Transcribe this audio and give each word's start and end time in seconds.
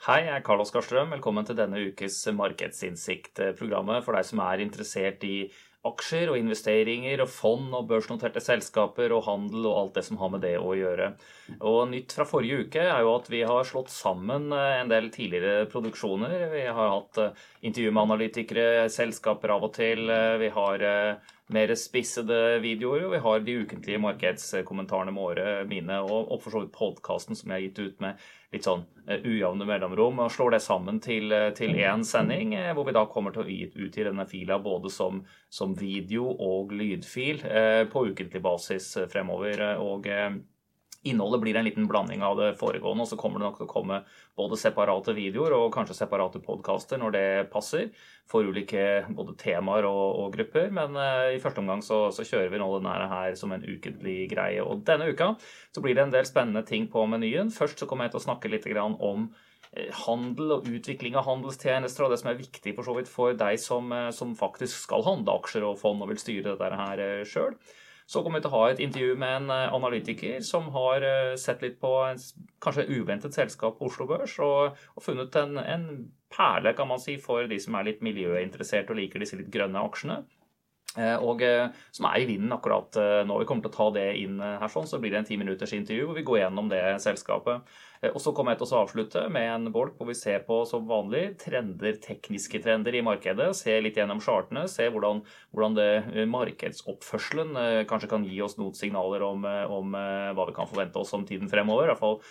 Hei, 0.00 0.22
jeg 0.24 0.32
er 0.32 0.40
Karl 0.40 0.62
Oskar 0.62 0.80
Strøm. 0.80 1.10
Velkommen 1.12 1.44
til 1.44 1.58
denne 1.58 1.76
ukes 1.90 2.14
Markedsinnsikt-programmet 2.32 4.00
for 4.06 4.16
deg 4.16 4.24
som 4.24 4.40
er 4.40 4.62
interessert 4.64 5.26
i 5.28 5.34
aksjer 5.84 6.32
og 6.32 6.38
investeringer 6.40 7.20
og 7.20 7.28
fond 7.28 7.74
og 7.76 7.84
børsnoterte 7.90 8.40
selskaper 8.40 9.12
og 9.12 9.26
handel 9.26 9.68
og 9.68 9.76
alt 9.82 9.98
det 9.98 10.06
som 10.06 10.16
har 10.22 10.32
med 10.32 10.40
det 10.46 10.54
å 10.56 10.72
gjøre. 10.78 11.10
Og 11.58 11.82
Nytt 11.92 12.16
fra 12.16 12.24
forrige 12.30 12.64
uke 12.64 12.86
er 12.86 13.04
jo 13.04 13.12
at 13.12 13.28
vi 13.28 13.42
har 13.52 13.68
slått 13.68 13.92
sammen 13.92 14.48
eh, 14.56 14.80
en 14.80 14.88
del 14.88 15.12
tidligere 15.12 15.68
produksjoner. 15.68 16.48
Vi 16.56 16.64
har 16.64 16.96
hatt 16.96 17.20
eh, 17.20 17.46
intervju 17.68 17.92
med 17.92 18.04
analytikere, 18.06 18.66
selskaper 18.88 19.52
av 19.58 19.68
og 19.68 19.76
til. 19.76 20.08
Eh, 20.08 20.40
vi 20.40 20.52
har 20.56 20.88
mer 21.52 21.76
spissede 21.76 22.60
videoer, 22.64 23.04
og 23.04 23.18
vi 23.18 23.24
har 23.28 23.44
de 23.44 23.60
ukentlige 23.66 24.00
markedskommentarene 24.00 25.12
med 25.12 25.28
året 25.28 25.68
mine, 25.68 26.00
og, 26.06 26.38
for 26.40 26.56
så 26.56 26.68
podkasten 26.72 27.36
som 27.36 27.50
jeg 27.50 27.58
har 27.58 27.68
gitt 27.68 27.80
ut 27.84 28.06
med 28.08 28.30
litt 28.52 28.66
sånn 28.66 28.84
ujevne 29.06 29.66
mellomrom. 29.66 30.20
og 30.24 30.30
Slår 30.34 30.56
det 30.56 30.62
sammen 30.64 31.00
til, 31.02 31.32
til 31.56 31.74
én 31.78 32.04
sending, 32.06 32.54
hvor 32.74 32.86
vi 32.86 32.94
da 32.94 33.04
kommer 33.10 33.34
til 33.34 33.44
å 33.44 33.84
utgi 33.86 34.06
denne 34.06 34.26
fila 34.30 34.58
både 34.62 34.90
som, 34.90 35.22
som 35.50 35.74
video 35.78 36.28
og 36.30 36.74
lydfil 36.74 37.44
eh, 37.46 37.84
på 37.90 38.06
ukentlig 38.10 38.42
basis 38.42 38.92
fremover. 39.12 39.62
og 39.82 40.06
eh, 40.10 40.32
Innholdet 41.02 41.40
blir 41.40 41.56
en 41.56 41.64
liten 41.64 41.86
blanding 41.88 42.20
av 42.22 42.36
det 42.36 42.50
foregående, 42.60 43.06
og 43.06 43.08
så 43.08 43.16
kommer 43.16 43.40
det 43.40 43.46
nok 43.46 43.56
til 43.56 43.64
å 43.64 43.70
komme 43.70 44.02
både 44.36 44.58
separate 44.60 45.14
videoer 45.16 45.54
og 45.56 45.70
kanskje 45.72 45.96
separate 45.96 46.42
podkaster 46.44 47.00
når 47.00 47.14
det 47.14 47.28
passer, 47.54 47.86
for 48.28 48.44
ulike 48.44 49.06
både 49.16 49.32
temaer 49.40 49.88
og, 49.88 50.04
og 50.20 50.36
grupper. 50.36 50.68
Men 50.76 50.98
uh, 51.00 51.32
i 51.32 51.40
første 51.40 51.64
omgang 51.64 51.80
så, 51.86 52.02
så, 52.12 52.26
kjører 52.28 52.52
vi 52.52 52.60
nå 52.60 52.68
denne 52.76 53.08
her 53.14 53.38
som 53.40 53.56
en 53.56 53.64
ukentlig 53.64 54.28
greie. 54.34 54.60
Og 54.60 54.84
denne 54.84 55.08
uka 55.08 55.32
så 55.72 55.80
blir 55.80 55.96
det 55.96 56.04
en 56.04 56.14
del 56.18 56.28
spennende 56.28 56.66
ting 56.68 56.90
på 56.92 57.08
menyen. 57.08 57.48
Først 57.54 57.80
så 57.80 57.88
kommer 57.88 58.06
jeg 58.06 58.18
til 58.18 58.20
å 58.20 58.26
snakke 58.28 58.52
litt 58.52 58.68
om 58.76 59.30
eh, 59.72 59.88
handel 60.04 60.58
og 60.58 60.68
utvikling 60.68 61.16
av 61.16 61.30
handelstjenester, 61.32 62.04
og 62.04 62.12
det 62.12 62.20
som 62.20 62.34
er 62.34 62.42
viktig 62.44 62.76
for 62.76 62.84
så 62.84 63.00
vidt 63.00 63.08
for 63.08 63.32
deg 63.32 63.56
som, 63.56 63.88
eh, 63.96 64.10
som 64.12 64.36
faktisk 64.36 64.84
skal 64.84 65.08
handle 65.08 65.40
aksjer 65.40 65.64
og 65.64 65.80
fond 65.80 66.04
og 66.04 66.12
vil 66.12 66.20
styre 66.20 66.58
dette 66.60 66.84
her 66.84 67.24
sjøl. 67.24 67.56
Så 68.10 68.24
kommer 68.24 68.40
vi 68.40 68.42
til 68.42 68.50
å 68.50 68.58
ha 68.58 68.70
et 68.72 68.80
intervju 68.82 69.16
med 69.22 69.36
en 69.36 69.52
eh, 69.54 69.74
analytiker 69.76 70.40
som 70.42 70.66
har 70.74 71.04
eh, 71.06 71.34
sett 71.38 71.60
litt 71.62 71.76
på 71.82 71.92
en 72.08 72.18
kanskje 72.64 72.88
uventet 72.90 73.36
selskap 73.36 73.76
på 73.78 73.86
Oslo 73.86 74.08
Børs, 74.10 74.34
og, 74.42 74.80
og 74.96 75.04
funnet 75.04 75.38
en, 75.38 75.60
en, 75.62 75.86
perle, 76.30 76.72
kan 76.78 76.90
man 76.90 76.98
si, 77.02 77.16
for 77.22 77.46
de 77.50 77.58
som 77.62 77.74
er 77.78 77.86
litt 77.88 78.02
miljøinteressert 78.06 78.90
og 78.90 78.98
liker 78.98 79.22
disse 79.22 79.38
litt 79.38 79.50
grønne 79.54 79.82
aksjene. 79.82 80.20
Eh, 80.98 81.22
og 81.22 81.44
som 81.94 82.08
er 82.08 82.22
i 82.22 82.26
vinden 82.26 82.50
akkurat 82.56 82.96
nå. 83.26 83.36
Vi 83.38 83.46
kommer 83.46 83.62
til 83.62 83.70
å 83.70 83.76
ta 83.76 83.86
det 83.94 84.08
inn 84.18 84.40
her, 84.42 84.66
sånn, 84.72 84.88
så 84.90 84.98
blir 84.98 85.14
det 85.14 85.20
en 85.20 85.28
ti 85.28 85.38
minutters 85.38 85.74
intervju 85.76 86.08
hvor 86.08 86.18
vi 86.18 86.24
går 86.26 86.40
gjennom 86.40 86.70
det 86.72 86.82
selskapet. 87.04 87.70
Og 88.10 88.16
så 88.24 88.32
kommer 88.34 88.54
jeg 88.54 88.62
til 88.62 88.72
å 88.72 88.80
avslutte 88.80 89.22
med 89.30 89.46
en 89.52 89.70
bolk 89.74 89.98
hvor 89.98 90.08
vi 90.08 90.16
ser 90.16 90.40
på 90.46 90.62
som 90.66 90.88
vanlig 90.88 91.36
trender, 91.42 91.98
tekniske 92.00 92.62
trender 92.64 92.96
i 92.96 93.04
markedet. 93.04 93.50
Se 93.58 93.76
litt 93.78 94.00
gjennom 94.00 94.22
chartene, 94.24 94.64
se 94.72 94.88
hvordan, 94.88 95.20
hvordan 95.52 95.76
det 95.76 96.26
markedsoppførselen 96.32 97.84
kanskje 97.90 98.10
kan 98.10 98.24
gi 98.26 98.40
oss 98.42 98.56
noen 98.58 98.74
signaler 98.78 99.26
om, 99.28 99.44
om 99.44 99.94
hva 99.94 100.48
vi 100.48 100.56
kan 100.56 100.70
forvente 100.70 100.98
oss 101.02 101.12
om 101.14 101.28
tiden 101.28 101.52
fremover. 101.52 101.86
I 101.86 101.92
hvert 101.92 102.02
fall. 102.02 102.22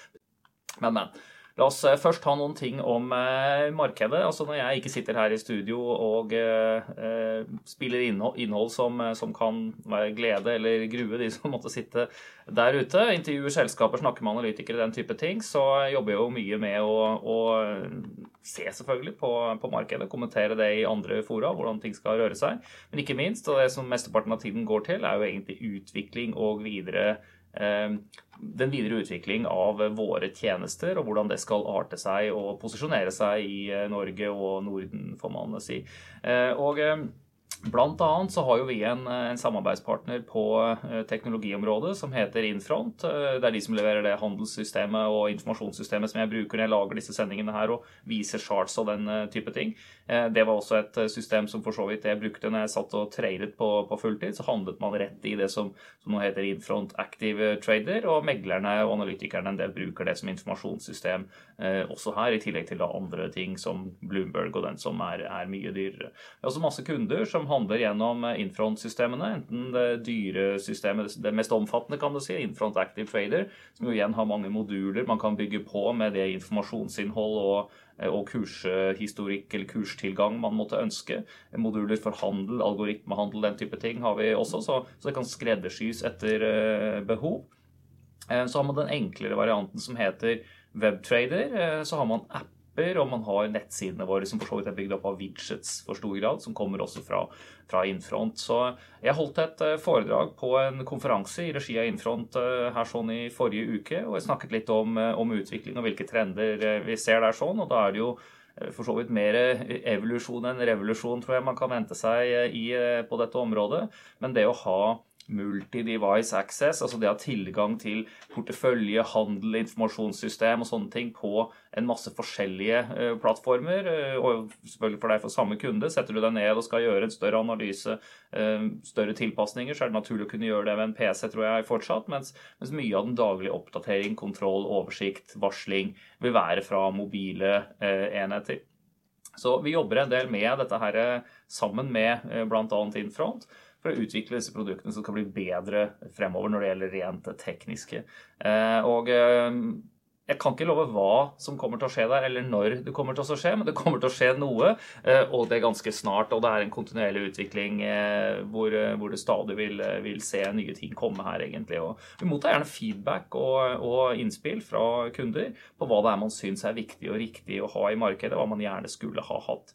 Men, 0.81 0.97
men. 0.97 1.19
La 1.59 1.67
oss 1.67 1.81
eh, 1.83 1.97
først 1.99 2.21
ta 2.23 2.33
noen 2.39 2.53
ting 2.55 2.79
om 2.79 3.09
eh, 3.15 3.67
markedet. 3.75 4.21
Altså 4.23 4.45
Når 4.47 4.59
jeg 4.61 4.79
ikke 4.79 4.91
sitter 4.93 5.17
her 5.19 5.33
i 5.35 5.39
studio 5.41 5.81
og 5.91 6.31
eh, 6.35 7.43
spiller 7.67 8.05
innhold, 8.07 8.71
som, 8.71 9.01
som, 9.17 9.33
kan 9.35 9.59
være 9.89 10.13
glede 10.15 10.55
eller 10.55 10.85
grue 10.91 11.19
de 11.19 11.27
som 11.33 11.51
måtte 11.53 11.71
sitte 11.73 12.07
der 12.49 12.79
ute, 12.79 13.01
intervjuer 13.13 13.53
selskaper, 13.53 14.01
snakker 14.01 14.25
med 14.25 14.39
analytikere, 14.39 14.79
den 14.79 14.95
type 14.95 15.13
ting, 15.19 15.43
så 15.45 15.61
jobber 15.91 16.15
jeg 16.15 16.21
jo 16.21 16.29
mye 16.33 16.59
med 16.63 16.77
å, 16.81 16.95
å 17.21 17.37
se 18.41 18.65
selvfølgelig 18.65 19.13
på, 19.19 19.29
på, 19.61 19.69
markedet, 19.69 20.09
kommentere 20.09 20.57
det 20.57 20.69
i 20.79 20.87
andre 20.89 21.19
fora, 21.27 21.51
hvordan 21.53 21.81
ting 21.83 21.93
skal 21.93 22.17
røre 22.23 22.37
seg. 22.39 22.63
Men 22.89 23.03
ikke 23.03 23.17
minst, 23.19 23.51
og 23.51 23.61
det 23.61 23.69
som 23.75 23.89
mesteparten 23.89 24.33
av 24.33 24.41
tiden 24.41 24.65
går 24.69 24.87
til, 24.87 25.05
er 25.05 25.19
jo 25.19 25.27
egentlig 25.27 25.59
utvikling 25.75 26.33
og 26.39 26.63
videre 26.65 27.19
den 28.39 28.71
videre 28.71 29.01
utvikling 29.03 29.47
av 29.47 29.81
våre 29.97 30.31
tjenester 30.35 30.97
og 30.99 31.07
hvordan 31.07 31.31
det 31.31 31.39
skal 31.41 31.65
arte 31.67 31.99
seg 31.99 32.31
og 32.33 32.59
posisjonere 32.61 33.11
seg 33.13 33.45
i 33.45 33.63
eh, 33.73 33.87
Norge 33.91 34.29
og 34.31 34.61
Norden, 34.67 35.15
får 35.19 35.33
man 35.33 35.57
si. 35.63 35.81
Eh, 36.23 36.53
og 36.55 36.79
ehm, 36.83 37.09
Blant 37.59 37.99
annet 37.99 38.31
så 38.31 38.39
har 38.47 38.61
jo 38.61 38.67
vi 38.69 38.77
en, 38.87 39.01
en 39.03 39.35
samarbeidspartner 39.35 40.21
på 40.23 40.43
uh, 40.63 41.01
teknologiområdet 41.09 41.89
som 41.99 42.13
heter 42.15 42.45
Infront. 42.47 43.03
Det 43.03 43.43
er 43.43 43.51
de 43.51 43.59
som 43.59 43.75
leverer 43.75 44.05
det 44.05 44.13
handelssystemet 44.21 45.11
og 45.11 45.33
informasjonssystemet 45.33 46.13
som 46.13 46.21
jeg 46.21 46.31
bruker 46.31 46.55
når 46.55 46.63
jeg 46.63 46.71
lager 46.71 46.99
disse 47.01 47.17
sendingene 47.17 47.51
her 47.51 47.73
og 47.75 47.89
viser 48.07 48.39
charts 48.39 48.79
og 48.79 48.87
den 48.93 49.11
type 49.33 49.51
ting. 49.51 49.73
Det 50.09 50.41
var 50.41 50.57
også 50.57 50.77
et 50.79 50.95
system 51.13 51.45
som 51.47 51.61
for 51.61 51.75
så 51.75 51.83
vidt 51.85 52.07
jeg 52.07 52.17
brukte 52.17 52.49
når 52.49 52.63
jeg 52.63 52.71
satt 52.73 52.95
og 52.97 53.11
tradet 53.13 53.51
på, 53.59 53.67
på 53.89 53.97
fulltid. 54.01 54.33
Så 54.33 54.45
handlet 54.47 54.79
man 54.81 54.95
rett 54.97 55.25
i 55.29 55.35
det 55.37 55.51
som, 55.53 55.69
som 56.01 56.15
nå 56.15 56.23
heter 56.23 56.47
Infront 56.49 56.95
Active 56.97 57.51
Trader, 57.61 58.07
og 58.09 58.25
meglerne 58.25 58.73
og 58.87 58.95
analytikerne 58.95 59.53
en 59.53 59.59
del 59.59 59.75
bruker 59.75 60.09
det 60.09 60.17
som 60.17 60.31
informasjonssystem 60.33 61.27
også 61.91 62.15
her, 62.15 62.33
i 62.33 62.41
tillegg 62.41 62.69
til 62.69 62.79
da 62.81 62.87
andre 62.95 63.27
ting 63.33 63.57
som 63.59 63.89
Bloomberg 64.01 64.55
og 64.55 64.65
den 64.65 64.79
som 64.81 65.01
er, 65.05 65.25
er 65.27 65.49
mye 65.51 65.73
dyrere. 65.75 66.09
Det 66.11 66.45
er 66.45 66.51
også 66.51 66.63
masse 66.63 66.85
kunder 66.87 67.25
som 67.29 67.47
handler 67.49 67.83
gjennom 67.83 68.23
eh, 68.29 68.39
Infront-systemene. 68.43 69.33
Enten 69.39 69.69
det 69.75 69.87
dyre 70.07 70.47
systemet, 70.61 71.15
det 71.21 71.33
mest 71.35 71.53
omfattende, 71.55 71.99
kan 72.01 72.15
du 72.15 72.21
si, 72.23 72.37
Infront 72.41 72.77
Active 72.79 73.09
Trader, 73.09 73.49
som 73.77 73.89
jo 73.89 73.95
igjen 73.95 74.15
har 74.17 74.29
mange 74.29 74.51
moduler 74.53 75.07
man 75.07 75.21
kan 75.21 75.37
bygge 75.39 75.63
på 75.67 75.89
med 75.97 76.15
det 76.17 76.29
informasjonsinnhold 76.37 77.37
og, 77.43 77.59
eh, 77.69 77.85
og 78.07 78.29
kurshistorikk 78.29 79.53
eller 79.55 79.67
kurstilgang 79.69 80.37
man 80.39 80.55
måtte 80.55 80.79
ønske. 80.79 81.23
Moduler 81.59 81.99
for 81.99 82.15
handel, 82.21 82.63
algoritmehandel, 82.63 83.43
den 83.47 83.57
type 83.59 83.79
ting 83.81 84.03
har 84.05 84.15
vi 84.19 84.31
også, 84.35 84.61
så, 84.63 84.77
så 84.99 85.09
det 85.09 85.15
kan 85.17 85.27
skreddersys 85.27 86.05
etter 86.07 86.45
uh, 86.45 87.01
behov. 87.07 87.41
Uh, 88.29 88.45
så 88.45 88.61
har 88.61 88.69
man 88.69 88.79
den 88.79 88.93
enklere 88.95 89.39
varianten 89.39 89.83
som 89.83 89.99
heter 89.99 90.45
WebTrader. 90.79 91.83
Så 91.83 91.97
har 91.97 92.07
man 92.07 92.27
app 92.29 92.53
apper, 92.79 92.99
og 92.99 93.09
man 93.09 93.23
har 93.27 93.49
nettsidene 93.51 94.07
våre 94.07 94.27
som 94.27 94.39
for 94.39 94.49
så 94.49 94.59
vidt 94.59 94.69
er 94.71 94.77
bygd 94.77 94.95
opp 94.95 95.05
av 95.09 95.19
widgets 95.19 95.81
for 95.85 95.97
stor 95.97 96.15
grad, 96.17 96.41
som 96.41 96.55
kommer 96.55 96.81
også 96.81 97.03
fra, 97.05 97.25
fra 97.69 97.83
Infront. 97.87 98.39
Så 98.39 98.75
jeg 99.03 99.15
holdt 99.17 99.39
et 99.43 99.61
eh, 99.65 99.77
foredrag 99.81 100.35
på 100.39 100.55
en 100.61 100.83
konferanse 100.87 101.45
i 101.47 101.53
regi 101.55 101.77
av 101.79 101.89
Infront 101.89 102.35
eh, 102.39 102.69
her 102.75 102.89
sånn 102.89 103.11
i 103.13 103.21
forrige 103.33 103.79
uke, 103.79 104.03
og 104.07 104.17
jeg 104.17 104.27
snakket 104.27 104.55
litt 104.55 104.73
om, 104.73 104.97
eh, 104.97 105.13
om 105.19 105.35
utvikling 105.35 105.79
og 105.79 105.87
hvilke 105.87 106.07
trender 106.07 106.83
vi 106.85 106.99
ser 106.99 107.23
der 107.23 107.35
sånn, 107.35 107.59
og 107.59 107.71
da 107.71 107.87
er 107.87 107.95
det 107.95 108.03
jo 108.03 108.13
for 108.75 108.83
så 108.83 108.91
vidt 108.97 109.11
mer 109.13 109.37
evolusjon 109.87 110.49
enn 110.49 110.59
revolusjon, 110.67 111.21
tror 111.23 111.37
jeg 111.37 111.45
man 111.47 111.55
kan 111.55 111.69
vente 111.71 111.95
seg 111.95 112.51
i, 112.51 112.65
på 113.07 113.19
dette 113.21 113.39
området. 113.39 113.85
Men 114.19 114.33
det 114.35 114.43
å 114.49 114.57
ha 114.65 114.81
multi-device 115.29 116.33
access, 116.37 116.81
altså 116.81 116.99
det 116.99 117.09
å 117.09 117.13
ha 117.13 117.19
tilgang 117.19 117.75
til 117.81 118.05
portefølje, 118.33 119.03
handel, 119.13 119.59
informasjonssystem 119.61 120.63
og 120.63 120.69
sånne 120.69 120.91
ting 120.93 121.11
på 121.15 121.45
en 121.77 121.87
masse 121.87 122.11
forskjellige 122.17 122.81
uh, 122.89 123.13
plattformer. 123.21 123.89
Uh, 123.89 124.17
og 124.17 124.55
selvfølgelig 124.63 125.01
for 125.03 125.13
deg 125.13 125.23
for 125.25 125.33
samme 125.33 125.59
kunde. 125.61 125.91
Setter 125.93 126.17
du 126.17 126.21
deg 126.23 126.35
ned 126.35 126.53
og 126.57 126.65
skal 126.65 126.85
gjøre 126.85 127.09
en 127.09 127.13
større 127.13 127.43
analyse, 127.43 127.99
uh, 128.33 128.65
større 128.87 129.15
tilpasninger, 129.17 129.77
så 129.77 129.85
er 129.85 129.93
det 129.93 129.99
naturlig 129.99 130.27
å 130.27 130.31
kunne 130.33 130.49
gjøre 130.49 130.71
det 130.71 130.77
med 130.79 130.89
en 130.89 130.97
PC, 130.97 131.27
tror 131.29 131.45
jeg 131.47 131.69
fortsatt. 131.69 132.09
Mens, 132.11 132.33
mens 132.61 132.73
mye 132.75 132.95
av 132.97 133.09
den 133.09 133.19
daglige 133.19 133.55
oppdatering, 133.55 134.17
kontroll, 134.19 134.65
oversikt, 134.79 135.37
varsling 135.39 135.93
vil 136.23 136.35
være 136.35 136.65
fra 136.65 136.87
mobile 136.93 137.61
enheter. 137.79 138.63
Så 139.39 139.53
vi 139.63 139.71
jobber 139.71 140.01
en 140.01 140.11
del 140.11 140.27
med 140.31 140.57
dette 140.59 140.77
her 140.81 140.97
sammen 141.47 141.91
med 141.93 142.25
bl.a. 142.49 142.79
Infront 142.99 143.45
for 143.83 143.91
å 143.91 144.01
utvikle 144.03 144.39
disse 144.39 144.55
produktene 144.55 144.93
som 144.95 145.05
skal 145.05 145.19
bli 145.19 145.27
bedre 145.33 145.93
fremover 146.15 146.51
når 146.51 146.65
det 146.65 146.73
gjelder 146.73 146.97
rent 146.97 147.31
tekniske. 147.39 148.03
Eh, 148.43 148.87
og 148.87 149.09
eh, 149.13 149.55
jeg 150.29 150.37
kan 150.37 150.53
ikke 150.53 150.67
love 150.69 150.83
hva 150.93 151.13
som 151.41 151.55
kommer 151.57 151.79
til 151.81 151.87
å 151.87 151.93
skje 151.93 152.03
der, 152.11 152.27
eller 152.27 152.43
når 152.45 152.75
det 152.85 152.91
kommer 152.93 153.15
til 153.17 153.25
å 153.25 153.37
skje, 153.39 153.55
men 153.57 153.65
det 153.65 153.73
kommer 153.77 153.97
til 153.97 154.11
å 154.11 154.13
skje 154.13 154.27
noe, 154.37 154.75
eh, 155.01 155.23
og 155.25 155.47
det 155.49 155.57
er 155.57 155.63
ganske 155.63 155.93
snart. 155.95 156.35
Og 156.35 156.43
det 156.45 156.51
er 156.51 156.65
en 156.65 156.75
kontinuerlig 156.75 157.23
utvikling 157.31 157.81
hvor, 158.51 158.75
hvor 159.01 159.15
det 159.15 159.21
stadig 159.23 159.57
vil, 159.57 159.81
vil, 160.05 160.21
se 160.21 160.43
nye 160.53 160.75
ting 160.77 160.93
komme 160.97 161.25
her, 161.25 161.47
egentlig. 161.47 161.81
Og 161.81 162.21
vi 162.21 162.29
mottar 162.29 162.53
gjerne 162.53 162.69
feedback 162.69 163.39
og, 163.39 163.79
og, 163.79 164.19
innspill 164.19 164.61
fra 164.65 164.83
kunder 165.15 165.55
på 165.79 165.89
hva 165.89 166.03
det 166.05 166.13
er 166.13 166.23
man 166.27 166.35
syns 166.35 166.67
er 166.67 166.77
viktig 166.77 167.09
og 167.09 167.21
riktig 167.23 167.63
å 167.63 167.71
ha 167.79 167.89
i 167.89 167.99
markedet, 167.99 168.37
hva 168.37 168.49
man 168.51 168.61
gjerne 168.61 168.91
skulle 168.91 169.25
ha 169.25 169.43
hatt. 169.49 169.73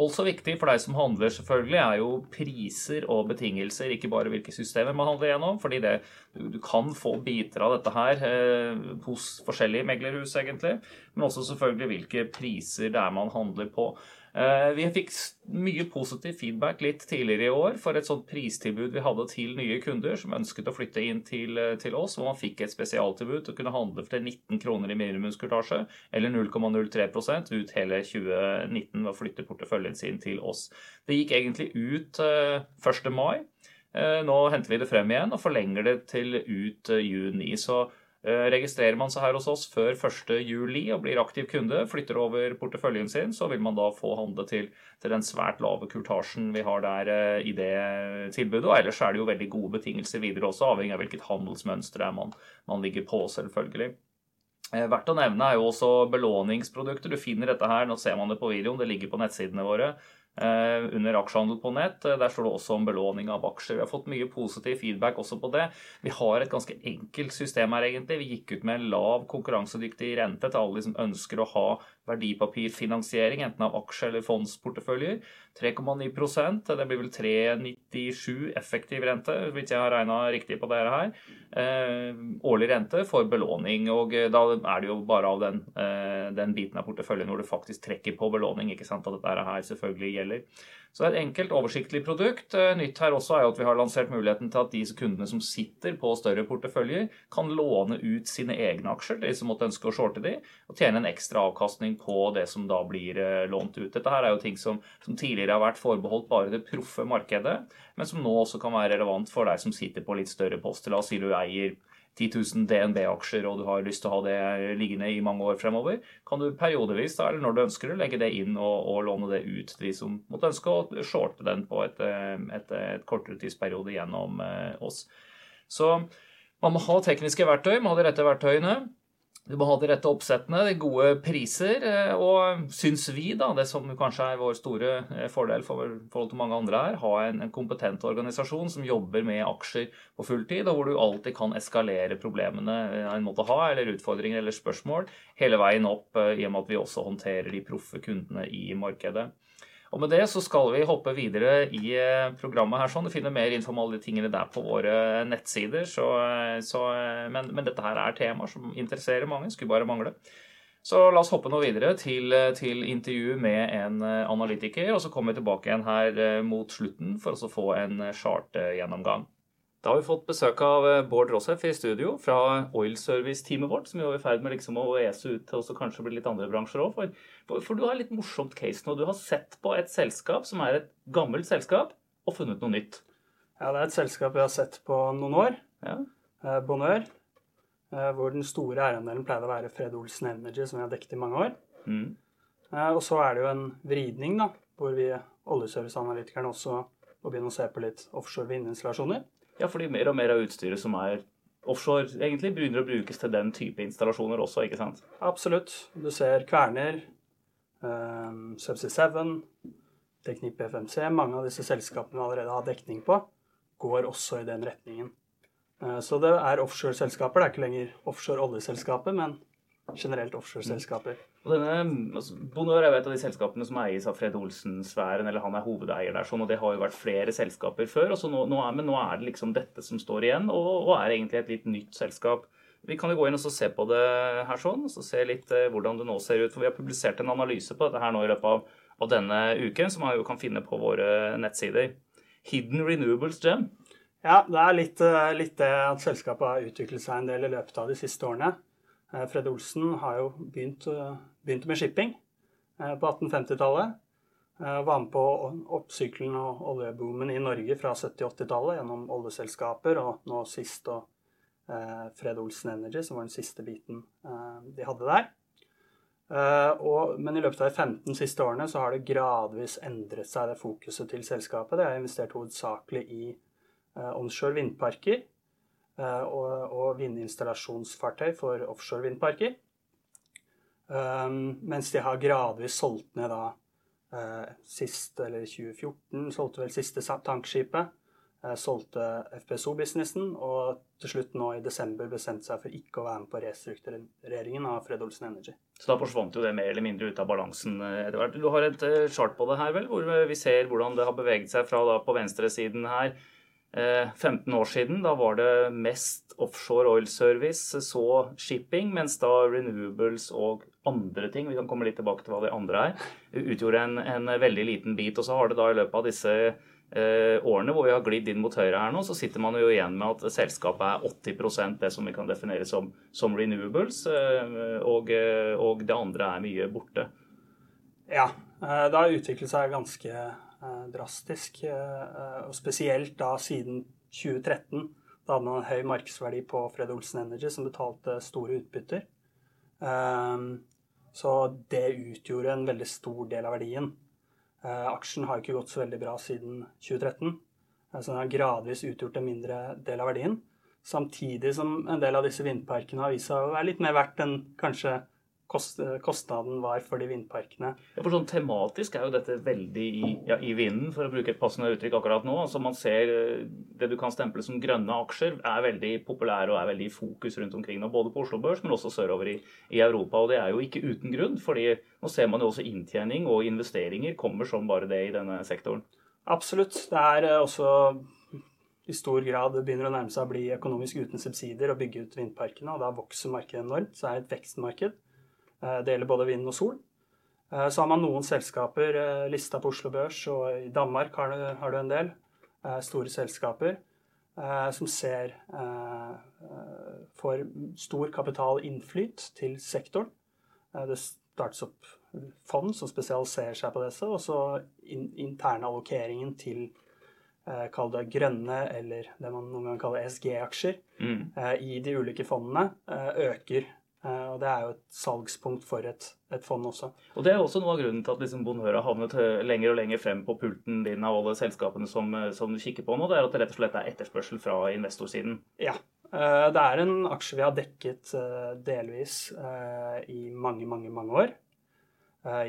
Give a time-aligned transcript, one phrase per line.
[0.00, 4.54] Også viktig for deg som handler, selvfølgelig, er jo priser og betingelser, ikke bare hvilke
[4.54, 5.58] systemer man handler gjennom.
[5.60, 5.92] fordi det,
[6.32, 10.78] du, kan få biter av dette her eh, hos forskjellige meglerhus, egentlig.
[11.12, 13.92] Men også selvfølgelig hvilke priser det er man handler på.
[14.32, 15.10] Eh, vi fikk
[15.52, 19.76] mye positiv feedback litt tidligere i år for et sånt pristilbud vi hadde til nye
[19.84, 23.44] kunder som ønsket å flytte inn til, eh, til oss, hvor man fikk et spesialtilbud
[23.44, 29.12] til å kunne handle for 19 kroner i minimumskurtasje, eller 0,03% ut hele 2019 ved
[29.12, 30.70] å flytte porteføljen sin til oss.
[31.06, 33.10] Det gikk egentlig ut 1.
[33.12, 33.44] mai.
[33.92, 37.52] Nå henter vi det frem igjen og forlenger det til ut juni.
[37.60, 42.20] så Eh, registrerer man seg her hos oss før 1.7 og blir aktiv kunde, flytter
[42.22, 44.68] over porteføljen sin, så vil man da få handle til,
[45.02, 47.72] til den svært lave kurtasjen vi har der eh, i det
[48.36, 48.68] tilbudet.
[48.68, 52.14] Og ellers er det jo veldig gode betingelser videre også, avhengig av hvilket handelsmønster er
[52.14, 52.30] man,
[52.70, 53.90] man ligger på, selvfølgelig.
[54.72, 57.12] Eh, verdt å nevne er jo også belåningsprodukter.
[57.12, 59.96] Du finner dette her, nå ser man det på videoen, det ligger på nettsidene våre.
[60.40, 62.04] Eh, under aksjehandel på nett.
[62.04, 63.76] Eh, der står det også om belåning av aksjer.
[63.76, 65.66] Vi har fått mye positiv feedback også på det.
[66.00, 68.18] Vi har et ganske enkelt system her, egentlig.
[68.22, 71.66] Vi gikk ut med en lav konkurransedyktig rente til alle de som ønsker å ha
[72.08, 75.20] verdipapirfinansiering, enten av aksje- eller fondsporteføljer.
[75.58, 81.12] 3,9% Det blir vel 3,97 effektiv rente, hvis jeg har regna riktig på dette her.
[81.52, 83.88] Eh, årlig rente for belåning.
[83.92, 87.38] Og eh, da er det jo bare av den, eh, den biten av porteføljen hvor
[87.38, 88.72] du faktisk trekker på belåning.
[88.72, 90.46] ikke sant, at dette her selvfølgelig gjelder.
[90.92, 92.52] Så det er et enkelt, oversiktlig produkt.
[92.52, 95.28] Eh, nytt her også er jo at vi har lansert muligheten til at de kundene
[95.28, 99.88] som sitter på større porteføljer, kan låne ut sine egne aksjer, de som måtte ønske
[99.88, 100.34] å shorte de,
[100.68, 103.92] og tjene en ekstra avkastning på det som da blir eh, lånt ut.
[103.92, 107.56] Dette her er jo ting som, som tidligere har vært forbeholdt bare det proffe markedet,
[107.96, 110.94] men som nå også kan være relevant for deg som sitter på litt større poster.
[110.94, 111.76] La oss si du eier
[112.18, 115.60] 10 000 DNB-aksjer og du har lyst til å ha det liggende i mange år
[115.60, 118.98] fremover, kan du periodevis, da, eller når du ønsker det, legge det inn og, og,
[119.08, 122.74] låne det ut til de som måtte ønske å shorte den på et, eh, et,
[122.76, 125.06] et kortere tidsperiode gjennom eh, oss.
[125.72, 125.94] Så
[126.62, 128.76] man må ha tekniske verktøy, man må ha de rette verktøyene.
[129.50, 133.64] Du må ha de rette oppsettene, de gode priser, eh, og syns vi, da, det
[133.66, 137.40] som kanskje er vår store eh, fordel for forhold til mange andre her, ha en,
[137.42, 142.20] en, kompetent organisasjon som jobber med aksjer på fulltid, og hvor du alltid kan eskalere
[142.22, 145.10] problemene eh, en måte ha, eller utfordringer eller spørsmål,
[145.42, 149.32] hele veien opp, i og med at vi også håndterer de proffe kundene i markedet.
[149.92, 152.88] Og med det så skal vi hoppe videre i eh, programmet her.
[152.88, 153.04] sånn.
[153.08, 154.94] Du finner mer info om alle de tingene der på våre
[155.28, 155.84] nettsider.
[155.88, 156.06] Så,
[156.64, 156.86] så,
[157.32, 159.52] men, men, dette her er temaer som interesserer mange.
[159.52, 160.14] Skulle bare mangle.
[160.82, 164.94] Så la oss hoppe nå videre til, til intervju med en eh, analytiker.
[164.96, 169.28] Og så kommer vi tilbake igjen her eh, mot slutten for å få en chart-gjennomgang.
[169.82, 172.36] Da har vi fått besøk av eh, Bård Rossef i studio fra
[172.78, 175.74] Oil Service-teamet vårt, som vi er i ferd med liksom å ese ut til også
[175.74, 176.92] kanskje bli litt andre bransjer òg.
[176.94, 178.94] For, for, du har litt morsomt case nå.
[178.94, 183.00] Du har sett på et selskap som er et gammelt selskap, og funnet noe nytt.
[183.58, 185.58] Ja, det er et selskap vi har sett på noen år.
[185.82, 185.98] Ja.
[186.46, 187.10] Eh, Bonheur.
[187.90, 191.18] Eh, hvor den store eierandelen pleide å være Fred Olsen Energy, som vi har dekket
[191.18, 191.58] i mange år.
[191.90, 192.08] Mm.
[192.94, 197.54] Og så er det jo en vridning, da, hvor vi oljeserviceanalytikerne også må begynne å
[197.58, 199.26] se på litt offshore vindinstallasjoner.
[199.62, 201.20] Ja, fordi mer og mer av utstyret som er
[201.70, 205.02] offshore, egentlig begynner å brukes til den type installasjoner også, ikke sant?
[205.22, 205.70] Absolutt.
[205.94, 206.98] Du ser Kverner,
[207.84, 209.36] um, Subsea 7,
[210.26, 213.20] Teknikk BFMC, mange av disse selskapene allerede har dekning på,
[213.82, 215.12] går også i den retningen.
[215.82, 217.38] Uh, så det er offshore-selskaper.
[217.38, 219.38] Det er ikke lenger offshore oljeselskaper, men
[219.94, 221.22] generelt offshore-selskaper.
[221.42, 225.26] Og denne, altså, Bonheur er jo et av de selskapene som eies av Fred Olsen-sfæren,
[225.26, 228.14] eller han er hovedeier der, sånn, og det har jo vært flere selskaper før.
[228.14, 231.16] Nå, nå er, men nå er det liksom dette som står igjen, og, og, er
[231.16, 232.46] egentlig et litt nytt selskap.
[232.86, 234.06] Vi kan jo gå inn og se på det
[234.46, 236.54] her sånn, og så se litt eh, hvordan det nå ser ut.
[236.54, 239.42] For vi har publisert en analyse på dette her nå i løpet av, av denne
[239.58, 241.96] uken, som man jo kan finne på våre nettsider.
[242.50, 243.68] Hidden Renewables Gem.
[244.22, 247.52] Ja, det er litt, eh, litt det at selskapet har utviklet seg en del i
[247.54, 248.54] løpet av de siste årene.
[249.10, 250.86] Eh, Fred Olsen har jo begynt,
[251.42, 252.14] eh, begynt med shipping
[252.80, 253.98] eh, på 1850-tallet.
[254.62, 255.20] Var med på
[255.74, 261.08] oppsyklen og oljeboomen i Norge fra 70-80-tallet gjennom oljeselskaper, og nå sist og
[262.20, 264.04] Fred Olsen Energy, som var den siste biten
[264.76, 265.26] de hadde der.
[267.16, 270.60] Men i løpet av de 15 siste årene så har det gradvis endret seg, det
[270.60, 271.80] fokuset til selskapet.
[271.80, 273.32] Det har investert hovedsakelig i
[274.12, 275.24] onshore vindparker
[276.00, 279.58] Eh, og vindinstallasjonsfartøy for offshore vindparker.
[280.92, 283.54] Um, mens de har gradvis solgt ned da
[284.12, 287.94] uh, sist, eller 2014, solgte vel siste tankskipet.
[288.44, 289.06] Uh, solgte
[289.38, 293.40] FPSO-businessen, og til slutt nå i desember bestemte seg for ikke å være med på
[293.40, 295.54] restruktureringen av Fred Olsen Energy.
[295.80, 298.36] Så da forsvant jo det mer eller mindre ut av balansen etter hvert.
[298.36, 298.84] Du har et
[299.14, 302.02] chart på det her, vel, hvor vi ser hvordan det har beveget seg fra da
[302.04, 303.14] på venstresiden her
[303.72, 305.00] 15 år siden.
[305.06, 308.04] Da var det mest offshore oil service, så
[308.36, 312.52] shipping, mens da renewables og andre ting, vi kan komme litt tilbake til hva det
[312.54, 313.08] andre er,
[313.54, 315.18] utgjorde en, en veldig liten bit.
[315.18, 318.30] Og så har det da i løpet av disse eh, årene hvor vi har glidd
[318.32, 321.80] inn mot høyre her nå, så sitter man jo igjen med at selskapet er 80%
[321.82, 325.12] det som vi kan definere som, som renewables, eh, og,
[325.58, 327.08] og, det andre er mye borte.
[328.12, 330.16] Ja, det har utviklet seg ganske
[330.62, 331.64] Eh, drastisk.
[331.64, 333.82] Eh, og spesielt da siden
[334.14, 334.90] 2013.
[335.26, 339.02] Da hadde man en høy markedsverdi på Fred Olsen Energy, som betalte store utbytter.
[339.82, 340.44] Eh,
[341.12, 341.32] så
[341.72, 343.90] det utgjorde en veldig stor del av verdien.
[344.62, 347.34] Aksjen har ikke gått så veldig bra siden 2013,
[347.92, 350.38] så den har gradvis utgjort en mindre del av verdien.
[350.82, 354.22] Samtidig som en del av disse vindparkene har vist seg å være litt mer verdt
[354.24, 354.96] enn kanskje
[355.52, 357.72] kostnaden var for de vindparkene.
[357.96, 361.34] Ja, for sånn Tematisk er jo dette veldig i, ja, i, vinden, for å bruke
[361.34, 362.34] et passende uttrykk akkurat nå.
[362.44, 363.44] Altså Man ser eh,
[363.80, 367.38] det du kan stemple som grønne aksjer, er veldig populære og er veldig i fokus
[367.40, 367.90] rundt omkring nå.
[367.92, 369.36] Både på Oslo Børs, men også sørover i,
[369.70, 370.22] i, Europa.
[370.22, 371.68] Og det er jo ikke uten grunn, fordi
[372.02, 375.84] nå ser man jo også inntjening og investeringer kommer som bare det i denne sektoren.
[376.32, 376.76] Absolutt.
[376.90, 377.68] Det er eh, også
[378.90, 382.16] i stor grad begynner å nærme seg å bli økonomisk uten subsidier og bygge ut
[382.18, 383.94] vindparkene, og da vokser markedet enormt.
[383.98, 384.96] Så er det et vekstmarked.
[385.62, 386.74] Eh, det gjelder både vind og sol.
[387.52, 391.32] Eh, så har man noen selskaper eh, lista på Oslo Børs, og i Danmark har
[391.32, 392.12] du, har du en del
[392.86, 393.80] store selskaper
[394.70, 395.32] som ser
[397.18, 397.40] får
[397.74, 400.12] stor kapitalinnflyt til sektoren.
[400.70, 401.90] Det startes opp
[402.46, 404.38] fond som spesialiserer seg på disse, og så
[404.86, 406.68] interne allokeringen til
[407.74, 411.22] kall det grønne, eller det man noen ganger kaller ESG-aksjer, mm.
[411.66, 412.68] i de ulike fondene
[413.26, 413.66] øker
[414.02, 416.88] og det er jo et salgspunkt for et, et, fond også.
[417.14, 419.70] Og Det er også noe av grunnen til at liksom Bonheur har havnet eh, lenger
[419.70, 422.96] og lenger frem på pulten din av alle selskapene som, eh, som, du kikker på
[422.98, 423.06] nå.
[423.06, 425.38] Det er at det rett og slett er etterspørsel fra investorsiden.
[425.62, 425.76] Ja.
[426.12, 428.10] Det er en aksje vi har dekket
[428.66, 429.30] delvis
[430.12, 431.30] i mange, mange, mange år.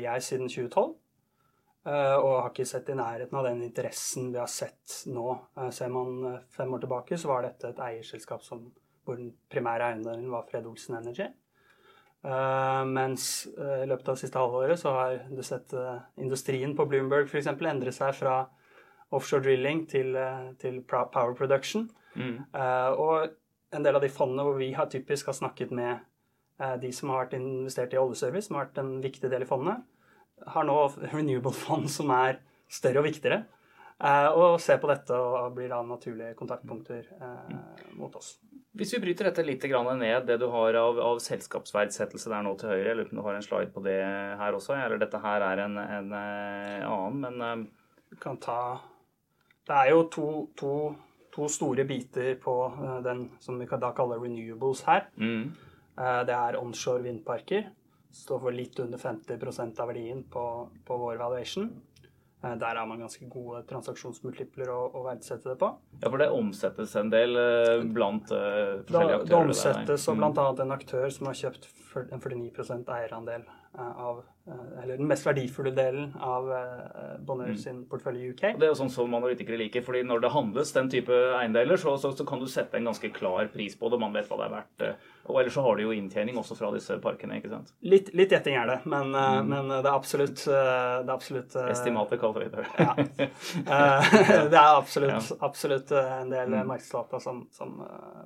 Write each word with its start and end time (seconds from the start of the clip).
Jeg 0.02 0.24
siden 0.26 0.50
2012. 0.52 0.90
Og 1.88 2.28
har 2.42 2.50
ikke 2.50 2.66
sett 2.68 2.90
i 2.92 2.96
nærheten 2.98 3.38
av 3.40 3.48
den 3.48 3.62
interessen 3.64 4.28
vi 4.34 4.42
har 4.42 4.50
sett 4.52 4.98
nå. 5.08 5.38
Ser 5.72 5.88
man 5.96 6.42
fem 6.52 6.76
år 6.76 6.84
tilbake, 6.84 7.16
så 7.16 7.32
var 7.32 7.48
dette 7.48 7.72
et 7.72 7.80
eierselskap 7.86 8.44
som, 8.44 8.66
hvor 9.08 9.16
den 9.16 9.32
primære 9.48 9.94
eiendelen 9.94 10.28
var 10.34 10.44
Fred 10.50 10.68
Olsen 10.68 10.98
Energy. 11.00 11.30
Uh, 12.24 12.80
mens 12.88 13.44
uh, 13.58 13.82
i 13.82 13.88
løpet 13.88 14.06
av 14.08 14.16
det 14.16 14.22
siste 14.22 14.40
halvåret 14.40 14.80
så 14.80 14.94
har 14.96 15.18
du 15.28 15.42
sett 15.44 15.74
uh, 15.76 15.98
industrien 16.16 16.72
på 16.76 16.86
Bloomberg 16.88 17.28
f.eks. 17.28 17.50
endre 17.52 17.92
seg 17.92 18.14
fra 18.16 18.38
offshore 19.14 19.44
drilling 19.44 19.82
til, 19.90 20.16
til 20.58 20.80
power 20.88 21.34
production. 21.38 21.90
Mm. 22.14 22.46
og 22.54 23.32
en 23.74 23.82
del 23.82 23.96
av 23.98 24.02
de 24.02 24.10
fondene 24.10 24.42
hvor 24.46 24.56
vi 24.58 24.68
har 24.74 24.86
typisk 24.90 25.26
har 25.26 25.34
snakket 25.34 25.72
med 25.74 26.02
de 26.82 26.90
som 26.94 27.10
har 27.10 27.24
vært 27.24 27.36
investert 27.36 27.94
i 27.94 27.98
oljeservice, 27.98 28.46
som 28.48 28.56
har 28.56 28.68
vært 28.68 28.80
en 28.82 28.92
viktig 29.02 29.30
del 29.30 29.42
i 29.42 29.48
fondet, 29.48 29.82
har 30.54 30.66
nå 30.66 30.76
renewable 31.12 31.54
fond 31.54 31.86
som 31.90 32.10
er 32.14 32.40
større 32.70 33.04
og 33.04 33.06
viktigere. 33.06 33.44
Og 34.02 34.58
ser 34.60 34.80
på 34.82 34.88
dette 34.90 35.16
og 35.16 35.54
blir 35.54 35.70
da 35.70 35.78
naturlige 35.86 36.34
kontaktpunkter 36.38 37.06
mot 37.94 38.16
oss. 38.18 38.34
Hvis 38.74 38.90
vi 38.96 38.98
bryter 39.04 39.28
dette 39.28 39.44
litt 39.46 39.62
ned, 39.62 40.26
det 40.26 40.36
du 40.42 40.48
har 40.50 40.74
av, 40.74 40.98
av 40.98 41.20
selskapsverdsettelse 41.22 42.30
der 42.30 42.42
nå 42.42 42.56
til 42.58 42.72
høyre, 42.72 42.88
jeg 42.88 42.96
lurer 42.98 43.06
på 43.06 43.14
om 43.14 43.20
du 43.20 43.26
har 43.28 43.36
en 43.38 43.46
slide 43.46 43.70
på 43.70 43.82
det 43.84 44.00
her 44.40 44.56
også, 44.56 44.74
eller 44.74 44.98
dette 44.98 45.20
her 45.22 45.44
er 45.46 45.62
en, 45.62 45.78
en, 45.78 46.10
eh, 46.18 46.82
annen, 46.82 47.38
men. 47.38 47.68
Du 48.10 48.16
kan 48.18 48.36
ta 48.38 48.80
Det 49.66 49.74
er 49.74 49.92
jo 49.92 50.02
to, 50.10 50.26
to, 50.58 50.72
to 51.32 51.46
store 51.48 51.86
biter 51.86 52.34
på 52.42 52.56
den 53.06 53.28
som 53.40 53.58
vi 53.58 53.66
da 53.66 53.92
kaller 53.94 54.20
renewables 54.20 54.82
her. 54.86 55.06
Mm. 55.16 55.54
Det 56.26 56.34
er 56.34 56.58
onshore 56.58 57.06
vindparker. 57.06 57.70
Står 58.14 58.42
for 58.42 58.54
litt 58.54 58.78
under 58.82 58.98
50% 58.98 59.80
av 59.80 59.90
verdien 59.90 60.22
på, 60.30 60.44
på 60.84 60.98
vår 60.98 61.16
valuation. 61.22 61.70
Eh, 62.44 62.56
der 62.60 62.80
er 62.80 62.86
man 62.86 63.00
ganske 63.00 63.28
gode 63.30 63.62
transaksjonsmultipler 63.70 64.70
å, 64.72 64.80
å, 64.92 65.04
verdsette 65.06 65.52
det 65.52 65.56
på. 65.60 65.70
Ja, 66.02 66.10
For 66.10 66.20
det 66.20 66.28
omsettes 66.34 66.94
en 67.00 67.12
del 67.12 67.38
eh, 67.40 67.84
blant 67.96 68.32
uh, 68.34 68.84
forskjellige 68.84 69.20
aktører? 69.22 69.30
Det 69.30 69.40
omsettes, 69.40 70.06
bl.a. 70.10 70.30
Mm. 70.30 70.62
en 70.66 70.76
aktør 70.76 71.08
som 71.14 71.30
har 71.30 71.40
kjøpt 71.40 71.68
en 72.04 72.20
49% 72.20 72.90
eierandel 72.98 73.46
av 73.78 74.24
Eller 74.44 74.98
den 74.98 75.08
mest 75.08 75.24
verdifulle 75.24 75.72
delen 75.72 76.10
av 76.20 76.50
Bonheur 77.24 77.54
mm. 77.54 77.60
sin 77.60 77.78
portefølje 77.88 78.20
i 78.20 78.32
UK. 78.34 78.42
Og 78.52 78.60
det 78.60 78.66
er 78.66 78.72
jo 78.74 78.80
sånn 78.82 78.92
som 78.92 79.16
analytikere 79.16 79.56
liker, 79.60 79.84
fordi 79.86 80.02
når 80.04 80.20
det 80.20 80.32
handles 80.34 80.72
den 80.76 80.90
type 80.92 81.16
eiendeler, 81.38 81.80
så, 81.80 81.96
så, 82.00 82.12
så, 82.12 82.26
kan 82.28 82.42
du 82.42 82.48
sette 82.50 82.76
en 82.76 82.90
ganske 82.90 83.08
klar 83.16 83.48
pris 83.54 83.78
på 83.80 83.88
det. 83.88 84.00
Man 84.02 84.12
vet 84.12 84.28
hva 84.28 84.42
det 84.42 84.48
er 84.50 84.54
verdt. 84.58 84.86
Og 85.24 85.40
ellers 85.40 85.54
så 85.56 85.62
har 85.64 85.76
du 85.76 85.86
jo 85.86 85.94
inntjening 85.96 86.36
også 86.36 86.56
fra 86.58 86.68
disse 86.74 86.96
parkene, 87.00 87.38
ikke 87.40 87.52
sant? 87.52 87.72
Litt, 87.88 88.10
litt 88.16 88.32
gjetting 88.34 88.58
er 88.60 88.68
det, 88.68 88.78
men, 88.84 89.14
eh, 89.16 89.38
mm. 89.40 89.48
men, 89.54 89.72
det 89.72 89.88
er 89.88 89.94
absolutt, 89.94 90.44
eh, 90.44 90.98
det 91.00 91.08
er 91.08 91.14
absolutt 91.14 91.56
eh, 91.56 91.70
Estimatet 91.72 92.20
kaller 92.20 92.44
vi 92.44 92.50
det. 92.52 92.66
ja. 92.76 92.94
det 94.52 94.60
er 94.60 94.70
absolutt, 94.74 95.32
absolutt 95.40 95.94
en 95.96 96.32
del 96.32 96.52
mm. 96.52 96.60
markedsdata 96.68 97.20
som, 97.24 97.46
som 97.54 97.78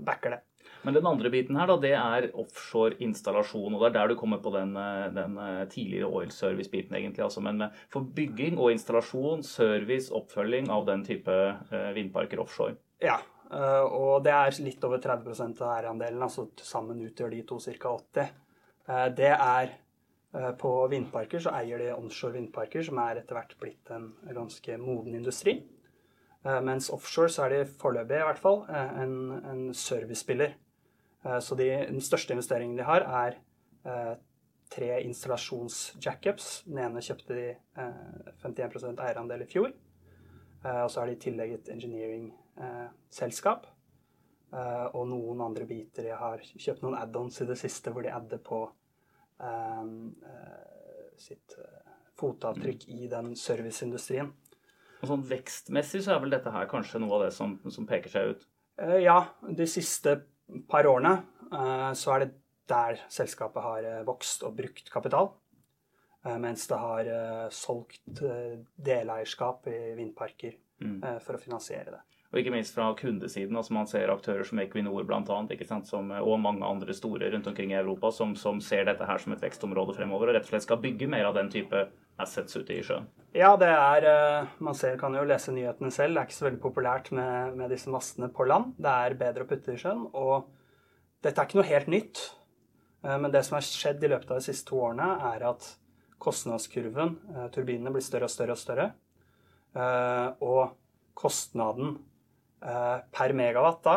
backer 0.02 0.36
det. 0.36 0.42
Men 0.88 0.96
den 0.96 1.08
andre 1.10 1.28
biten 1.28 1.58
her, 1.60 1.68
da, 1.68 1.76
det 1.84 1.92
er 2.00 2.30
offshore 2.32 2.96
installasjon. 3.04 3.76
Og 3.76 3.82
det 3.84 3.90
er 3.90 3.96
der 3.98 4.14
du 4.14 4.16
kommer 4.16 4.40
på 4.40 4.54
den, 4.56 4.72
den 5.12 5.36
tidligere 5.68 6.08
oil 6.08 6.32
service-biten, 6.32 6.96
egentlig. 6.96 7.26
Altså, 7.26 7.44
men 7.44 7.68
for 7.92 8.08
bygging 8.16 8.56
og 8.56 8.72
installasjon, 8.72 9.44
service, 9.44 10.08
oppfølging 10.16 10.72
av 10.72 10.88
den 10.88 11.04
type 11.04 11.34
vindparker 11.92 12.40
offshore. 12.40 12.78
Ja, 13.04 13.18
Eh, 13.48 13.84
og 13.96 14.24
det 14.26 14.34
er 14.34 14.56
litt 14.60 14.82
over 14.84 15.00
30% 15.00 15.62
av 15.64 15.72
eierandelen, 15.78 16.22
altså 16.24 16.48
sammen 16.60 17.00
utgjør 17.06 17.32
de 17.32 17.42
to 17.48 17.56
ca. 17.64 17.94
80 17.94 18.20
eh, 18.24 19.06
Det 19.16 19.30
er 19.32 19.72
eh, 19.72 20.52
på 20.60 20.72
vindparker 20.92 21.40
så 21.40 21.54
eier 21.56 21.80
de 21.80 21.94
onshore 21.94 22.36
vindparker, 22.36 22.84
som 22.84 23.00
er 23.04 23.22
etter 23.22 23.38
hvert 23.38 23.56
blitt 23.60 23.92
en 23.94 24.10
ganske 24.36 24.78
moden 24.82 25.16
industri. 25.18 25.60
Mens 26.64 26.86
offshore 26.94 27.28
så 27.34 27.42
er 27.44 27.50
de 27.50 27.64
foreløpig 27.80 28.14
i 28.14 28.24
hvert 28.24 28.38
fall 28.40 28.60
en, 28.70 29.14
en 29.50 29.62
servicespiller. 29.74 30.52
Så 31.44 31.56
de, 31.58 31.66
den 31.90 32.00
største 32.04 32.32
investeringen 32.32 32.78
de 32.78 32.86
har, 32.86 33.04
er 33.04 34.18
tre 34.72 34.88
installasjons-jackups. 35.02 36.46
Den 36.68 36.80
ene 36.86 37.02
kjøpte 37.04 37.36
de 37.36 37.46
51% 38.44 39.02
eierandel 39.04 39.44
i 39.44 39.48
fjor. 39.50 39.74
Og 40.64 40.88
så 40.88 41.02
har 41.02 41.10
de 41.10 41.16
i 41.16 41.20
tillegg 41.22 41.56
et 41.56 41.72
engineering 41.74 42.30
Eh, 42.58 42.86
selskap. 43.10 43.66
Eh, 44.52 44.86
og 44.96 45.06
noen 45.10 45.42
andre 45.44 45.66
biter. 45.68 46.08
Jeg 46.10 46.18
har 46.18 46.42
kjøpt 46.42 46.82
noen 46.82 46.98
add-ons 46.98 47.42
i 47.42 47.46
det 47.48 47.58
siste 47.60 47.92
hvor 47.94 48.02
de 48.02 48.12
adder 48.14 48.40
på 48.42 48.64
eh, 49.44 49.90
sitt 51.18 51.58
fotavtrykk 52.18 52.88
i 52.96 53.10
den 53.10 53.34
serviceindustrien. 53.38 54.32
Og 54.98 55.10
sånn 55.12 55.26
Vekstmessig 55.28 56.02
så 56.02 56.16
er 56.16 56.24
vel 56.24 56.34
dette 56.34 56.50
her 56.50 56.66
kanskje 56.70 56.98
noe 57.02 57.14
av 57.18 57.28
det 57.28 57.34
som, 57.36 57.54
som 57.70 57.86
peker 57.86 58.10
seg 58.10 58.32
ut? 58.32 58.48
Ja, 59.02 59.20
de 59.42 59.66
siste 59.70 60.16
par 60.70 60.88
årene 60.88 61.16
så 61.96 62.14
er 62.14 62.24
det 62.24 62.32
der 62.68 62.98
selskapet 63.08 63.64
har 63.64 63.86
vokst 64.04 64.42
og 64.44 64.56
brukt 64.58 64.90
kapital. 64.92 65.30
Mens 66.42 66.66
det 66.68 66.76
har 66.76 67.08
solgt 67.54 68.20
deleierskap 68.76 69.64
i 69.72 69.78
vindparker 69.96 70.58
mm. 70.84 70.98
for 71.24 71.38
å 71.38 71.40
finansiere 71.40 71.94
det. 71.94 72.02
Og 72.28 72.42
ikke 72.42 72.52
minst 72.52 72.76
fra 72.76 72.90
kundesiden. 72.96 73.56
altså 73.56 73.72
Man 73.72 73.88
ser 73.88 74.10
aktører 74.12 74.44
som 74.44 74.60
Equinor 74.60 75.06
blant 75.08 75.30
annet, 75.32 75.54
ikke 75.56 75.68
sant, 75.68 75.88
som, 75.88 76.10
og 76.12 76.40
mange 76.42 76.66
andre 76.66 76.92
store 76.96 77.30
rundt 77.32 77.48
omkring 77.48 77.72
i 77.72 77.78
Europa 77.78 78.10
som, 78.12 78.34
som, 78.36 78.60
ser 78.60 78.84
dette 78.84 79.06
her 79.08 79.22
som 79.22 79.32
et 79.32 79.44
vekstområde 79.44 79.96
fremover 79.96 80.28
og 80.28 80.36
rett 80.36 80.44
og 80.44 80.52
slett 80.52 80.66
skal 80.66 80.82
bygge 80.82 81.08
mer 81.08 81.30
av 81.30 81.38
den 81.38 81.48
type 81.52 81.86
assets 82.22 82.56
ute 82.58 82.74
i 82.74 82.82
sjøen. 82.84 83.06
Ja, 83.36 83.52
det 83.60 83.68
er 83.68 84.06
eh, 84.08 84.52
Man 84.64 84.76
ser, 84.76 84.96
kan 85.00 85.14
jo 85.14 85.26
lese 85.28 85.52
nyhetene 85.54 85.90
selv. 85.94 86.14
Det 86.14 86.22
er 86.22 86.28
ikke 86.28 86.38
så 86.38 86.46
veldig 86.48 86.62
populært 86.62 87.10
med, 87.14 87.56
med 87.58 87.72
disse 87.72 87.92
mastene 87.92 88.30
på 88.34 88.46
land. 88.48 88.72
Det 88.80 88.94
er 88.94 89.18
bedre 89.20 89.44
å 89.44 89.50
putte 89.50 89.74
i 89.74 89.80
sjøen. 89.80 90.06
Og 90.16 90.48
dette 91.24 91.36
er 91.36 91.48
ikke 91.48 91.60
noe 91.60 91.68
helt 91.68 91.92
nytt. 91.92 92.22
Eh, 93.04 93.18
men 93.20 93.30
det 93.34 93.44
som 93.46 93.58
har 93.58 93.66
skjedd 93.66 94.04
i 94.04 94.12
løpet 94.14 94.32
av 94.32 94.40
de 94.40 94.48
siste 94.48 94.70
to 94.70 94.80
årene, 94.88 95.10
er 95.34 95.46
at 95.50 95.68
kostnadskurven, 96.18 97.14
eh, 97.34 97.46
turbinene, 97.54 97.92
blir 97.94 98.04
større 98.04 98.30
og 98.30 98.34
større 98.34 98.56
og 98.56 98.62
større. 98.64 98.90
Og 99.78 100.72
kostnaden 101.14 101.90
per 102.58 103.34
megawatt 103.36 103.82
da 103.84 103.96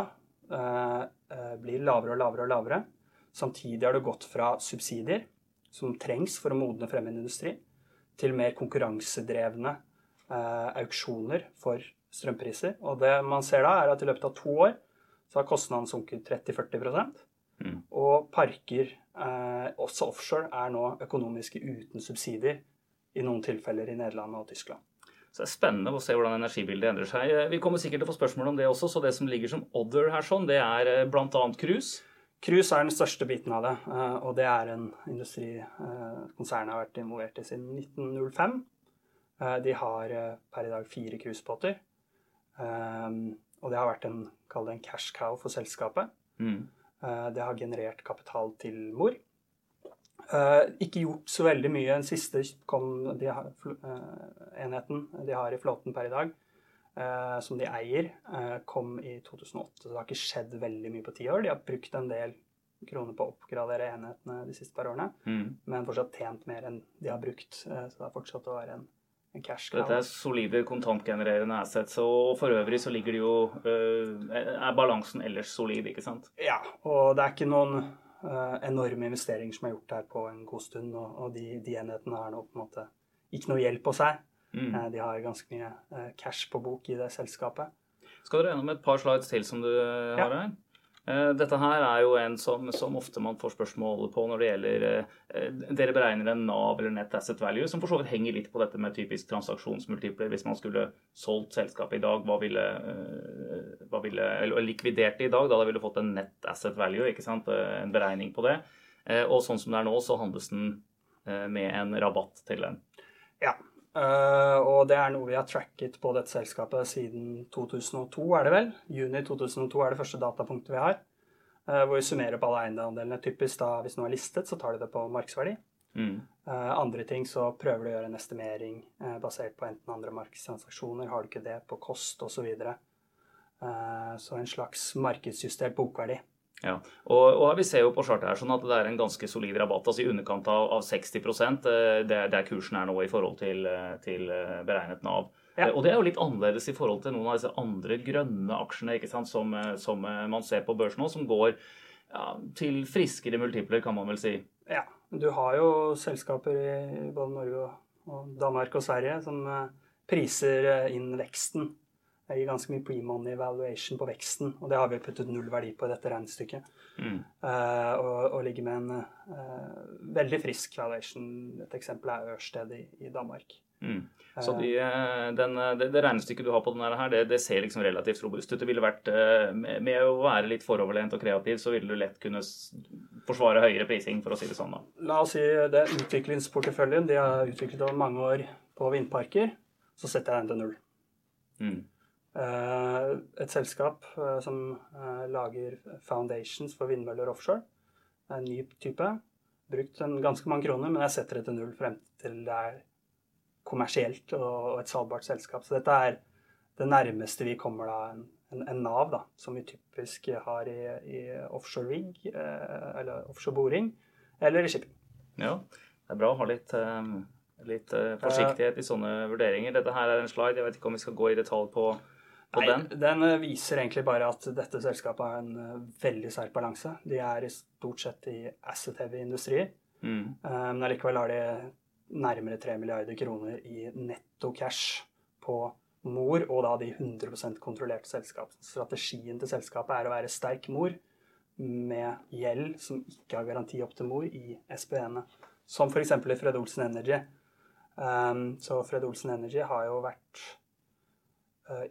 blir 1.63 1.81
lavere 1.87 2.13
og 2.13 2.19
lavere 2.19 2.43
og 2.43 2.51
lavere. 2.51 2.79
Samtidig 3.33 3.87
har 3.87 3.95
det 3.95 4.03
gått 4.05 4.27
fra 4.27 4.51
subsidier, 4.61 5.23
som 5.71 5.95
trengs 5.97 6.35
for 6.43 6.53
å 6.53 6.59
modne 6.59 6.89
frem 6.91 7.07
en 7.07 7.21
industri, 7.23 7.55
til 8.21 8.35
mer 8.37 8.53
konkurransedrevne 8.57 9.75
auksjoner 10.31 11.49
for 11.59 11.81
strømpriser. 12.13 12.77
Og 12.87 13.01
det 13.01 13.17
man 13.27 13.43
ser 13.43 13.65
da, 13.65 13.73
er 13.81 13.91
at 13.91 14.03
i 14.03 14.07
løpet 14.07 14.29
av 14.29 14.35
to 14.37 14.53
år 14.67 14.77
så 15.31 15.41
har 15.41 15.47
kostnaden 15.47 15.87
sunket 15.87 16.27
30-40 16.27 17.09
mm. 17.63 17.77
Og 17.91 18.29
parker, 18.31 18.93
også 19.79 20.07
offshore, 20.11 20.47
er 20.51 20.71
nå 20.71 20.85
økonomiske 21.03 21.59
uten 21.63 22.03
subsidier 22.03 22.61
i 23.15 23.23
noen 23.25 23.43
tilfeller 23.43 23.91
i 23.91 23.97
Nederland 23.99 24.35
og 24.39 24.47
Tyskland. 24.51 24.83
Så 25.31 25.43
det 25.43 25.47
er 25.47 25.53
spennende 25.53 25.93
å 25.95 26.03
se 26.03 26.15
hvordan 26.15 26.35
energibildet 26.41 26.89
endrer 26.89 27.07
seg. 27.07 27.31
Vi 27.53 27.59
kommer 27.63 27.79
sikkert 27.79 28.01
til 28.01 28.09
å 28.09 28.11
få 28.11 28.17
spørsmål 28.17 28.51
om 28.51 28.57
det 28.59 28.67
også, 28.67 28.89
så 28.91 29.01
det 29.03 29.13
som 29.15 29.29
ligger 29.31 29.53
som 29.53 29.63
other 29.77 30.09
her, 30.11 30.25
sånn, 30.27 30.47
det 30.49 30.57
er 30.59 30.89
eh, 30.91 31.05
bl.a. 31.07 31.43
cruise. 31.59 32.03
Cruise 32.41 32.73
er 32.73 32.87
den 32.87 32.93
største 32.93 33.27
biten 33.29 33.53
av 33.53 33.65
det, 33.65 33.75
eh, 33.93 34.17
og 34.25 34.35
det 34.39 34.47
er 34.49 34.73
en 34.73 34.87
industri 35.11 35.53
eh, 35.61 36.19
konsernet 36.37 36.73
har 36.73 36.83
vært 36.87 37.01
involvert 37.03 37.41
i 37.41 37.45
siden 37.47 37.71
1905. 37.77 38.61
De 39.65 39.73
har 39.73 40.11
per 40.53 40.67
i 40.67 40.69
dag 40.69 40.83
fire 40.85 41.17
cruisebåter. 41.17 41.79
Og 42.61 43.71
det 43.73 43.79
har 43.79 43.87
vært 43.87 44.03
en, 44.05 44.19
en 44.53 44.81
cash 44.85 45.15
cow 45.15 45.33
for 45.41 45.49
selskapet. 45.49 46.11
Mm. 46.37 46.67
Det 47.33 47.41
har 47.41 47.57
generert 47.57 48.03
kapital 48.05 48.53
til 48.61 48.75
mor. 48.93 49.15
Ikke 50.77 51.01
gjort 51.01 51.33
så 51.33 51.47
veldig 51.47 51.71
mye. 51.73 51.87
Den 51.89 52.05
siste 52.05 52.43
kom, 52.69 53.09
de 53.17 53.31
har, 53.33 53.49
enheten 54.61 55.07
de 55.25 55.33
har 55.33 55.57
i 55.57 55.61
flåten 55.65 55.97
per 55.97 56.11
i 56.11 56.13
dag, 56.13 56.37
som 57.41 57.55
de 57.55 57.63
eier, 57.63 58.09
kom 58.67 58.97
i 58.99 59.13
2008. 59.23 59.69
Så 59.79 59.89
det 59.89 59.95
har 59.95 60.03
ikke 60.03 60.17
skjedd 60.19 60.55
veldig 60.59 60.89
mye 60.91 61.05
på 61.05 61.13
ti 61.15 61.29
år. 61.31 61.45
De 61.45 61.51
har 61.53 61.61
brukt 61.63 61.93
en 61.95 62.09
del 62.11 62.33
kroner 62.89 63.15
på 63.15 63.23
å 63.23 63.31
oppgradere 63.31 63.87
enhetene 63.93 64.41
de 64.49 64.55
siste 64.57 64.75
par 64.75 64.89
årene, 64.91 65.05
mm. 65.23 65.45
men 65.71 65.87
fortsatt 65.87 66.17
tjent 66.19 66.43
mer 66.49 66.67
enn 66.67 66.81
de 66.99 67.11
har 67.13 67.21
brukt. 67.21 67.61
så 67.63 67.87
det 67.87 68.03
har 68.03 68.11
fortsatt 68.11 68.49
å 68.51 68.57
være 68.57 68.75
en. 68.75 68.83
Dette 69.31 69.95
er 69.95 70.03
solide 70.03 70.65
kontantgenererende 70.67 71.61
assets, 71.63 71.95
og 72.03 72.33
for 72.41 72.51
øvrig 72.51 72.81
så 72.83 72.91
ligger 72.91 73.15
det 73.15 73.21
jo 73.21 73.35
Er 74.35 74.75
balansen 74.75 75.23
ellers 75.23 75.53
solid, 75.55 75.87
ikke 75.87 76.03
sant? 76.03 76.27
Ja, 76.35 76.57
og 76.83 77.15
det 77.15 77.23
er 77.23 77.37
ikke 77.37 77.47
noen 77.47 77.93
Eh, 78.23 78.69
enorme 78.69 79.07
investeringer 79.09 79.55
som 79.55 79.65
er 79.65 79.71
gjort 79.73 79.93
her 79.95 80.03
på 80.09 80.27
en 80.29 80.43
god 80.45 80.61
stund. 80.61 80.93
Og, 80.95 81.15
og 81.23 81.31
de, 81.33 81.45
de, 81.65 81.77
enhetene 81.81 82.19
har 82.21 82.33
nå 82.33 82.43
på 82.45 82.57
en 82.57 82.63
måte 82.65 82.85
ikke 83.33 83.53
noe 83.53 83.63
hjelp 83.63 83.83
på 83.87 83.93
seg. 83.97 84.19
Mm. 84.53 84.73
Eh, 84.75 84.89
de 84.95 85.03
har 85.03 85.23
ganske 85.23 85.47
mye 85.53 85.69
eh, 85.69 86.09
cash 86.19 86.49
på 86.51 86.61
bok 86.63 86.89
i 86.89 86.97
det 86.99 87.11
selskapet. 87.13 87.71
Skal 88.25 88.41
dere 88.41 88.53
gjennom 88.53 88.73
et 88.73 88.83
par 88.83 88.99
slides 89.01 89.31
til 89.31 89.45
som 89.47 89.63
du 89.63 89.71
har 89.71 90.27
ja. 90.27 90.41
her? 90.43 90.51
Eh, 91.09 91.31
dette 91.33 91.57
her 91.57 91.81
er 91.81 92.03
jo 92.03 92.11
en 92.19 92.35
som, 92.37 92.67
som, 92.75 92.93
ofte 92.99 93.21
man 93.23 93.37
får 93.41 93.55
spørsmål 93.55 94.11
på 94.13 94.25
når 94.29 94.41
det 94.41 94.49
gjelder 94.49 94.83
eh, 94.85 95.55
Dere 95.73 95.95
beregner 95.95 96.29
en 96.29 96.43
NAV 96.45 96.83
eller 96.83 96.93
Net 96.93 97.15
Asset 97.17 97.41
Value, 97.41 97.65
som 97.69 97.81
for 97.81 97.89
så 97.89 97.97
vidt 98.01 98.11
henger 98.11 98.35
litt 98.35 98.51
på 98.53 98.61
dette 98.61 98.77
med 98.81 98.93
typisk 98.93 99.31
transaksjonsmultipler. 99.31 100.29
Hvis 100.29 100.45
man 100.45 100.59
skulle 100.59 100.91
solgt 101.17 101.57
selskapet 101.57 101.97
i 101.97 102.03
dag, 102.03 102.21
hva 102.27 102.37
ville, 102.43 102.67
eh, 102.93 103.87
hva 103.89 104.03
ville 104.05 104.29
Eller 104.43 104.67
likvidert 104.67 105.17
det 105.17 105.31
i 105.31 105.33
dag, 105.33 105.49
da 105.49 105.63
ville 105.63 105.79
du 105.79 105.83
fått 105.83 105.97
en 106.03 106.13
Net 106.19 106.51
Asset 106.51 106.77
Value, 106.77 107.09
ikke 107.09 107.25
sant? 107.25 107.49
en 107.49 107.91
beregning 107.91 108.29
på 108.35 108.45
det. 108.45 108.59
Og 109.33 109.39
sånn 109.41 109.57
som 109.57 109.73
det 109.73 109.79
er 109.79 109.85
nå, 109.87 109.95
så 110.05 110.13
handles 110.19 110.51
den 110.51 110.83
med 111.25 111.73
en 111.73 111.95
rabatt 111.99 112.43
til 112.45 112.61
den. 112.61 112.77
Ja, 113.41 113.55
og 113.91 114.85
det 114.87 114.95
er 114.95 115.09
noe 115.11 115.27
vi 115.27 115.35
har 115.35 115.43
tracket 115.43 115.97
på 115.99 116.13
dette 116.15 116.31
selskapet 116.31 116.87
siden 116.87 117.45
2002, 117.51 118.27
er 118.37 118.47
det 118.47 118.53
vel? 118.53 118.69
Juni 118.99 119.21
2002 119.27 119.81
er 119.83 119.91
det 119.91 119.99
første 119.99 120.19
datapunktet 120.21 120.71
vi 120.75 120.79
har. 120.79 121.01
Uh, 121.69 121.83
hvor 121.85 121.95
vi 121.99 122.01
summerer 122.05 122.39
på 122.41 122.47
alle 122.49 122.65
eiendelene. 122.65 123.19
Typisk 123.21 123.59
da, 123.61 123.73
hvis 123.85 123.97
noe 123.99 124.07
er 124.09 124.15
listet, 124.15 124.49
så 124.49 124.57
tar 124.59 124.75
de 124.75 124.81
det 124.81 124.89
på 124.93 125.03
markedsverdi. 125.13 125.53
Mm. 125.99 126.15
Uh, 126.47 126.71
andre 126.73 127.05
ting 127.07 127.27
så 127.29 127.51
prøver 127.59 127.83
du 127.83 127.89
å 127.91 127.93
gjøre 127.95 128.09
en 128.09 128.17
estimering 128.17 128.79
basert 129.21 129.57
på 129.59 129.67
enten 129.67 129.93
andre 129.93 130.13
markedstransaksjoner, 130.15 131.11
har 131.11 131.21
du 131.21 131.29
ikke 131.29 131.43
det, 131.45 131.59
på 131.69 131.77
kost 131.83 132.23
osv. 132.25 132.39
Så, 132.39 132.45
videre. 132.47 132.77
så 134.17 134.37
en 134.39 134.47
slags 134.49 134.95
markedsjustert 134.97 135.75
bokverdi. 135.77 136.17
Ja, 136.61 136.75
og, 137.09 137.23
og, 137.41 137.55
Vi 137.57 137.65
ser 137.65 137.81
jo 137.81 137.93
på 137.95 138.03
chartet 138.05 138.29
her 138.29 138.37
sånn 138.37 138.53
at 138.53 138.65
det 138.69 138.75
er 138.75 138.87
en 138.91 138.99
ganske 138.99 139.27
solid 139.29 139.57
rabatt, 139.57 139.87
altså 139.89 140.03
i 140.03 140.09
underkant 140.11 140.45
av, 140.51 140.67
av 140.77 140.83
60 140.85 141.23
det, 141.65 141.77
det, 142.09 142.19
der 142.33 142.45
kursen 142.45 142.77
er 142.77 142.85
nå 142.85 142.99
i 143.01 143.09
forhold 143.09 143.39
til, 143.39 143.65
eh, 143.65 143.95
til 144.03 144.29
eh, 144.29 144.59
beregnet 144.67 145.01
Nav. 145.05 145.31
Ja. 145.57 145.71
Og 145.71 145.81
Det 145.83 145.91
er 145.91 145.97
jo 145.97 146.05
litt 146.05 146.21
annerledes 146.21 146.69
i 146.69 146.75
forhold 146.77 147.01
til 147.03 147.15
noen 147.15 147.31
av 147.31 147.39
disse 147.39 147.53
andre 147.59 147.97
grønne 148.05 148.61
aksjene 148.61 148.99
ikke 148.99 149.09
sant, 149.09 149.29
som, 149.29 149.51
som 149.81 149.99
man 150.05 150.45
ser 150.45 150.61
på 150.65 150.77
børsen 150.77 151.01
nå, 151.01 151.09
som 151.11 151.25
går 151.27 151.55
ja, 151.57 152.37
til 152.57 152.81
friskere 152.89 153.41
multipler, 153.41 153.81
kan 153.83 153.97
man 153.97 154.07
vel 154.13 154.21
si. 154.21 154.37
Ja, 154.69 154.85
du 155.11 155.27
har 155.35 155.57
jo 155.57 155.67
selskaper 155.99 156.55
i 156.55 157.09
både 157.11 157.35
Norge 157.35 157.67
og 158.07 158.31
Danmark 158.39 158.77
og 158.79 158.85
Sverige 158.85 159.19
som 159.25 159.43
priser 160.09 160.87
inn 160.93 161.11
veksten 161.19 161.67
det 162.31 162.41
gir 162.41 162.49
ganske 162.49 162.71
mye 162.73 162.83
pre-money 162.87 163.37
valuation 163.39 163.99
på 163.99 164.07
veksten, 164.09 164.53
og 164.59 164.69
det 164.71 164.79
har 164.79 164.91
vi 164.91 165.01
puttet 165.03 165.29
null 165.31 165.49
verdi 165.51 165.73
på 165.77 165.87
i 165.87 165.91
dette 165.91 166.11
regnestykket. 166.11 166.69
Mm. 167.01 167.17
Uh, 167.43 167.93
og, 167.97 168.21
og, 168.29 168.39
ligger 168.45 168.67
med 168.67 168.79
en 168.79 169.03
uh, 169.35 169.81
veldig 170.15 170.39
frisk 170.43 170.77
valuation. 170.79 171.27
Et 171.65 171.75
eksempel 171.77 172.13
er 172.13 172.33
Ørsted 172.35 172.73
i, 172.77 172.85
i 173.05 173.11
Danmark. 173.13 173.57
Mm. 173.81 174.03
Så 174.45 174.53
de, 174.55 174.69
den, 175.35 175.57
det, 175.79 175.87
det, 175.91 176.01
regnestykket 176.05 176.45
du 176.45 176.51
har 176.53 176.61
på 176.63 176.71
denne 176.75 176.91
her, 176.95 177.09
det, 177.11 177.23
det, 177.31 177.39
ser 177.43 177.65
liksom 177.65 177.83
relativt 177.83 178.21
robust 178.23 178.53
ut. 178.53 178.59
Det 178.61 178.67
ville 178.69 178.83
vært, 178.83 179.09
med, 179.57 179.81
med 179.83 180.05
å 180.05 180.21
være 180.21 180.47
litt 180.53 180.63
foroverlent 180.63 181.17
og 181.17 181.23
kreativ, 181.23 181.57
så 181.59 181.73
ville 181.73 181.89
du 181.89 181.97
lett 181.99 182.21
kunne 182.21 182.39
forsvare 183.27 183.65
høyere 183.65 183.89
prising, 183.89 184.21
for 184.23 184.35
å 184.35 184.39
si 184.39 184.47
det 184.47 184.55
sånn. 184.55 184.77
da. 184.77 184.83
La 185.09 185.19
oss 185.25 185.33
si 185.35 185.43
det 185.73 185.83
utviklingsporteføljen 185.97 187.09
de 187.09 187.19
har 187.19 187.49
utviklet 187.49 187.83
over 187.83 187.99
mange 188.05 188.29
år 188.29 188.45
på 188.77 188.93
vindparker. 188.93 189.51
Så 189.99 190.09
setter 190.09 190.37
jeg 190.37 190.45
den 190.45 190.53
til 190.53 190.61
null. 190.61 190.77
Mm. 191.61 191.81
Eh, 192.31 193.09
et 193.43 193.51
selskap 193.51 194.05
eh, 194.15 194.37
som 194.39 194.71
eh, 194.71 195.23
lager 195.31 195.75
foundations 196.07 196.73
for 196.77 196.87
vindmøller 196.91 197.27
offshore. 197.27 197.63
En 198.31 198.45
ny 198.47 198.61
type. 198.79 199.07
Brukt 199.71 199.99
en 200.03 200.15
ganske 200.23 200.47
mange 200.49 200.69
kroner, 200.69 200.91
men 200.91 201.03
jeg 201.03 201.17
setter 201.17 201.39
det 201.39 201.49
til 201.49 201.57
null 201.59 201.73
frem 201.75 201.97
til 202.21 202.41
det 202.47 202.55
er 202.55 202.77
kommersielt 203.67 204.31
og 204.35 204.79
et 204.79 204.91
salgbart 204.91 205.27
selskap. 205.27 205.65
Så 205.65 205.75
dette 205.77 205.97
er 206.07 206.15
det 206.79 206.87
nærmeste 206.87 207.45
vi 207.47 207.57
kommer 207.59 207.91
da 207.91 207.97
en, 208.13 208.23
en, 208.55 208.63
en 208.67 208.79
Nav, 208.83 209.11
da, 209.11 209.21
som 209.35 209.55
vi 209.55 209.65
typisk 209.67 210.31
har 210.45 210.71
i, 210.71 210.79
i 211.07 211.21
offshore 211.51 211.91
rig, 211.91 212.23
eller 212.31 213.27
offshore 213.29 213.55
boring, 213.55 213.91
eller 214.41 214.65
i 214.65 214.71
shipping. 214.71 214.91
Ja, 215.39 215.59
det 215.69 216.15
er 216.15 216.19
bra 216.19 216.31
å 216.33 216.39
ha 216.41 216.47
litt, 216.49 216.73
litt 217.69 217.95
forsiktighet 218.23 218.79
i 218.81 218.87
sånne 218.87 219.13
vurderinger. 219.31 219.75
Dette 219.77 219.93
her 219.95 220.15
er 220.15 220.23
en 220.23 220.31
slide, 220.31 220.57
jeg 220.59 220.67
vet 220.67 220.79
ikke 220.79 220.91
om 220.91 220.97
vi 220.97 221.03
skal 221.05 221.19
gå 221.21 221.31
i 221.31 221.39
detalj 221.39 221.69
på 221.75 221.85
Nei, 222.51 222.67
den? 222.67 222.87
den 222.99 223.23
eh, 223.23 223.37
viser 223.39 223.79
egentlig 223.79 224.03
bare 224.07 224.27
at 224.27 224.49
dette 224.55 224.81
selskapet 224.83 225.23
har 225.23 225.37
en 225.39 225.51
uh, 225.55 225.83
veldig 226.01 226.31
sterk 226.33 226.51
balanse. 226.55 226.97
De 227.07 227.19
er 227.23 227.47
i 227.47 227.51
stort 227.53 228.03
sett 228.03 228.27
i 228.27 228.39
asset-heavy 228.73 229.21
industrier. 229.23 229.71
Mm. 230.03 230.25
Uh, 230.43 230.57
men 230.73 230.83
allikevel 230.83 231.19
har 231.21 231.31
de 231.31 231.39
nærmere 232.21 232.59
3 232.59 232.75
milliarder 232.81 233.15
kroner 233.15 233.61
i 233.63 233.87
netto 233.95 234.51
cash 234.57 235.05
på 235.41 235.61
mor, 236.11 236.43
og 236.49 236.65
da 236.65 236.75
de 236.81 236.91
100% 236.91 237.61
kontrollerte 237.63 238.09
selskap. 238.09 238.51
Strategien 238.59 239.39
til 239.39 239.47
selskapet 239.47 239.95
er 239.95 240.09
å 240.09 240.15
være 240.17 240.31
sterk 240.31 240.67
mor 240.73 240.91
med 241.61 242.33
gjeld 242.35 242.79
som 242.81 243.03
ikke 243.05 243.37
har 243.37 243.47
garanti 243.47 243.79
opp 243.85 243.93
til 243.95 244.09
mor 244.09 244.25
i 244.27 244.57
SPN-ene. 244.67 245.23
Som 245.71 245.93
f.eks. 245.93 246.17
i 246.17 246.35
Fred 246.35 246.57
Olsen 246.59 246.89
Energy. 246.89 247.21
Um, 247.95 248.57
så 248.59 248.81
Fred 248.87 249.05
Olsen 249.07 249.31
Energy 249.37 249.61
har 249.63 249.85
jo 249.87 250.01
vært 250.03 250.41
Eh, 250.41 250.60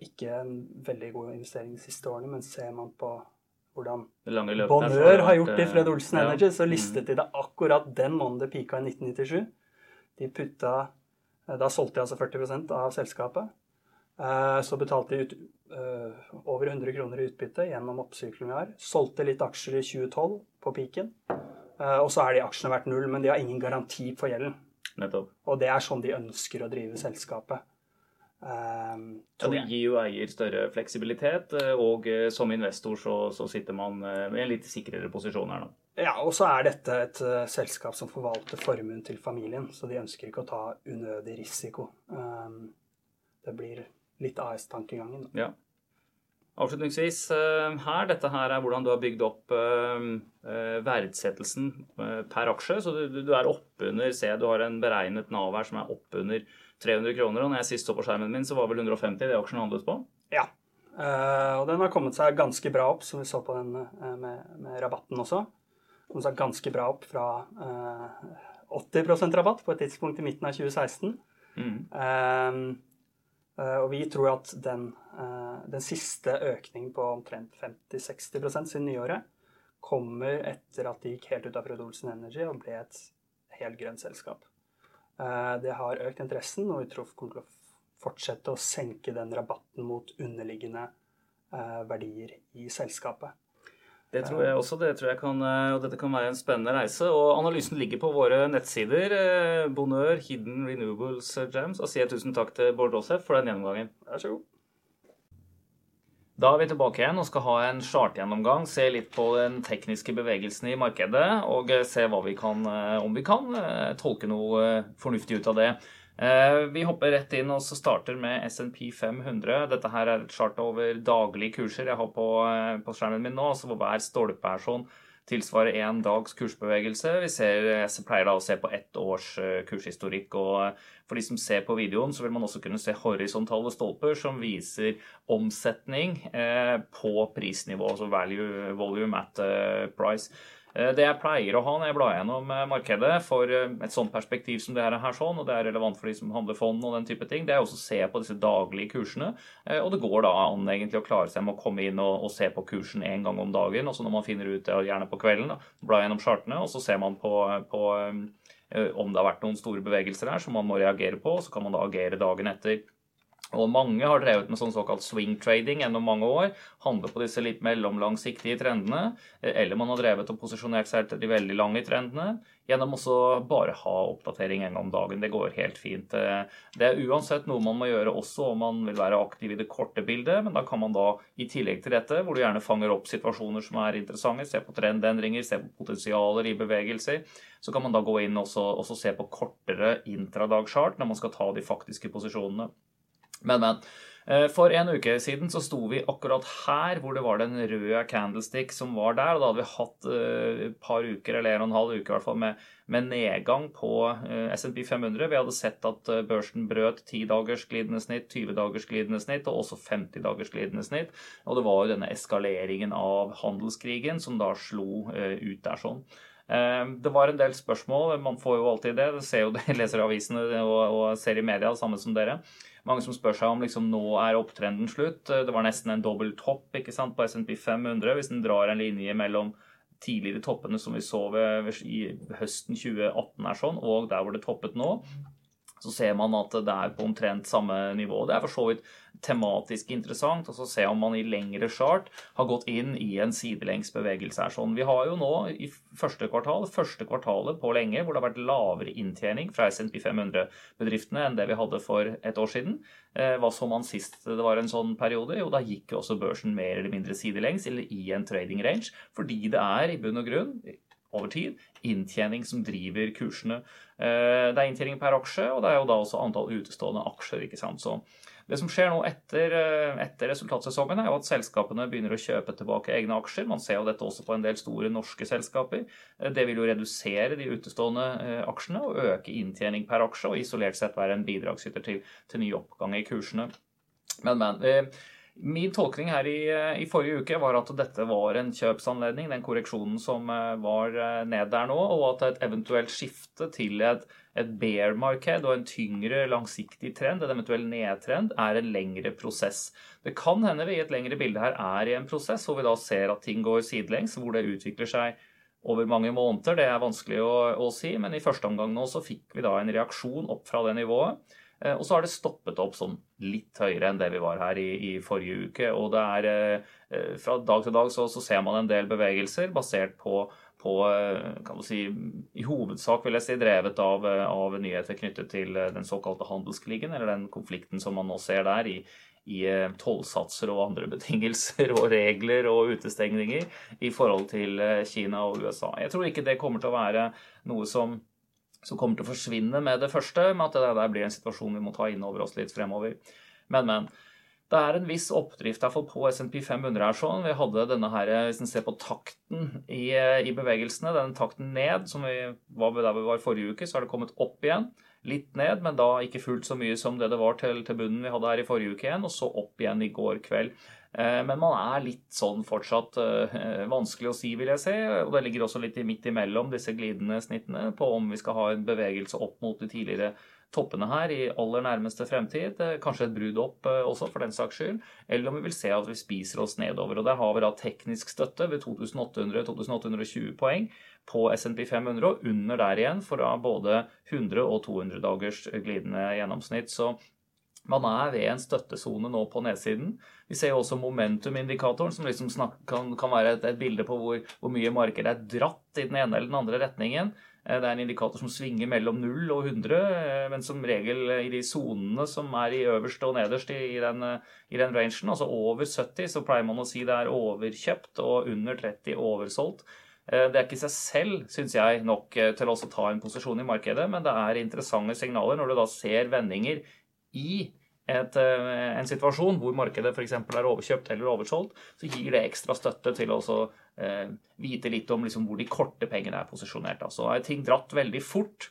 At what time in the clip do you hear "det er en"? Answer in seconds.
344.50-344.86, 397.60-397.84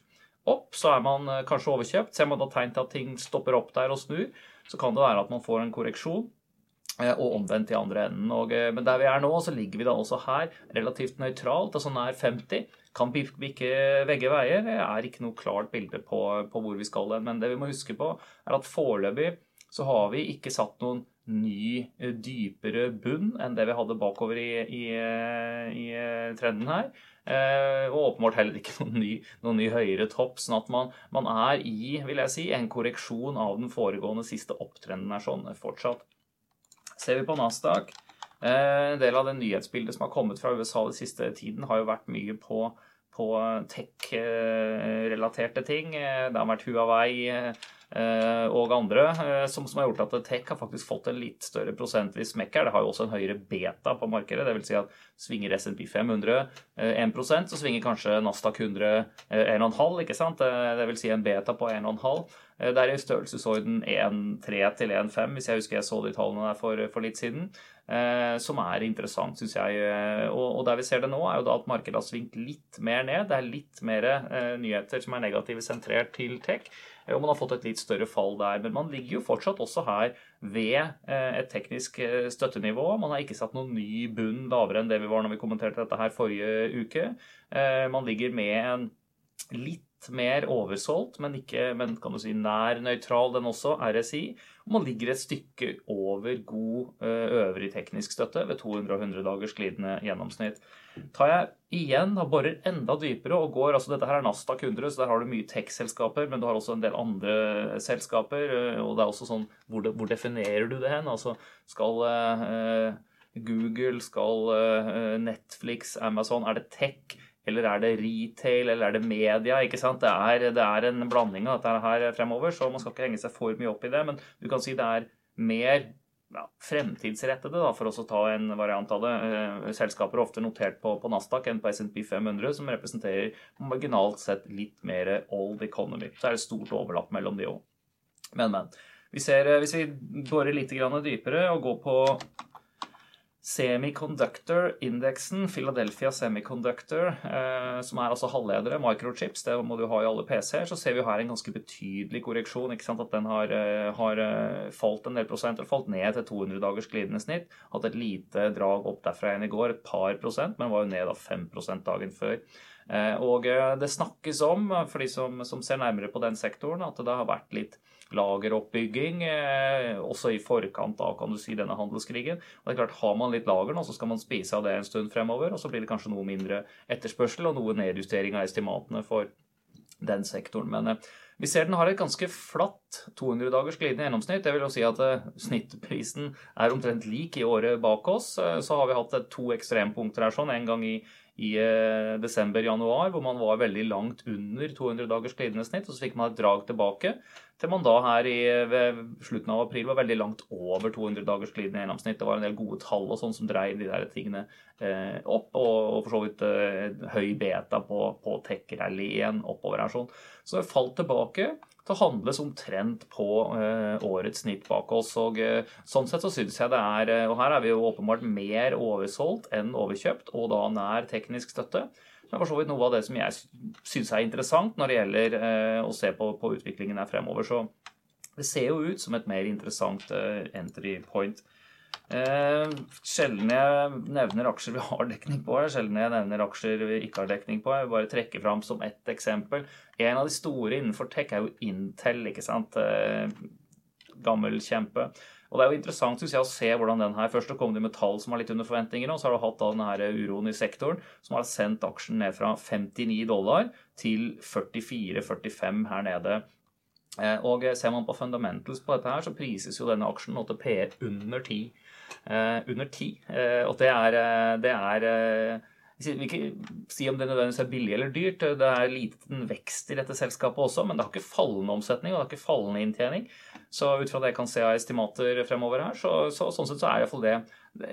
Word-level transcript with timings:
opp, 0.49 0.73
så 0.75 0.95
er 0.95 1.05
man 1.05 1.29
eh, 1.29 1.45
kanskje 1.47 1.75
overkjøpt. 1.75 2.17
Ser 2.17 2.29
man 2.31 2.41
da 2.41 2.49
tegn 2.51 2.75
til 2.75 2.83
at 2.83 2.91
ting 2.95 3.15
stopper 3.21 3.57
opp 3.59 3.71
der 3.77 3.93
og 3.93 4.01
snur, 4.01 4.27
så 4.69 4.81
kan 4.81 4.97
det 4.97 5.05
være 5.05 5.23
at 5.23 5.31
man 5.33 5.45
får 5.45 5.63
en 5.63 5.73
korreksjon. 5.75 6.27
Eh, 6.99 7.13
og 7.13 7.37
omvendt 7.39 7.71
i 7.71 7.79
andre 7.79 8.09
enden. 8.09 8.27
Og, 8.35 8.51
men 8.51 8.83
der 8.83 8.99
vi 8.99 9.07
er 9.07 9.23
nå, 9.23 9.31
så 9.39 9.55
ligger 9.55 9.79
vi 9.79 9.87
da 9.87 9.95
også 9.95 10.19
her 10.25 10.51
relativt 10.75 11.21
nøytralt, 11.21 11.77
altså 11.79 11.93
nær 11.95 12.17
50 12.17 12.67
kan 12.95 13.11
bikke 13.13 13.69
begge 14.09 14.31
veier. 14.31 14.63
Det 14.65 14.79
er 14.81 15.05
ikke 15.05 15.23
noe 15.25 15.37
klart 15.37 15.71
bilde 15.73 16.01
på, 16.05 16.23
på 16.51 16.63
hvor 16.63 16.79
vi 16.79 16.87
skal 16.87 17.15
hen. 17.15 17.27
Men 17.27 17.41
det 17.41 17.51
vi 17.53 17.59
må 17.59 17.69
huske 17.69 17.95
på, 17.97 18.15
er 18.47 18.57
at 18.57 18.67
foreløpig 18.67 19.35
så 19.69 19.85
har 19.85 20.09
vi 20.13 20.25
ikke 20.33 20.53
satt 20.53 20.79
noen 20.81 21.03
ny, 21.29 21.85
eh, 22.01 22.15
dypere 22.25 22.87
bunn 23.03 23.35
enn 23.37 23.53
det 23.53 23.67
vi 23.69 23.75
hadde 23.77 23.97
bakover 24.01 24.39
i, 24.41 24.49
i, 24.65 24.83
i 25.77 25.85
trenden 26.39 26.71
her. 26.71 26.89
Eh, 27.29 27.85
og 27.91 28.15
åpenbart 28.15 28.39
heller 28.39 28.57
ikke 28.57 28.73
noen 28.81 28.97
ny, 28.97 29.11
noen 29.45 29.61
ny, 29.61 29.69
høyere 29.73 30.09
topp. 30.09 30.41
Sånn 30.41 30.57
at 30.57 30.73
man, 30.73 30.89
man, 31.13 31.29
er 31.29 31.61
i 31.61 31.99
vil 32.05 32.23
jeg 32.25 32.33
si, 32.33 32.49
en 32.55 32.69
korreksjon 32.71 33.37
av 33.37 33.61
den 33.61 33.69
foregående 33.73 34.25
siste 34.25 34.57
opptrenden 34.57 35.13
er 35.13 35.25
sånn 35.25 35.45
fortsatt. 35.59 36.01
Ser 36.99 37.21
vi 37.21 37.27
på 37.29 37.37
Nasdaq, 37.37 37.93
Eh, 37.93 38.08
en 38.41 38.99
del 38.99 39.15
av 39.19 39.25
det 39.27 39.33
nyhetsbildet 39.39 39.95
som 39.95 40.05
har 40.05 40.13
kommet 40.13 40.39
fra 40.39 40.53
USA 40.55 40.85
den 40.87 40.95
siste 40.95 41.31
tiden, 41.35 41.67
har 41.67 41.81
jo 41.81 41.89
vært 41.89 42.07
mye 42.11 42.37
på, 42.39 42.69
på 43.15 43.27
tech-relaterte 43.71 45.65
ting. 45.67 45.91
Eh, 45.97 46.29
det 46.31 46.39
har 46.39 46.47
vært 46.47 46.63
Huawei 46.69 47.27
eh, 47.27 47.51
og 47.89 48.71
andre 48.75 49.07
som, 49.49 49.65
som, 49.67 49.79
har 49.81 49.89
gjort 49.89 50.03
at 50.05 50.27
tech 50.27 50.45
har 50.51 50.59
faktisk 50.59 50.87
fått 50.87 51.07
en 51.09 51.17
litt 51.17 51.43
større 51.43 51.73
prosentvis 51.75 52.35
smekk 52.35 52.55
her. 52.55 52.67
Det 52.67 52.73
har 52.75 52.85
jo 52.85 52.91
også 52.91 53.07
en 53.07 53.15
høyere 53.15 53.35
beta 53.49 53.95
på 53.97 54.07
markedet. 54.07 54.45
det 54.45 54.53
vil 54.55 54.67
Si 54.67 54.77
at 54.77 54.93
svinger 55.19 55.55
S&P 55.57 55.87
500 55.89 56.43
1% 56.77 57.49
så 57.49 57.57
svinger 57.59 57.81
kanskje 57.83 58.19
Nasdaq 58.21 58.61
100 58.61 59.03
1,5 59.33 60.03
ikke 60.05 60.17
sant? 60.17 60.45
Vil 60.85 61.01
Si 61.01 61.09
en 61.09 61.25
beta 61.25 61.57
på 61.57 61.71
1,5. 61.73 62.23
Det 62.59 62.77
er 62.77 62.93
i 62.93 63.01
størrelsesorden 63.01 63.81
1,3 63.87 64.61
til 64.77 64.93
1,5, 64.93 65.33
hvis 65.33 65.49
jeg 65.49 65.61
husker 65.63 65.79
jeg 65.79 65.89
så 65.89 66.01
de 66.05 66.13
tallene 66.13 66.45
der 66.45 66.61
for, 66.61 66.85
for 66.93 67.01
litt 67.01 67.17
siden. 67.17 67.49
Eh, 67.89 68.35
som 68.37 68.59
er 68.61 68.83
interessant, 68.85 69.39
syns 69.39 69.55
jeg. 69.57 69.77
Eh, 69.81 70.27
og, 70.29 70.61
der 70.67 70.77
vi 70.77 70.85
ser 70.85 71.01
det 71.01 71.09
nå, 71.09 71.23
er 71.25 71.39
jo 71.39 71.47
da 71.47 71.55
at 71.57 71.69
markedet 71.69 71.97
har 71.97 72.05
svingt 72.05 72.35
litt 72.37 72.77
mer 72.85 73.01
ned. 73.07 73.25
Det 73.31 73.37
er 73.39 73.47
litt 73.47 73.81
mer 73.85 74.05
eh, 74.11 74.53
nyheter 74.61 75.01
som 75.01 75.15
er 75.17 75.23
negative 75.25 75.63
sentrert 75.65 76.13
til 76.13 76.37
tech. 76.45 76.69
Og 77.09 77.17
man 77.23 77.31
har 77.31 77.39
fått 77.39 77.55
et 77.55 77.65
litt 77.65 77.81
større 77.81 78.05
fall 78.05 78.37
der. 78.37 78.61
Men 78.61 78.75
man 78.75 78.91
ligger 78.93 79.17
jo 79.17 79.23
fortsatt 79.25 79.57
også 79.63 79.81
her 79.87 80.11
ved 80.53 81.07
et 81.09 81.47
teknisk 81.49 81.97
støttenivå. 82.35 82.83
Man 83.01 83.15
har 83.15 83.23
ikke 83.23 83.37
satt 83.39 83.55
noen 83.57 83.71
ny 83.73 84.03
bunn 84.13 84.43
lavere 84.51 84.83
enn 84.83 84.91
det 84.91 84.99
vi 85.01 85.09
var 85.09 85.25
når 85.25 85.33
vi 85.33 85.39
kommenterte 85.41 85.81
dette 85.81 85.97
her 85.97 86.13
forrige 86.13 86.83
uke. 86.83 87.07
Man 87.89 88.05
ligger 88.05 88.35
med 88.37 88.53
en 88.59 88.85
litt 89.55 90.09
mer 90.15 90.45
oversolgt, 90.47 91.17
men, 91.19 91.35
ikke, 91.41 91.73
men 91.75 91.97
kan 91.99 92.13
du 92.15 92.19
si 92.21 92.31
nær 92.37 92.79
nøytral, 92.83 93.33
den 93.35 93.49
også, 93.49 93.75
RSI. 93.83 94.21
Og 94.65 94.75
man 94.77 94.85
ligger 94.87 95.11
et 95.11 95.19
stykke 95.19 95.71
over 95.91 96.39
god 96.47 97.03
eh, 97.03 97.33
øvrig 97.41 97.71
teknisk 97.73 98.15
støtte 98.15 98.45
ved 98.47 98.61
200 98.61 98.95
og 98.95 99.03
100 99.03 99.25
dagers 99.27 99.55
glidende 99.57 99.97
gjennomsnitt. 100.05 100.61
Tar 101.15 101.31
jeg 101.31 101.81
igjen 101.81 102.15
og 102.19 102.31
borer 102.31 102.61
enda 102.67 102.95
dypere 102.99 103.37
og 103.39 103.53
går 103.55 103.77
altså 103.77 103.93
Dette 103.93 104.07
her 104.09 104.19
er 104.19 104.25
Nasdaq 104.25 104.63
100, 104.63 104.93
så 104.93 105.03
der 105.03 105.11
har 105.11 105.19
du 105.21 105.29
mye 105.29 105.47
tech-selskaper, 105.47 106.29
men 106.31 106.41
du 106.41 106.47
har 106.47 106.57
også 106.57 106.77
en 106.77 106.85
del 106.85 106.95
andre 106.97 107.79
selskaper. 107.83 108.55
Eh, 108.55 108.81
og 108.83 108.95
det 108.95 109.03
er 109.03 109.13
også 109.13 109.29
sånn 109.29 109.47
Hvor, 109.67 109.83
de, 109.83 109.93
hvor 109.95 110.09
definerer 110.09 110.71
du 110.71 110.79
det 110.79 110.91
hen? 110.93 111.11
Altså 111.11 111.35
skal 111.69 112.03
eh, 112.07 112.99
Google, 113.45 113.99
skal 114.01 114.53
eh, 114.55 115.17
Netflix, 115.21 115.97
Amazon 116.01 116.47
Er 116.47 116.57
det 116.57 116.69
tech? 116.73 117.19
Eller 117.49 117.67
er 117.67 117.83
det 117.83 117.93
retail, 117.99 118.71
eller 118.73 118.89
er 118.89 118.97
det 118.97 119.05
media? 119.05 119.61
ikke 119.65 119.79
sant? 119.81 120.01
Det 120.03 120.09
er, 120.09 120.49
det 120.55 120.65
er 120.65 120.89
en 120.89 121.07
blanding 121.11 121.49
av 121.49 121.59
dette 121.59 121.79
her 121.85 122.09
fremover, 122.17 122.55
så 122.55 122.69
man 122.71 122.81
skal 122.81 122.95
ikke 122.95 123.07
henge 123.07 123.21
seg 123.21 123.33
for 123.35 123.57
mye 123.59 123.71
opp 123.71 123.87
i 123.87 123.93
det. 123.93 124.03
Men 124.07 124.21
du 124.39 124.49
kan 124.51 124.63
si 124.63 124.75
det 124.77 124.85
er 124.85 125.09
mer 125.39 125.89
ja, 126.33 126.43
fremtidsrettede, 126.61 127.57
da, 127.57 127.71
for 127.73 127.89
å 127.89 128.05
ta 128.07 128.23
en 128.33 128.51
variant 128.59 128.91
av 128.93 129.05
det. 129.05 129.13
Eh, 129.25 129.69
selskaper 129.77 130.19
er 130.19 130.25
ofte 130.25 130.43
notert 130.43 130.77
på, 130.83 130.95
på 131.01 131.11
Nasdaq 131.11 131.49
enn 131.49 131.61
på 131.63 131.71
SNP 131.73 132.03
500, 132.11 132.53
som 132.59 132.69
representerer 132.69 133.33
marginalt 133.71 134.21
sett 134.21 134.45
litt 134.53 134.77
mer 134.85 135.25
old 135.35 135.63
economy. 135.65 136.11
Så 136.19 136.29
er 136.29 136.37
det 136.37 136.43
stort 136.45 136.73
overlapp 136.75 137.11
mellom 137.15 137.39
de 137.39 137.49
òg. 137.49 137.63
Men, 138.37 138.53
men. 138.53 138.69
Vi 139.09 139.21
ser, 139.23 139.49
eh, 139.49 139.61
hvis 139.63 139.73
vi 139.73 139.87
borer 140.29 140.53
litt 140.53 140.69
dypere 140.69 141.47
og 141.49 141.63
går 141.65 141.79
på 141.81 141.97
Semiconductor-indeksen, 143.39 145.47
Philadelphia 145.47 146.11
Semiconductor, 146.11 147.07
eh, 147.07 147.79
som 147.87 148.01
er 148.03 148.11
altså 148.11 148.27
halvledere, 148.27 148.75
microchips, 148.83 149.45
det 149.47 149.55
må 149.63 149.79
du 149.79 149.87
ha 149.87 150.01
i 150.03 150.09
alle 150.09 150.25
PC-er, 150.27 150.67
så 150.67 150.75
ser 150.77 150.93
vi 150.97 151.05
her 151.07 151.19
en 151.23 151.31
ganske 151.31 151.53
betydelig 151.55 152.19
korreksjon. 152.25 152.73
At 152.75 153.13
den 153.13 153.25
har, 153.31 153.47
eh, 153.55 153.95
har 153.95 154.19
eh, 154.19 154.67
falt 154.75 155.07
en 155.07 155.15
del 155.15 155.29
prosent, 155.29 155.57
eller 155.57 155.71
falt 155.71 155.87
ned 155.87 156.13
til 156.13 156.23
200 156.33 156.59
dagers 156.59 156.91
glidende 156.91 157.21
snitt. 157.23 157.47
Hatt 157.71 157.87
et 157.87 157.95
lite 157.95 158.51
drag 158.55 158.85
opp 158.85 159.03
derfra 159.07 159.27
igjen 159.31 159.47
i 159.47 159.53
går, 159.55 159.69
et 159.69 159.83
par 159.87 160.13
prosent, 160.19 160.59
men 160.59 160.69
var 160.69 160.83
jo 160.83 160.91
ned 160.91 161.07
av 161.07 161.17
5% 161.17 161.83
dagen 161.87 162.11
før. 162.11 162.43
Eh, 162.89 163.15
og 163.21 163.45
eh, 163.47 163.75
det 163.79 163.91
snakkes 163.93 164.41
om, 164.41 164.71
for 164.89 164.99
de 164.99 165.07
som, 165.07 165.43
som 165.45 165.61
ser 165.63 165.77
nærmere 165.77 166.09
på 166.11 166.19
den 166.23 166.35
sektoren, 166.35 166.81
at 166.83 166.97
det 166.97 167.17
har 167.21 167.27
vært 167.29 167.53
litt 167.53 167.77
lageroppbygging, 168.15 169.23
eh, 169.23 169.99
også 170.01 170.33
i 170.33 170.41
forkant 170.41 170.99
av 171.01 171.17
kan 171.19 171.31
du 171.31 171.37
si, 171.37 171.55
denne 171.55 171.77
handelskrigen. 171.77 172.39
Og 172.39 172.65
det 172.65 172.73
er 172.73 172.81
klart, 172.81 172.97
Har 172.99 173.15
man 173.15 173.31
litt 173.31 173.47
lager 173.47 173.73
nå, 173.73 173.85
så 173.85 173.93
skal 173.93 174.07
man 174.07 174.21
spise 174.21 174.53
av 174.57 174.63
det 174.63 174.73
en 174.73 174.83
stund 174.83 175.11
fremover, 175.11 175.53
og 175.53 175.59
så 175.59 175.69
blir 175.69 175.81
det 175.81 175.89
kanskje 175.89 176.11
noe 176.11 176.25
mindre 176.25 176.65
etterspørsel 176.89 177.47
og 177.47 177.55
noe 177.55 177.73
nedjustering 177.73 178.35
av 178.35 178.43
estimatene 178.43 179.03
for 179.03 179.29
den 180.01 180.23
sektoren. 180.23 180.69
Men 180.69 180.97
vi 181.39 181.47
ser 181.47 181.65
den 181.65 181.73
har 181.73 181.87
et 181.87 181.97
ganske 181.97 182.27
flatt 182.27 183.13
200 183.15 183.51
dagers 183.51 183.77
glidende 183.77 184.07
gjennomsnitt. 184.07 184.43
Det 184.43 184.53
vil 184.53 184.61
jo 184.61 184.69
si 184.69 184.83
at 184.83 184.99
snittprisen 185.37 186.35
er 186.57 186.71
omtrent 186.71 187.05
lik 187.05 187.37
i 187.37 187.43
året 187.43 187.79
bak 187.79 188.07
oss. 188.07 188.35
Så 188.35 188.75
har 188.75 188.87
vi 188.87 188.97
hatt 188.97 189.29
to 189.29 189.51
ekstrempunkter 189.55 190.23
her 190.23 190.31
sånn. 190.35 190.51
En 190.51 190.65
gang 190.65 190.83
i 190.83 191.03
i 191.39 191.53
eh, 191.59 192.17
desember-januar, 192.19 193.13
hvor 193.13 193.23
man 193.23 193.39
var 193.39 193.61
veldig 193.61 193.85
langt 193.87 194.25
under 194.27 194.73
200 194.75 195.07
dagers 195.09 195.35
glidende 195.37 195.65
snitt. 195.67 195.87
Og 195.87 195.95
så 195.95 196.07
fikk 196.07 196.17
man 196.19 196.31
et 196.31 196.39
drag 196.39 196.65
tilbake, 196.67 197.15
til 197.59 197.71
man 197.71 197.83
da 197.83 197.95
her 198.05 198.27
i, 198.29 198.37
ved 198.71 198.99
slutten 199.25 199.51
av 199.51 199.65
april 199.65 199.89
var 199.89 199.99
veldig 199.99 200.17
langt 200.19 200.43
over 200.47 200.93
200 200.95 201.25
dagers 201.27 201.51
glidende 201.55 201.83
gjennomsnitt. 201.83 202.19
Det 202.19 202.27
var 202.27 202.39
en 202.39 202.45
del 202.47 202.55
gode 202.57 202.79
tall 202.83 203.09
og 203.09 203.19
sånn 203.19 203.35
som 203.35 203.49
dreide 203.49 203.81
de 203.81 203.89
der 203.89 204.05
tingene 204.13 204.45
eh, 204.79 205.19
opp, 205.25 205.49
og, 205.51 205.73
og, 205.97 205.97
for 206.05 206.15
så 206.15 206.21
vidt 206.23 206.45
eh, 206.47 207.09
høy 207.15 207.33
beta 207.39 207.81
på, 207.83 208.03
på 208.23 208.37
tech-rally 208.47 209.09
igjen 209.17 209.43
oppover 209.43 209.83
her. 209.83 209.91
sånn. 209.91 210.07
Så 210.47 210.59
det 210.59 210.69
falt 210.71 210.95
tilbake 211.01 211.49
til 211.89 211.95
å 211.95 211.99
handles 212.03 212.39
omtrent 212.43 213.05
på 213.11 213.27
eh, 213.57 214.05
årets 214.05 214.45
snitt 214.45 214.67
bak 214.69 214.91
oss. 214.95 215.15
og 215.19 215.39
eh, 215.41 215.65
Sånn 215.89 216.07
sett 216.09 216.23
så 216.23 216.31
syns 216.33 216.59
jeg 216.61 216.71
det 216.71 216.79
er 216.79 217.13
eh, 217.15 217.25
Og 217.29 217.39
her 217.41 217.55
er 217.55 217.65
vi 217.65 217.73
jo 217.73 217.81
åpenbart 217.89 218.23
mer 218.23 218.77
oversolgt 218.77 219.49
enn 219.55 219.73
overkjøpt, 219.73 220.31
og 220.37 220.51
da 220.53 220.61
nær 220.75 221.09
teknisk 221.09 221.51
støtte. 221.55 221.87
Er 222.29 222.37
for 222.37 222.49
så 222.49 222.57
vidt 222.59 222.69
noe 222.69 222.85
av 222.85 222.93
det 222.93 223.03
som 223.07 223.17
jeg 223.17 223.37
syns 223.87 224.11
er 224.13 224.25
interessant 224.25 224.77
når 224.77 224.91
det 224.91 224.97
gjelder 224.99 225.35
å 225.81 225.93
se 225.97 226.11
på, 226.13 226.27
på, 226.37 226.51
utviklingen 226.59 226.99
her 227.01 227.09
fremover. 227.09 227.47
Så 227.47 227.63
det 228.37 228.45
ser 228.45 228.67
jo 228.69 228.83
ut 228.85 229.01
som 229.01 229.17
et 229.17 229.25
mer 229.29 229.49
interessant 229.49 230.05
entry 230.13 230.99
point. 231.09 231.41
Eh, 232.09 232.71
sjelden 233.05 233.51
jeg 233.53 233.97
nevner 234.09 234.47
aksjer 234.49 234.73
vi 234.73 234.85
har 234.87 235.09
dekning 235.11 235.43
på. 235.45 235.57
Sjelden 235.69 235.99
jeg 236.01 236.13
nevner 236.15 236.43
aksjer 236.47 236.85
vi 236.89 237.01
ikke 237.05 237.23
har 237.23 237.29
dekning 237.29 237.59
på. 237.65 237.73
Jeg 237.75 237.85
vil 237.85 237.93
bare 237.93 238.09
trekke 238.09 238.41
fram 238.41 238.63
som 238.65 238.81
ett 238.85 239.11
eksempel. 239.13 239.67
En 240.01 240.17
av 240.17 240.29
de 240.29 240.33
store 240.33 240.79
innenfor 240.79 241.11
tech 241.13 241.35
er 241.35 241.45
jo 241.45 241.53
Intel, 241.69 242.23
ikke 242.31 242.45
sant. 242.45 242.77
Eh, 242.81 243.29
gammel 244.25 244.57
kjempe. 244.63 245.11
Og 245.49 245.57
det 245.57 245.65
er 245.65 245.71
jo 245.71 245.79
interessant 245.79 246.21
synes 246.21 246.35
jeg, 246.35 246.45
å 246.45 246.49
se 246.49 246.69
hvordan 246.77 247.01
den 247.01 247.15
her 247.17 247.31
Først 247.33 247.51
kom 247.57 247.73
det 247.73 247.81
med 247.81 247.95
tall 247.95 248.19
som 248.21 248.33
var 248.33 248.43
litt 248.43 248.51
under 248.53 248.67
forventningene, 248.67 249.15
og 249.15 249.21
så 249.21 249.29
har 249.29 249.35
du 249.35 249.43
hatt 249.43 249.57
da 249.61 249.71
denne 249.73 249.87
her 249.89 250.03
uroen 250.13 250.51
i 250.51 250.55
sektoren 250.55 251.01
som 251.25 251.39
har 251.39 251.47
sendt 251.49 251.85
aksjen 251.87 252.21
ned 252.21 252.37
fra 252.37 252.53
59 252.59 253.23
dollar 253.29 253.71
til 253.99 254.35
44-45 254.45 255.83
her 255.89 256.05
nede. 256.05 256.41
Eh, 257.17 257.41
og 257.45 257.65
ser 257.75 257.93
man 257.95 258.05
på 258.07 258.15
fundamentals 258.15 258.83
på 258.85 258.95
dette 258.95 259.09
her, 259.11 259.25
så 259.25 259.33
prises 259.35 259.79
jo 259.81 259.89
denne 259.89 260.07
aksjen 260.07 260.37
nå 260.37 260.45
til 260.47 260.59
PR 260.61 260.93
under 261.09 261.41
10. 261.41 261.73
Eh, 262.29 262.69
under 262.69 262.93
ti. 262.93 263.09
Eh, 263.27 263.65
og 263.65 263.75
det 263.81 263.89
er, 263.89 264.19
det 264.61 264.75
er 264.75 265.09
jeg 265.99 266.15
vil 266.15 266.27
ikke 266.29 266.91
si 266.91 267.09
om 267.11 267.17
det 267.19 267.25
nødvendigvis 267.27 267.59
er 267.59 267.71
billig 267.71 267.93
eller 267.95 268.11
dyrt. 268.15 268.43
Det 268.59 268.67
er 268.67 268.91
liten 268.91 269.41
vekst 269.49 269.89
i 269.91 269.97
dette 269.99 270.15
selskapet 270.15 270.61
også, 270.63 270.85
men 270.87 270.95
det 270.95 271.03
har 271.03 271.11
ikke 271.11 271.25
fallende 271.27 271.75
omsetning 271.75 272.13
og 272.13 272.17
det 272.17 272.21
har 272.21 272.29
ikke 272.29 272.45
fallende 272.45 272.83
inntjening. 272.85 273.25
Så 273.69 273.91
ut 273.99 274.11
fra 274.11 274.21
det 274.23 274.31
jeg 274.31 274.37
kan 274.37 274.47
se 274.49 274.63
av 274.63 274.77
estimater 274.77 275.41
fremover 275.49 275.83
her, 275.83 275.97
så, 275.99 276.13
så 276.31 276.47
sånn 276.55 276.69
sett 276.69 276.79
så 276.79 276.87
er 276.87 277.03
iallfall 277.03 277.25
det 277.25 277.35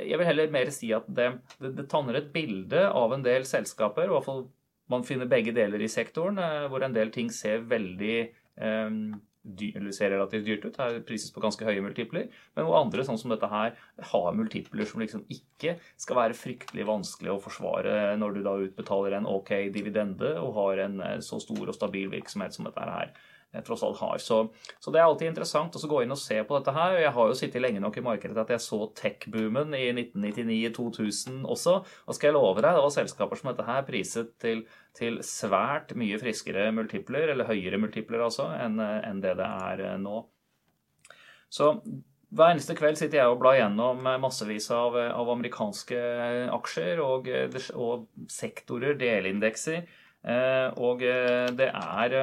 Jeg 0.07 0.21
vil 0.21 0.29
heller 0.29 0.55
mer 0.55 0.71
si 0.75 0.93
at 0.95 1.09
det, 1.11 1.33
det, 1.59 1.73
det 1.81 1.89
tanner 1.91 2.21
et 2.21 2.31
bilde 2.35 2.87
av 2.87 3.17
en 3.17 3.27
del 3.27 3.49
selskaper, 3.49 4.07
i 4.07 4.15
hvert 4.15 4.29
fall 4.29 4.47
man 4.93 5.03
finner 5.03 5.27
begge 5.27 5.51
deler 5.51 5.83
i 5.83 5.91
sektoren, 5.91 6.39
hvor 6.71 6.85
en 6.87 6.95
del 6.95 7.11
ting 7.11 7.33
ser 7.35 7.65
veldig 7.67 8.19
um, 8.63 9.17
eller 9.47 9.95
ser 9.95 10.11
relativt 10.13 10.47
dyrt 10.47 10.65
ut. 10.67 10.79
Her 10.81 10.99
prises 11.07 11.33
på 11.35 11.43
ganske 11.45 11.67
høye 11.67 11.85
multipler. 11.85 12.27
Men 12.57 12.67
hvor 12.67 12.81
andre, 12.81 13.05
sånn 13.07 13.21
som 13.21 13.33
dette 13.33 13.51
her, 13.51 13.77
har 14.13 14.37
multipler 14.37 14.89
som 14.89 15.03
liksom 15.03 15.25
ikke 15.33 15.77
skal 16.01 16.21
være 16.21 16.39
fryktelig 16.39 16.89
vanskelig 16.89 17.33
å 17.35 17.41
forsvare 17.43 18.17
når 18.21 18.37
du 18.37 18.43
da 18.47 18.57
utbetaler 18.67 19.19
en 19.19 19.31
ok 19.31 19.55
dividende 19.75 20.35
og 20.43 20.55
har 20.61 20.85
en 20.87 21.01
eh, 21.05 21.19
så 21.25 21.41
stor 21.43 21.67
og 21.67 21.77
stabil 21.77 22.11
virksomhet 22.13 22.57
som 22.57 22.69
dette 22.69 22.91
her 22.91 23.15
tross 23.67 23.85
alt 23.87 24.01
har. 24.03 24.23
Så, 24.23 24.41
så, 24.79 24.93
det 24.93 25.01
er 25.01 25.07
alltid 25.07 25.31
interessant 25.31 25.77
å 25.77 25.91
gå 25.91 26.03
inn 26.05 26.15
og 26.15 26.21
se 26.21 26.39
på 26.45 26.59
dette 26.59 26.75
her. 26.77 26.99
Jeg 27.01 27.15
har 27.17 27.31
jo 27.31 27.39
sittet 27.39 27.65
lenge 27.65 27.83
nok 27.83 27.99
i 28.01 28.05
markedet 28.07 28.43
at 28.43 28.53
jeg 28.55 28.65
så 28.65 28.81
tech-boomen 28.99 29.77
i 29.79 29.87
1999-2000 29.95 31.45
også. 31.57 31.77
Og 32.07 32.19
skal 32.19 32.31
jeg 32.31 32.39
love 32.39 32.61
deg, 32.61 32.77
det 32.77 32.85
var 32.87 32.97
selskaper 32.97 33.41
som 33.41 33.53
dette 33.53 33.69
her 33.69 33.87
priset 33.89 34.35
til, 34.43 34.65
til 34.97 35.21
svært 35.27 35.95
mye 35.99 36.21
friskere 36.23 36.69
multipler, 36.77 37.33
eller 37.33 37.49
høyere 37.49 37.81
multipler 37.81 38.27
altså, 38.27 38.51
enn 38.57 38.81
en 38.83 39.23
det 39.23 39.37
det 39.39 39.47
er 39.71 39.87
eh, 39.93 39.99
nå. 40.01 40.21
Så 41.53 41.73
hver 42.37 42.53
eneste 42.53 42.75
kveld 42.77 42.99
sitter 42.99 43.21
jeg 43.21 43.33
og 43.33 43.39
blar 43.41 43.57
gjennom 43.57 44.03
massevis 44.21 44.67
av, 44.75 44.97
av 44.99 45.29
amerikanske 45.37 46.01
aksjer 46.53 47.01
og, 47.05 47.31
og 47.79 48.09
sektorer, 48.33 48.97
delindekser. 48.99 49.87
Eh, 50.27 50.69
og 50.83 51.05
eh, 51.07 51.47
det 51.55 51.69
er 51.71 52.17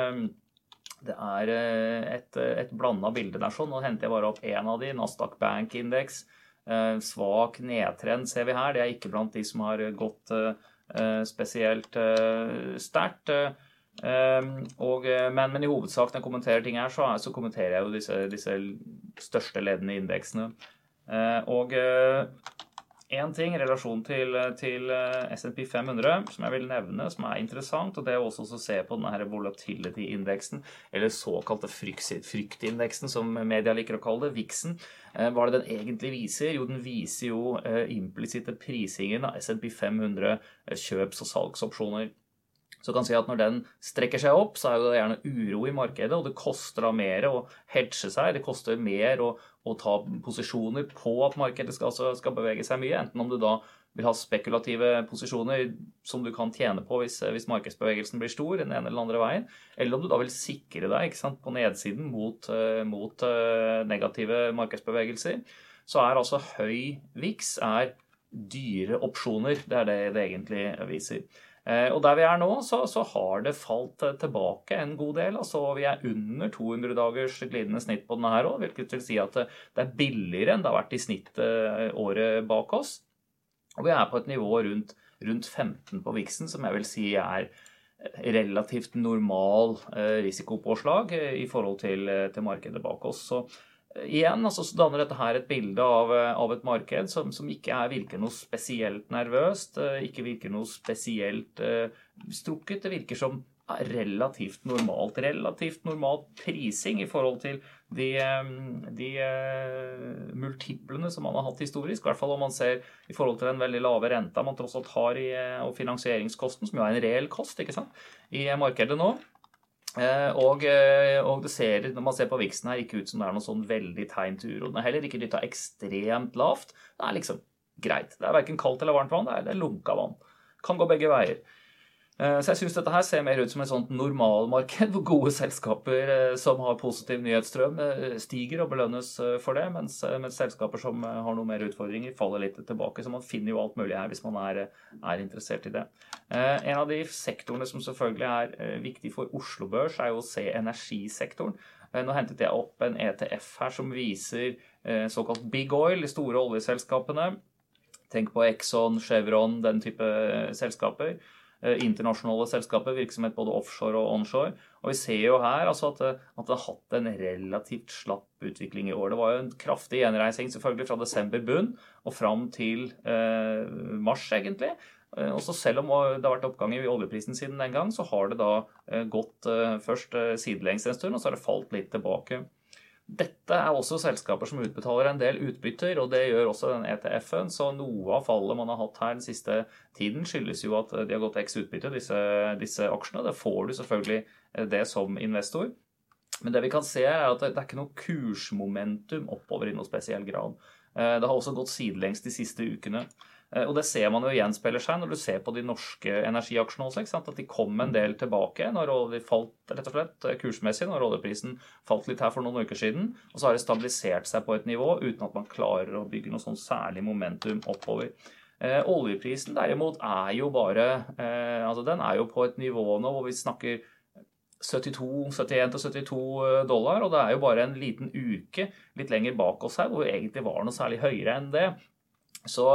det 1.07 1.15
er 1.17 1.51
eh, 1.51 2.05
et, 2.17 2.37
eh, 2.39 2.61
et 2.63 2.71
blanda 2.75 3.11
bilde 3.15 3.41
der. 3.41 3.53
sånn. 3.53 3.71
Nå 3.71 3.81
henter 3.83 4.07
jeg 4.07 4.13
bare 4.13 4.31
opp 4.31 4.41
én 4.43 4.69
av 4.69 4.79
de, 4.81 4.93
Nasdaq 4.97 5.35
Bank-indeks. 5.41 6.23
Eh, 6.63 6.95
svak 7.03 7.59
nedtrend 7.63 8.29
ser 8.31 8.47
vi 8.47 8.57
her. 8.57 8.75
Det 8.75 8.83
er 8.83 8.93
ikke 8.93 9.11
blant 9.13 9.35
de 9.35 9.43
som 9.47 9.65
har 9.67 9.83
gått 9.99 10.35
spesielt 11.25 11.95
sterkt. 12.83 13.31
Og, 14.03 15.05
men, 15.07 15.53
men, 15.55 15.63
i 15.63 15.69
hovedsak 15.71 16.11
når 16.11 16.19
jeg 16.19 16.25
kommenterer 16.25 16.65
ting 16.65 16.77
her, 16.77 16.91
så, 16.93 17.07
så 17.23 17.31
kommenterer 17.33 17.77
jeg 17.77 17.85
jo 17.87 17.93
disse, 17.95 18.17
disse 18.29 18.57
største 19.23 19.63
leddene 19.63 19.95
i 19.95 20.01
indeksene. 20.03 20.49
Og 21.49 21.73
én 23.13 23.33
ting 23.35 23.55
i 23.55 23.59
relasjon 23.61 24.01
til, 24.05 24.35
til 24.59 24.89
eh, 24.93 25.33
SMP 25.37 25.63
500 25.69 26.33
som 26.33 26.45
jeg 26.45 26.53
vil 26.55 26.65
nevne, 26.69 27.07
som 27.13 27.27
er 27.29 27.41
interessant. 27.41 27.97
og 27.97 28.05
Det 28.05 28.15
er 28.15 28.23
også 28.23 28.45
å 28.45 28.61
se 28.61 28.79
på 28.87 28.97
denne 28.99 29.27
volatility-indeksen, 29.31 30.63
eller 30.91 31.13
såkalte 31.13 31.69
fryktindeksen, 31.71 33.11
som 33.11 33.31
media 33.33 33.75
liker 33.75 33.99
å 33.99 34.03
kalle 34.03 34.27
det, 34.27 34.33
VIX-en. 34.37 34.77
Eh, 35.13 35.29
hva 35.29 35.45
er 35.45 35.53
det 35.53 35.61
den 35.61 35.77
egentlig 35.77 36.13
viser? 36.15 36.55
Jo, 36.57 36.67
den 36.69 36.81
viser 36.83 37.29
jo 37.29 37.55
eh, 37.61 37.85
implisitte 37.95 38.57
prisingen 38.59 39.29
av 39.29 39.39
SMP 39.41 39.69
500 39.73 40.39
kjøps- 40.73 41.25
og 41.25 41.33
salgsopsjoner. 41.35 42.11
Så 42.83 42.91
kan 42.91 43.05
si 43.07 43.15
at 43.15 43.29
Når 43.29 43.39
den 43.39 43.59
strekker 43.83 44.19
seg 44.19 44.35
opp, 44.35 44.57
så 44.59 44.73
er 44.73 44.81
det 44.81 44.97
gjerne 44.97 45.19
uro 45.23 45.61
i 45.69 45.75
markedet, 45.75 46.11
og 46.17 46.27
det 46.27 46.35
koster 46.35 46.83
da 46.83 46.91
mer 46.95 47.29
å 47.29 47.45
hedge 47.71 48.11
seg. 48.11 48.33
Det 48.35 48.43
koster 48.43 48.79
mer 48.79 49.23
å, 49.23 49.29
å 49.39 49.75
ta 49.79 50.01
posisjoner 50.25 50.89
på 50.91 51.15
at 51.27 51.39
markedet 51.39 51.75
skal, 51.75 51.93
altså, 51.93 52.11
skal, 52.19 52.35
bevege 52.35 52.65
seg 52.67 52.81
mye. 52.83 52.99
Enten 52.99 53.23
om 53.23 53.31
du 53.31 53.37
da 53.39 53.55
vil 53.93 54.07
ha 54.09 54.13
spekulative 54.17 54.91
posisjoner 55.07 55.67
som 56.03 56.25
du 56.25 56.31
kan 56.33 56.51
tjene 56.51 56.81
på 56.83 56.97
hvis, 57.03 57.19
hvis 57.29 57.47
markedsbevegelsen 57.51 58.19
blir 58.19 58.31
stor, 58.33 58.57
den 58.59 58.73
ene 58.73 58.89
eller 58.89 59.05
andre 59.05 59.21
veien, 59.21 59.47
eller 59.77 59.95
om 59.95 60.03
du 60.03 60.09
da 60.11 60.17
vil 60.19 60.33
sikre 60.33 60.89
deg 60.91 61.15
sant, 61.15 61.39
på 61.43 61.53
nedsiden 61.53 62.09
mot, 62.11 62.49
uh, 62.49 62.81
mot 62.89 63.23
uh, 63.23 63.85
negative 63.87 64.49
markedsbevegelser. 64.57 65.43
Så 65.87 66.01
er 66.03 66.19
altså 66.19 66.41
høy 66.57 66.99
VIX 67.19 67.55
er 67.63 67.93
dyre 68.33 68.99
opsjoner. 69.05 69.61
Det 69.69 69.77
er 69.77 69.87
det 69.87 69.97
det 70.15 70.27
egentlig 70.27 70.67
viser. 70.89 71.23
Eh, 71.63 71.87
og 71.95 72.01
der 72.03 72.17
vi 72.19 72.25
er 72.27 72.39
nå, 72.41 72.49
så, 72.67 72.81
så, 72.91 73.05
har 73.13 73.43
det 73.45 73.55
falt 73.55 74.03
eh, 74.03 74.17
tilbake 74.19 74.75
en 74.75 74.97
god 74.99 75.15
del. 75.21 75.37
altså 75.39 75.61
Vi 75.77 75.85
er 75.87 76.01
under 76.09 76.51
200 76.51 76.95
dagers 76.97 77.37
glidende 77.39 77.79
snitt 77.83 78.03
på 78.07 78.17
denne 78.19 78.33
her 78.33 78.49
òg, 78.49 78.57
hvilket 78.65 78.97
vil 78.97 79.03
si 79.05 79.19
at 79.21 79.37
eh, 79.39 79.61
det 79.71 79.85
er 79.85 79.93
billigere 80.01 80.57
enn 80.57 80.65
det 80.65 80.71
har 80.71 80.81
vært 80.81 80.97
i 80.97 81.01
snitt 81.05 81.39
året 81.39 82.43
bak 82.49 82.75
oss. 82.75 82.97
Og 83.77 83.87
vi 83.87 83.93
er 83.95 84.09
på 84.11 84.19
et 84.19 84.27
nivå 84.33 84.59
rundt, 84.67 84.91
rundt 85.23 85.47
15 85.47 86.03
på 86.03 86.15
viksen, 86.19 86.51
som 86.51 86.67
jeg 86.67 86.77
vil 86.77 86.87
si 86.87 87.13
er 87.15 87.47
relativt 88.19 88.97
normal 88.99 89.77
risikopåslag 90.25 91.13
i 91.15 91.45
forhold 91.47 91.77
til, 91.79 92.09
til 92.35 92.43
markedet 92.43 92.81
bak 92.83 93.05
oss. 93.07 93.21
Så 93.31 93.45
igjen 94.01 94.45
altså, 94.45 94.65
så 94.65 94.77
danner 94.77 95.03
dette 95.03 95.17
her 95.19 95.37
et 95.37 95.47
bilde 95.49 95.85
av, 95.85 96.11
eh, 96.15 96.33
av 96.39 96.53
et 96.55 96.65
marked 96.65 97.09
som, 97.11 97.31
som 97.35 97.49
ikke 97.49 97.73
er, 97.75 97.91
virker 97.93 98.21
noe 98.21 98.33
spesielt 98.33 99.09
nervøst, 99.13 99.79
eh, 99.81 100.03
ikke 100.09 100.25
virker 100.25 100.53
noe 100.53 100.67
spesielt 100.69 101.61
uh, 101.63 101.89
strukket. 102.33 102.83
Det 102.83 102.93
virker 102.93 103.19
som 103.19 103.43
relativt 103.93 104.65
normalt. 104.67 105.17
Relativt 105.23 105.85
normal 105.87 106.25
prising 106.41 106.99
i 107.01 107.07
forhold 107.09 107.39
til 107.45 107.61
de, 107.95 108.09
de 108.97 109.09
multiplene 110.35 111.09
som 111.13 111.25
man 111.25 111.37
har 111.39 111.47
hatt 111.47 111.63
historisk. 111.63 112.03
I 112.03 112.11
hvert 112.11 112.19
fall 112.19 112.35
om 112.35 112.43
man 112.43 112.53
ser 112.53 112.81
i 113.07 113.15
forhold 113.15 113.39
til 113.39 113.51
den 113.51 113.61
veldig 113.63 113.81
lave 113.85 114.11
renta 114.11 114.43
man 114.45 114.57
tross 114.59 114.75
alt 114.77 114.91
har 114.93 115.21
i, 115.21 115.29
og 115.63 115.77
finansieringskosten, 115.79 116.69
som 116.69 116.81
jo 116.81 116.85
er 116.85 116.97
en 116.97 117.05
reell 117.05 117.31
kost 117.31 117.61
ikke 117.63 117.77
sant, 117.77 118.03
i 118.35 118.49
markedet 118.59 118.99
nå. 118.99 119.13
Eh, 119.93 120.31
og, 120.41 120.63
eh, 120.65 121.19
og, 121.21 121.43
det 121.43 121.51
ser, 121.53 121.85
når 121.93 122.05
man 122.07 122.15
ser 122.17 122.29
på 122.31 122.39
viksen 122.41 122.71
her, 122.71 122.81
ikke 122.81 123.03
ut 123.03 123.11
som 123.11 123.21
det 123.21 123.27
er 123.27 123.35
noe 123.35 123.45
sånn 123.45 123.65
veldig 123.69 124.05
tegn 124.09 124.39
til 124.41 124.55
uro. 124.55 124.71
Den 124.71 124.79
er 124.81 124.87
heller 124.87 125.05
ikke 125.05 125.19
dytta 125.21 125.43
ekstremt 125.45 126.37
lavt. 126.39 126.73
Det 126.97 127.05
er 127.05 127.17
liksom 127.19 127.41
greit. 127.83 128.15
Det 128.17 128.29
er 128.29 128.37
verken 128.39 128.57
kaldt 128.59 128.81
eller 128.81 128.97
varmt 128.97 129.13
vann, 129.13 129.29
det 129.29 129.53
er, 129.53 129.59
lunka 129.59 129.97
vann. 129.97 130.15
Kan 130.65 130.79
gå 130.81 130.87
begge 130.89 131.11
veier. 131.11 131.43
Eh, 132.21 132.35
så 132.45 132.51
jeg 132.51 132.59
syns 132.59 132.75
dette 132.77 132.91
her 132.93 133.01
ser 133.05 133.23
mer 133.25 133.39
ut 133.41 133.49
som 133.49 133.63
et 133.63 133.69
sånt 133.71 133.89
normalmarked, 133.93 134.91
hvor 134.93 135.05
gode 135.07 135.31
selskaper 135.33 136.11
eh, 136.13 136.35
som 136.37 136.61
har 136.61 136.77
positiv 136.77 137.23
nyhetsstrøm, 137.25 137.79
eh, 137.81 138.15
stiger 138.21 138.61
og 138.63 138.69
belønnes 138.75 139.09
for 139.41 139.57
det, 139.57 139.65
mens, 139.73 139.97
mens, 140.21 140.37
selskaper 140.37 140.81
som 140.81 141.01
har 141.03 141.33
noe 141.33 141.47
mer 141.49 141.65
utfordringer, 141.65 142.13
faller 142.17 142.45
litt 142.45 142.59
tilbake. 142.61 143.05
Så 143.05 143.13
man 143.13 143.25
finner 143.25 143.55
jo 143.55 143.63
alt 143.63 143.79
mulig 143.79 143.97
her 143.97 144.11
hvis 144.11 144.23
man 144.25 144.37
er, 144.43 144.67
er 144.99 145.23
interessert 145.23 145.65
i 145.69 145.73
det. 145.73 145.87
En 146.33 146.79
av 146.79 146.89
de 146.89 146.99
sektorene 147.09 147.65
som 147.69 147.81
selvfølgelig 147.83 148.27
er 148.29 148.81
viktig 148.81 149.11
for 149.13 149.31
Oslo 149.37 149.67
Børs, 149.69 149.99
er 150.01 150.11
jo 150.11 150.21
å 150.21 150.25
se 150.25 150.45
energisektoren. 150.53 151.57
Nå 151.93 152.15
hentet 152.15 152.41
jeg 152.41 152.49
opp 152.49 152.81
en 152.81 152.97
ETF 152.97 153.49
her 153.61 153.73
som 153.75 153.91
viser 153.93 154.55
såkalt 155.13 155.43
big 155.53 155.73
oil, 155.77 156.01
de 156.01 156.09
store 156.09 156.41
oljeselskapene. 156.41 157.35
Tenk 158.13 158.33
på 158.33 158.45
Exxon, 158.47 158.97
Chevron, 159.03 159.59
den 159.65 159.81
type 159.83 160.09
selskaper. 160.57 161.19
Eh, 161.63 161.79
internasjonale 161.79 162.43
selskaper, 162.51 162.91
virksomhet 162.97 163.37
både 163.37 163.53
offshore 163.55 163.95
og 163.95 164.09
onshore. 164.17 164.51
Og 164.83 164.89
vi 164.91 164.95
ser 164.99 165.21
jo 165.21 165.37
her 165.39 165.69
altså, 165.69 165.93
at, 165.93 166.01
eh, 166.03 166.25
at, 166.35 166.49
det 166.49 166.57
har 166.57 166.65
hatt 166.65 166.95
en 166.97 167.07
relativt 167.21 167.93
slapp 168.03 168.43
utvikling 168.43 168.89
i 168.89 168.95
år. 168.95 169.13
Det 169.13 169.19
var 169.21 169.31
jo 169.31 169.43
en 169.45 169.53
kraftig 169.61 170.01
gjenreising 170.01 170.51
selvfølgelig 170.51 170.89
fra 170.89 170.97
desember 170.99 171.45
bunn 171.47 171.69
og 172.03 172.17
fram 172.17 172.49
til 172.51 172.89
eh, 173.07 173.63
mars, 173.95 174.25
egentlig. 174.35 174.73
Eh, 175.15 175.31
også 175.31 175.55
selv 175.55 175.85
om 175.85 175.93
det 175.93 176.27
har 176.27 176.35
vært 176.35 176.49
oppgang 176.49 176.75
i 176.75 176.83
oljeprisen 176.83 177.37
siden 177.39 177.63
den 177.63 177.71
gang, 177.77 177.95
så 177.95 178.03
har 178.11 178.33
det 178.33 178.41
da 178.43 178.51
gått 179.07 179.47
først 179.85 180.17
sidelengs 180.41 180.83
en 180.89 180.97
stund, 180.97 181.15
og 181.15 181.23
så 181.23 181.29
har 181.29 181.37
det 181.37 181.45
falt 181.45 181.71
litt 181.71 181.93
tilbake. 181.95 182.43
Dette 183.13 183.57
er 183.57 183.75
også 183.75 183.99
selskaper 184.01 184.49
som 184.49 184.61
utbetaler 184.63 185.09
en 185.09 185.19
del 185.21 185.37
utbytter, 185.49 185.99
og 186.01 186.09
det 186.13 186.23
gjør 186.29 186.49
også 186.49 186.71
den 186.71 186.85
ETF-en. 186.89 187.51
Så 187.53 187.69
noe 187.75 188.17
av 188.17 188.25
fallet 188.25 188.57
man 188.57 188.71
har 188.71 188.79
hatt 188.79 188.99
her 189.03 189.15
den 189.17 189.25
siste 189.25 189.59
tiden, 189.97 190.25
skyldes 190.25 190.63
jo 190.65 190.77
at 190.79 190.93
de 190.95 191.13
har 191.13 191.21
gått 191.21 191.37
x 191.43 191.59
utbytte, 191.61 191.91
disse, 191.93 192.19
disse 192.61 192.87
aksjene. 192.89 193.25
Det 193.27 193.35
får 193.37 193.59
du 193.69 193.75
selvfølgelig 193.79 194.19
eh, 194.23 194.69
det 194.71 194.85
som 194.89 195.19
investor. 195.21 195.69
Men 196.41 196.55
det 196.55 196.63
vi 196.65 196.71
kan 196.73 196.85
se, 196.85 197.03
er 197.05 197.27
at 197.27 197.43
det 197.43 197.53
er 197.53 197.67
ikke 197.67 197.79
noe 197.79 197.93
kursmomentum 197.99 199.29
oppover 199.35 199.69
i 199.69 199.75
noe 199.77 199.85
spesiell 199.87 200.25
grad. 200.27 200.57
Eh, 200.95 201.17
det 201.19 201.27
har 201.27 201.35
også 201.35 201.53
gått 201.57 201.73
sidelengs 201.73 202.23
de 202.25 202.33
siste 202.33 202.65
ukene. 202.65 203.05
Eh, 203.53 203.65
og 203.67 203.75
det 203.77 203.85
ser 203.87 204.09
man 204.13 204.25
jo 204.25 204.33
gjenspeiler 204.33 204.83
seg 204.83 205.01
når 205.01 205.13
du 205.13 205.17
ser 205.19 205.41
på 205.45 205.53
de 205.55 205.63
norske 205.65 206.13
energiaksjene 206.27 206.87
også. 206.87 207.05
At 207.19 207.31
de 207.37 207.47
kom 207.49 207.79
en 207.83 207.93
del 207.95 208.17
tilbake 208.19 208.71
når 208.73 208.93
de 209.13 209.23
falt 209.23 209.73
rett 209.73 209.89
og 209.89 209.97
slett 209.97 210.29
eh, 210.29 210.37
kursmessig, 210.41 210.89
når 210.89 211.07
oljeprisen 211.09 211.57
falt 211.89 212.09
litt 212.09 212.23
her 212.23 212.33
for 212.33 212.45
noen 212.45 212.65
uker 212.65 212.79
siden. 212.79 213.11
Og 213.33 213.39
så 213.39 213.49
har 213.49 213.57
det 213.57 213.65
stabilisert 213.65 214.29
seg 214.29 214.45
på 214.47 214.57
et 214.57 214.69
nivå 214.69 214.95
uten 215.03 215.27
at 215.27 215.35
man 215.37 215.49
klarer 215.49 215.99
å 215.99 216.07
bygge 216.09 216.33
noe 216.33 216.43
sånn 216.43 216.59
særlig 216.59 217.05
momentum 217.05 217.61
oppover. 217.69 218.13
Eh, 218.63 218.79
oljeprisen 218.87 219.57
derimot 219.57 219.97
er 219.99 220.35
jo 220.37 220.47
bare 220.53 220.85
eh, 221.17 221.63
Altså 221.65 221.81
den 221.83 221.99
er 222.05 222.19
jo 222.19 222.29
på 222.29 222.45
et 222.45 222.59
nivå 222.61 222.99
nå 223.01 223.09
hvor 223.11 223.25
vi 223.25 223.33
snakker 223.35 223.81
72, 224.63 225.33
71-72 225.35 226.63
dollar, 226.69 227.03
og 227.03 227.11
det 227.11 227.19
er 227.19 227.33
jo 227.33 227.41
bare 227.43 227.65
en 227.65 227.73
liten 227.75 228.13
uke 228.13 228.69
litt 228.95 229.09
lenger 229.11 229.35
bak 229.35 229.65
oss 229.67 229.81
her 229.81 229.89
hvor 229.91 230.05
vi 230.05 230.13
egentlig 230.13 230.45
var 230.45 230.63
noe 230.63 230.71
særlig 230.71 231.01
høyere 231.03 231.35
enn 231.35 231.49
det. 231.51 231.65
Så, 232.49 232.67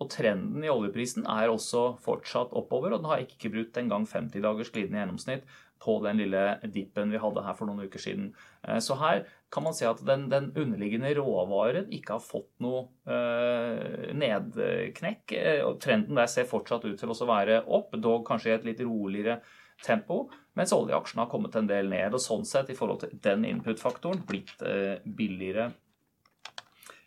og 0.00 0.08
Trenden 0.12 0.64
i 0.64 0.72
oljeprisen 0.72 1.24
er 1.30 1.48
også 1.48 1.94
fortsatt 2.04 2.52
oppover, 2.56 2.92
og 2.92 3.00
den 3.00 3.08
har 3.08 3.22
ikke 3.24 3.52
brutt 3.54 3.78
engang 3.80 4.04
50 4.08 4.44
dagers 4.44 4.72
glidende 4.74 5.00
gjennomsnitt 5.00 5.46
på 5.84 5.98
den 6.04 6.20
lille 6.22 6.42
dippen 6.72 7.12
vi 7.12 7.20
hadde 7.20 7.42
her 7.44 7.56
for 7.58 7.68
noen 7.68 7.88
uker 7.88 8.00
siden. 8.00 8.30
Eh, 8.64 8.80
så 8.84 8.96
her 9.00 9.24
kan 9.52 9.66
man 9.66 9.76
si 9.76 9.86
at 9.88 10.00
den, 10.06 10.26
den 10.32 10.50
underliggende 10.56 11.12
råvaren 11.18 11.90
ikke 11.94 12.16
har 12.16 12.24
fått 12.24 12.50
noe 12.64 12.86
øh, 13.08 14.10
nedknekk. 14.16 15.34
Eh, 15.36 15.60
og 15.66 15.78
Trenden 15.84 16.20
der 16.20 16.30
ser 16.30 16.48
fortsatt 16.50 16.86
ut 16.88 16.98
til 17.00 17.12
å 17.12 17.28
være 17.28 17.62
opp, 17.64 17.94
dog 18.00 18.24
kanskje 18.28 18.52
i 18.52 18.56
et 18.56 18.66
litt 18.70 18.82
roligere 18.84 19.40
tempo, 19.84 20.28
mens 20.56 20.72
oljeaksjene 20.74 21.24
har 21.24 21.30
kommet 21.32 21.56
en 21.58 21.68
del 21.68 21.88
ned. 21.90 22.14
og 22.14 22.22
Sånn 22.22 22.46
sett, 22.48 22.70
i 22.72 22.78
forhold 22.78 23.04
til 23.04 23.16
den 23.24 23.44
input-faktoren, 23.48 24.24
blitt 24.28 24.62
øh, 24.64 24.96
billigere 25.04 25.72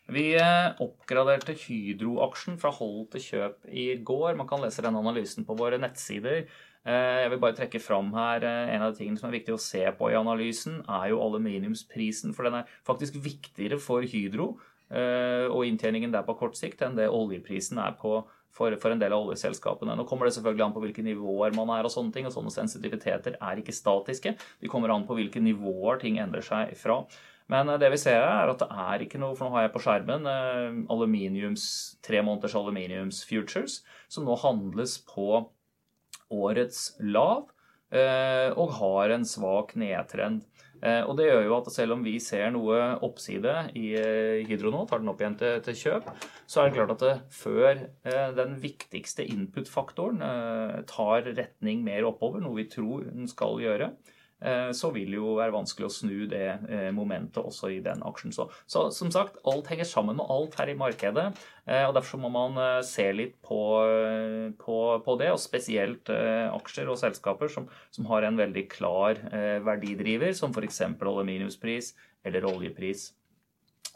vi 0.08 0.30
eh, 0.40 0.70
oppgraderte 0.80 1.52
Hydro-aksjen 1.52 2.56
fra 2.60 2.72
hold 2.72 3.10
til 3.12 3.24
kjøp 3.26 3.68
i 3.68 3.90
går. 4.00 4.38
Man 4.38 4.48
kan 4.48 4.62
lese 4.64 4.84
den 4.84 4.96
analysen 4.96 5.44
på 5.44 5.56
våre 5.58 5.76
nettsider. 5.80 6.46
Eh, 6.88 7.18
jeg 7.24 7.32
vil 7.34 7.42
bare 7.42 7.56
trekke 7.58 7.82
fram 7.82 8.08
her 8.16 8.46
eh, 8.46 8.72
En 8.72 8.86
av 8.86 8.94
de 8.94 9.02
tingene 9.02 9.20
som 9.20 9.28
er 9.28 9.36
viktig 9.36 9.52
å 9.56 9.60
se 9.60 9.84
på 9.98 10.08
i 10.08 10.16
analysen, 10.16 10.80
er 10.88 11.10
jo 11.12 11.20
aluminiumsprisen. 11.26 12.32
For 12.36 12.48
den 12.48 12.62
er 12.62 12.72
faktisk 12.88 13.20
viktigere 13.20 13.80
for 13.82 14.06
Hydro 14.06 14.54
og 14.88 15.66
inntjeningen 15.68 16.14
der 16.14 16.22
på 16.24 16.32
kort 16.40 16.54
sikt 16.56 16.80
enn 16.80 16.94
det 16.96 17.10
oljeprisen 17.12 17.76
er 17.82 17.92
på 18.00 18.22
for, 18.58 18.72
for, 18.80 18.92
en 18.92 19.00
del 19.02 19.12
av 19.12 19.26
oljeselskapene. 19.26 19.92
Nå 19.98 20.06
kommer 20.08 20.24
det 20.24 20.34
selvfølgelig 20.38 20.64
an 20.64 20.74
på 20.74 20.82
hvilke 20.82 21.04
nivåer 21.04 21.52
man 21.56 21.74
er, 21.76 21.86
og 21.86 21.92
sånne 21.92 22.14
ting, 22.14 22.24
og 22.24 22.34
sånne 22.34 22.54
sensitiviteter 22.54 23.36
er 23.36 23.60
ikke 23.60 23.76
statiske. 23.76 24.32
De 24.62 24.70
kommer 24.72 24.94
an 24.94 25.06
på 25.08 25.18
hvilke 25.18 25.42
nivåer 25.44 26.00
ting 26.02 26.16
endrer 26.22 26.46
seg 26.46 26.72
fra. 26.80 27.02
Men 27.52 27.68
eh, 27.68 27.80
det 27.80 27.92
vi 27.94 28.00
ser 28.00 28.22
er 28.22 28.52
at 28.52 28.62
det 28.62 28.68
er 28.68 29.04
ikke 29.04 29.20
noe, 29.20 29.36
for 29.36 29.48
nå 29.48 29.56
har 29.56 29.66
jeg 29.66 29.74
på 29.76 29.84
skjermen 29.84 30.28
eh, 30.30 30.80
aluminiums, 30.92 31.68
tre 32.04 32.22
måneders 32.24 32.56
aluminiums 32.58 33.22
futures, 33.28 33.80
som 34.12 34.28
nå 34.28 34.36
handles 34.42 34.98
på 35.08 35.46
årets 36.28 36.92
lav 37.00 37.48
eh, 37.94 38.52
og 38.52 38.76
har 38.82 39.16
en 39.16 39.26
svak 39.26 39.76
nedtrend. 39.80 40.44
Og 40.78 41.16
Det 41.18 41.24
gjør 41.26 41.40
jo 41.42 41.54
at 41.56 41.68
selv 41.74 41.96
om 41.96 42.04
vi 42.06 42.12
ser 42.22 42.52
noe 42.54 42.76
oppside 43.02 43.50
i 43.74 43.88
Hydro 44.46 44.70
nå, 44.70 44.84
tar 44.86 45.00
den 45.02 45.10
opp 45.10 45.18
igjen 45.18 45.34
til, 45.34 45.56
til 45.66 45.74
kjøp, 45.74 46.12
så 46.46 46.60
er 46.60 46.68
det 46.68 46.76
klart 46.76 46.92
at 46.92 47.02
det, 47.02 47.14
før 47.34 47.80
den 48.36 48.54
viktigste 48.62 49.26
input-faktoren 49.26 50.22
tar 50.86 51.26
retning 51.32 51.82
mer 51.82 52.06
oppover, 52.06 52.38
noe 52.44 52.60
vi 52.60 52.68
tror 52.70 53.08
den 53.08 53.26
skal 53.26 53.58
gjøre, 53.58 53.90
så 54.70 54.92
vil 54.94 55.10
det 55.10 55.18
jo 55.18 55.32
være 55.34 55.54
vanskelig 55.54 55.88
å 55.88 55.92
snu 55.92 56.26
det 56.30 56.46
eh, 56.70 56.90
momentet 56.94 57.40
også 57.42 57.72
i 57.74 57.80
den 57.82 58.04
aksjen. 58.06 58.30
Så, 58.34 58.46
så, 58.70 58.84
som 58.94 59.10
sagt, 59.14 59.40
alt 59.50 59.66
henger 59.70 59.88
sammen 59.88 60.20
med 60.20 60.30
alt 60.30 60.54
her 60.60 60.70
i 60.70 60.76
markedet. 60.78 61.26
Eh, 61.66 61.82
og 61.88 61.96
Derfor 61.96 62.22
må 62.22 62.30
man 62.30 62.58
se 62.86 63.08
litt 63.12 63.34
på, 63.42 63.60
på, 64.60 64.78
på 65.04 65.16
det, 65.18 65.32
og 65.34 65.42
spesielt 65.42 66.12
aksjer 66.12 66.90
og 66.90 67.00
selskaper 67.00 67.50
som, 67.50 67.66
som 67.94 68.06
har 68.12 68.28
en 68.28 68.38
veldig 68.38 68.66
klar 68.70 69.18
verdidriver, 69.66 70.30
som 70.36 70.54
f.eks. 70.54 70.84
aluminiumspris 70.86 71.94
eller 72.26 72.46
oljepris. 72.46 73.10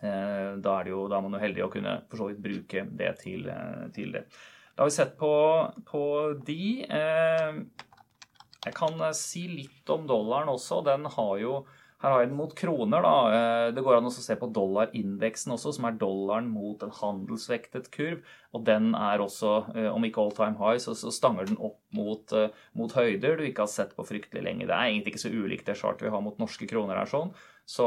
Da 0.02 0.72
er, 0.80 0.90
jo, 0.90 1.04
da 1.06 1.20
er, 1.20 1.22
man 1.22 1.36
jo 1.36 1.44
heldig 1.44 1.62
å 1.62 1.70
kunne 1.70 1.94
for 2.10 2.18
så 2.18 2.26
vidt 2.32 2.42
bruke 2.42 2.84
det 2.98 3.12
til, 3.22 3.46
til 3.94 4.10
det. 4.16 4.26
Da 4.74 4.82
har 4.82 4.90
vi 4.90 4.96
sett 4.96 5.14
på, 5.20 5.32
på 5.86 6.04
de. 6.42 6.62
Jeg 8.66 8.76
kan 8.78 8.98
eh, 9.00 9.14
si 9.16 9.46
litt 9.50 9.90
om 9.92 10.04
dollaren 10.08 10.52
også. 10.52 10.82
Den 10.86 11.08
har 11.10 11.38
jo 11.42 11.62
her 12.02 12.10
har 12.10 12.22
jeg 12.24 12.32
den 12.32 12.38
mot 12.40 12.52
kroner. 12.58 13.04
da. 13.04 13.14
Eh, 13.30 13.68
det 13.76 13.82
går 13.86 14.00
an 14.00 14.08
å 14.08 14.12
se 14.14 14.34
på 14.38 14.48
dollarindeksen 14.54 15.54
også, 15.54 15.74
som 15.76 15.86
er 15.86 15.98
dollaren 16.00 16.48
mot 16.50 16.82
en 16.82 16.94
handelsvektet 16.96 17.92
kurv. 17.94 18.24
Og 18.52 18.64
den 18.66 18.90
er 18.98 19.22
også, 19.22 19.52
eh, 19.76 19.90
om 19.92 20.02
ikke 20.02 20.22
all 20.22 20.34
time 20.34 20.58
high, 20.58 20.82
så, 20.82 20.96
stanger 21.14 21.46
den 21.46 21.60
opp 21.62 21.78
mot, 21.94 22.34
mot, 22.74 22.92
høyder 22.92 23.38
du 23.38 23.46
ikke 23.46 23.66
har 23.66 23.70
sett 23.70 23.94
på 23.94 24.06
fryktelig 24.06 24.42
lenge. 24.42 24.66
Det 24.66 24.74
er 24.74 24.90
egentlig 24.90 25.14
ikke 25.14 25.26
så 25.28 25.34
ulikt 25.34 25.66
det 25.66 25.78
chartet 25.78 26.08
vi 26.08 26.14
har 26.14 26.22
mot 26.22 26.38
norske 26.42 26.66
kroner 26.66 26.98
her 26.98 27.06
sånn. 27.06 27.34
Så 27.66 27.86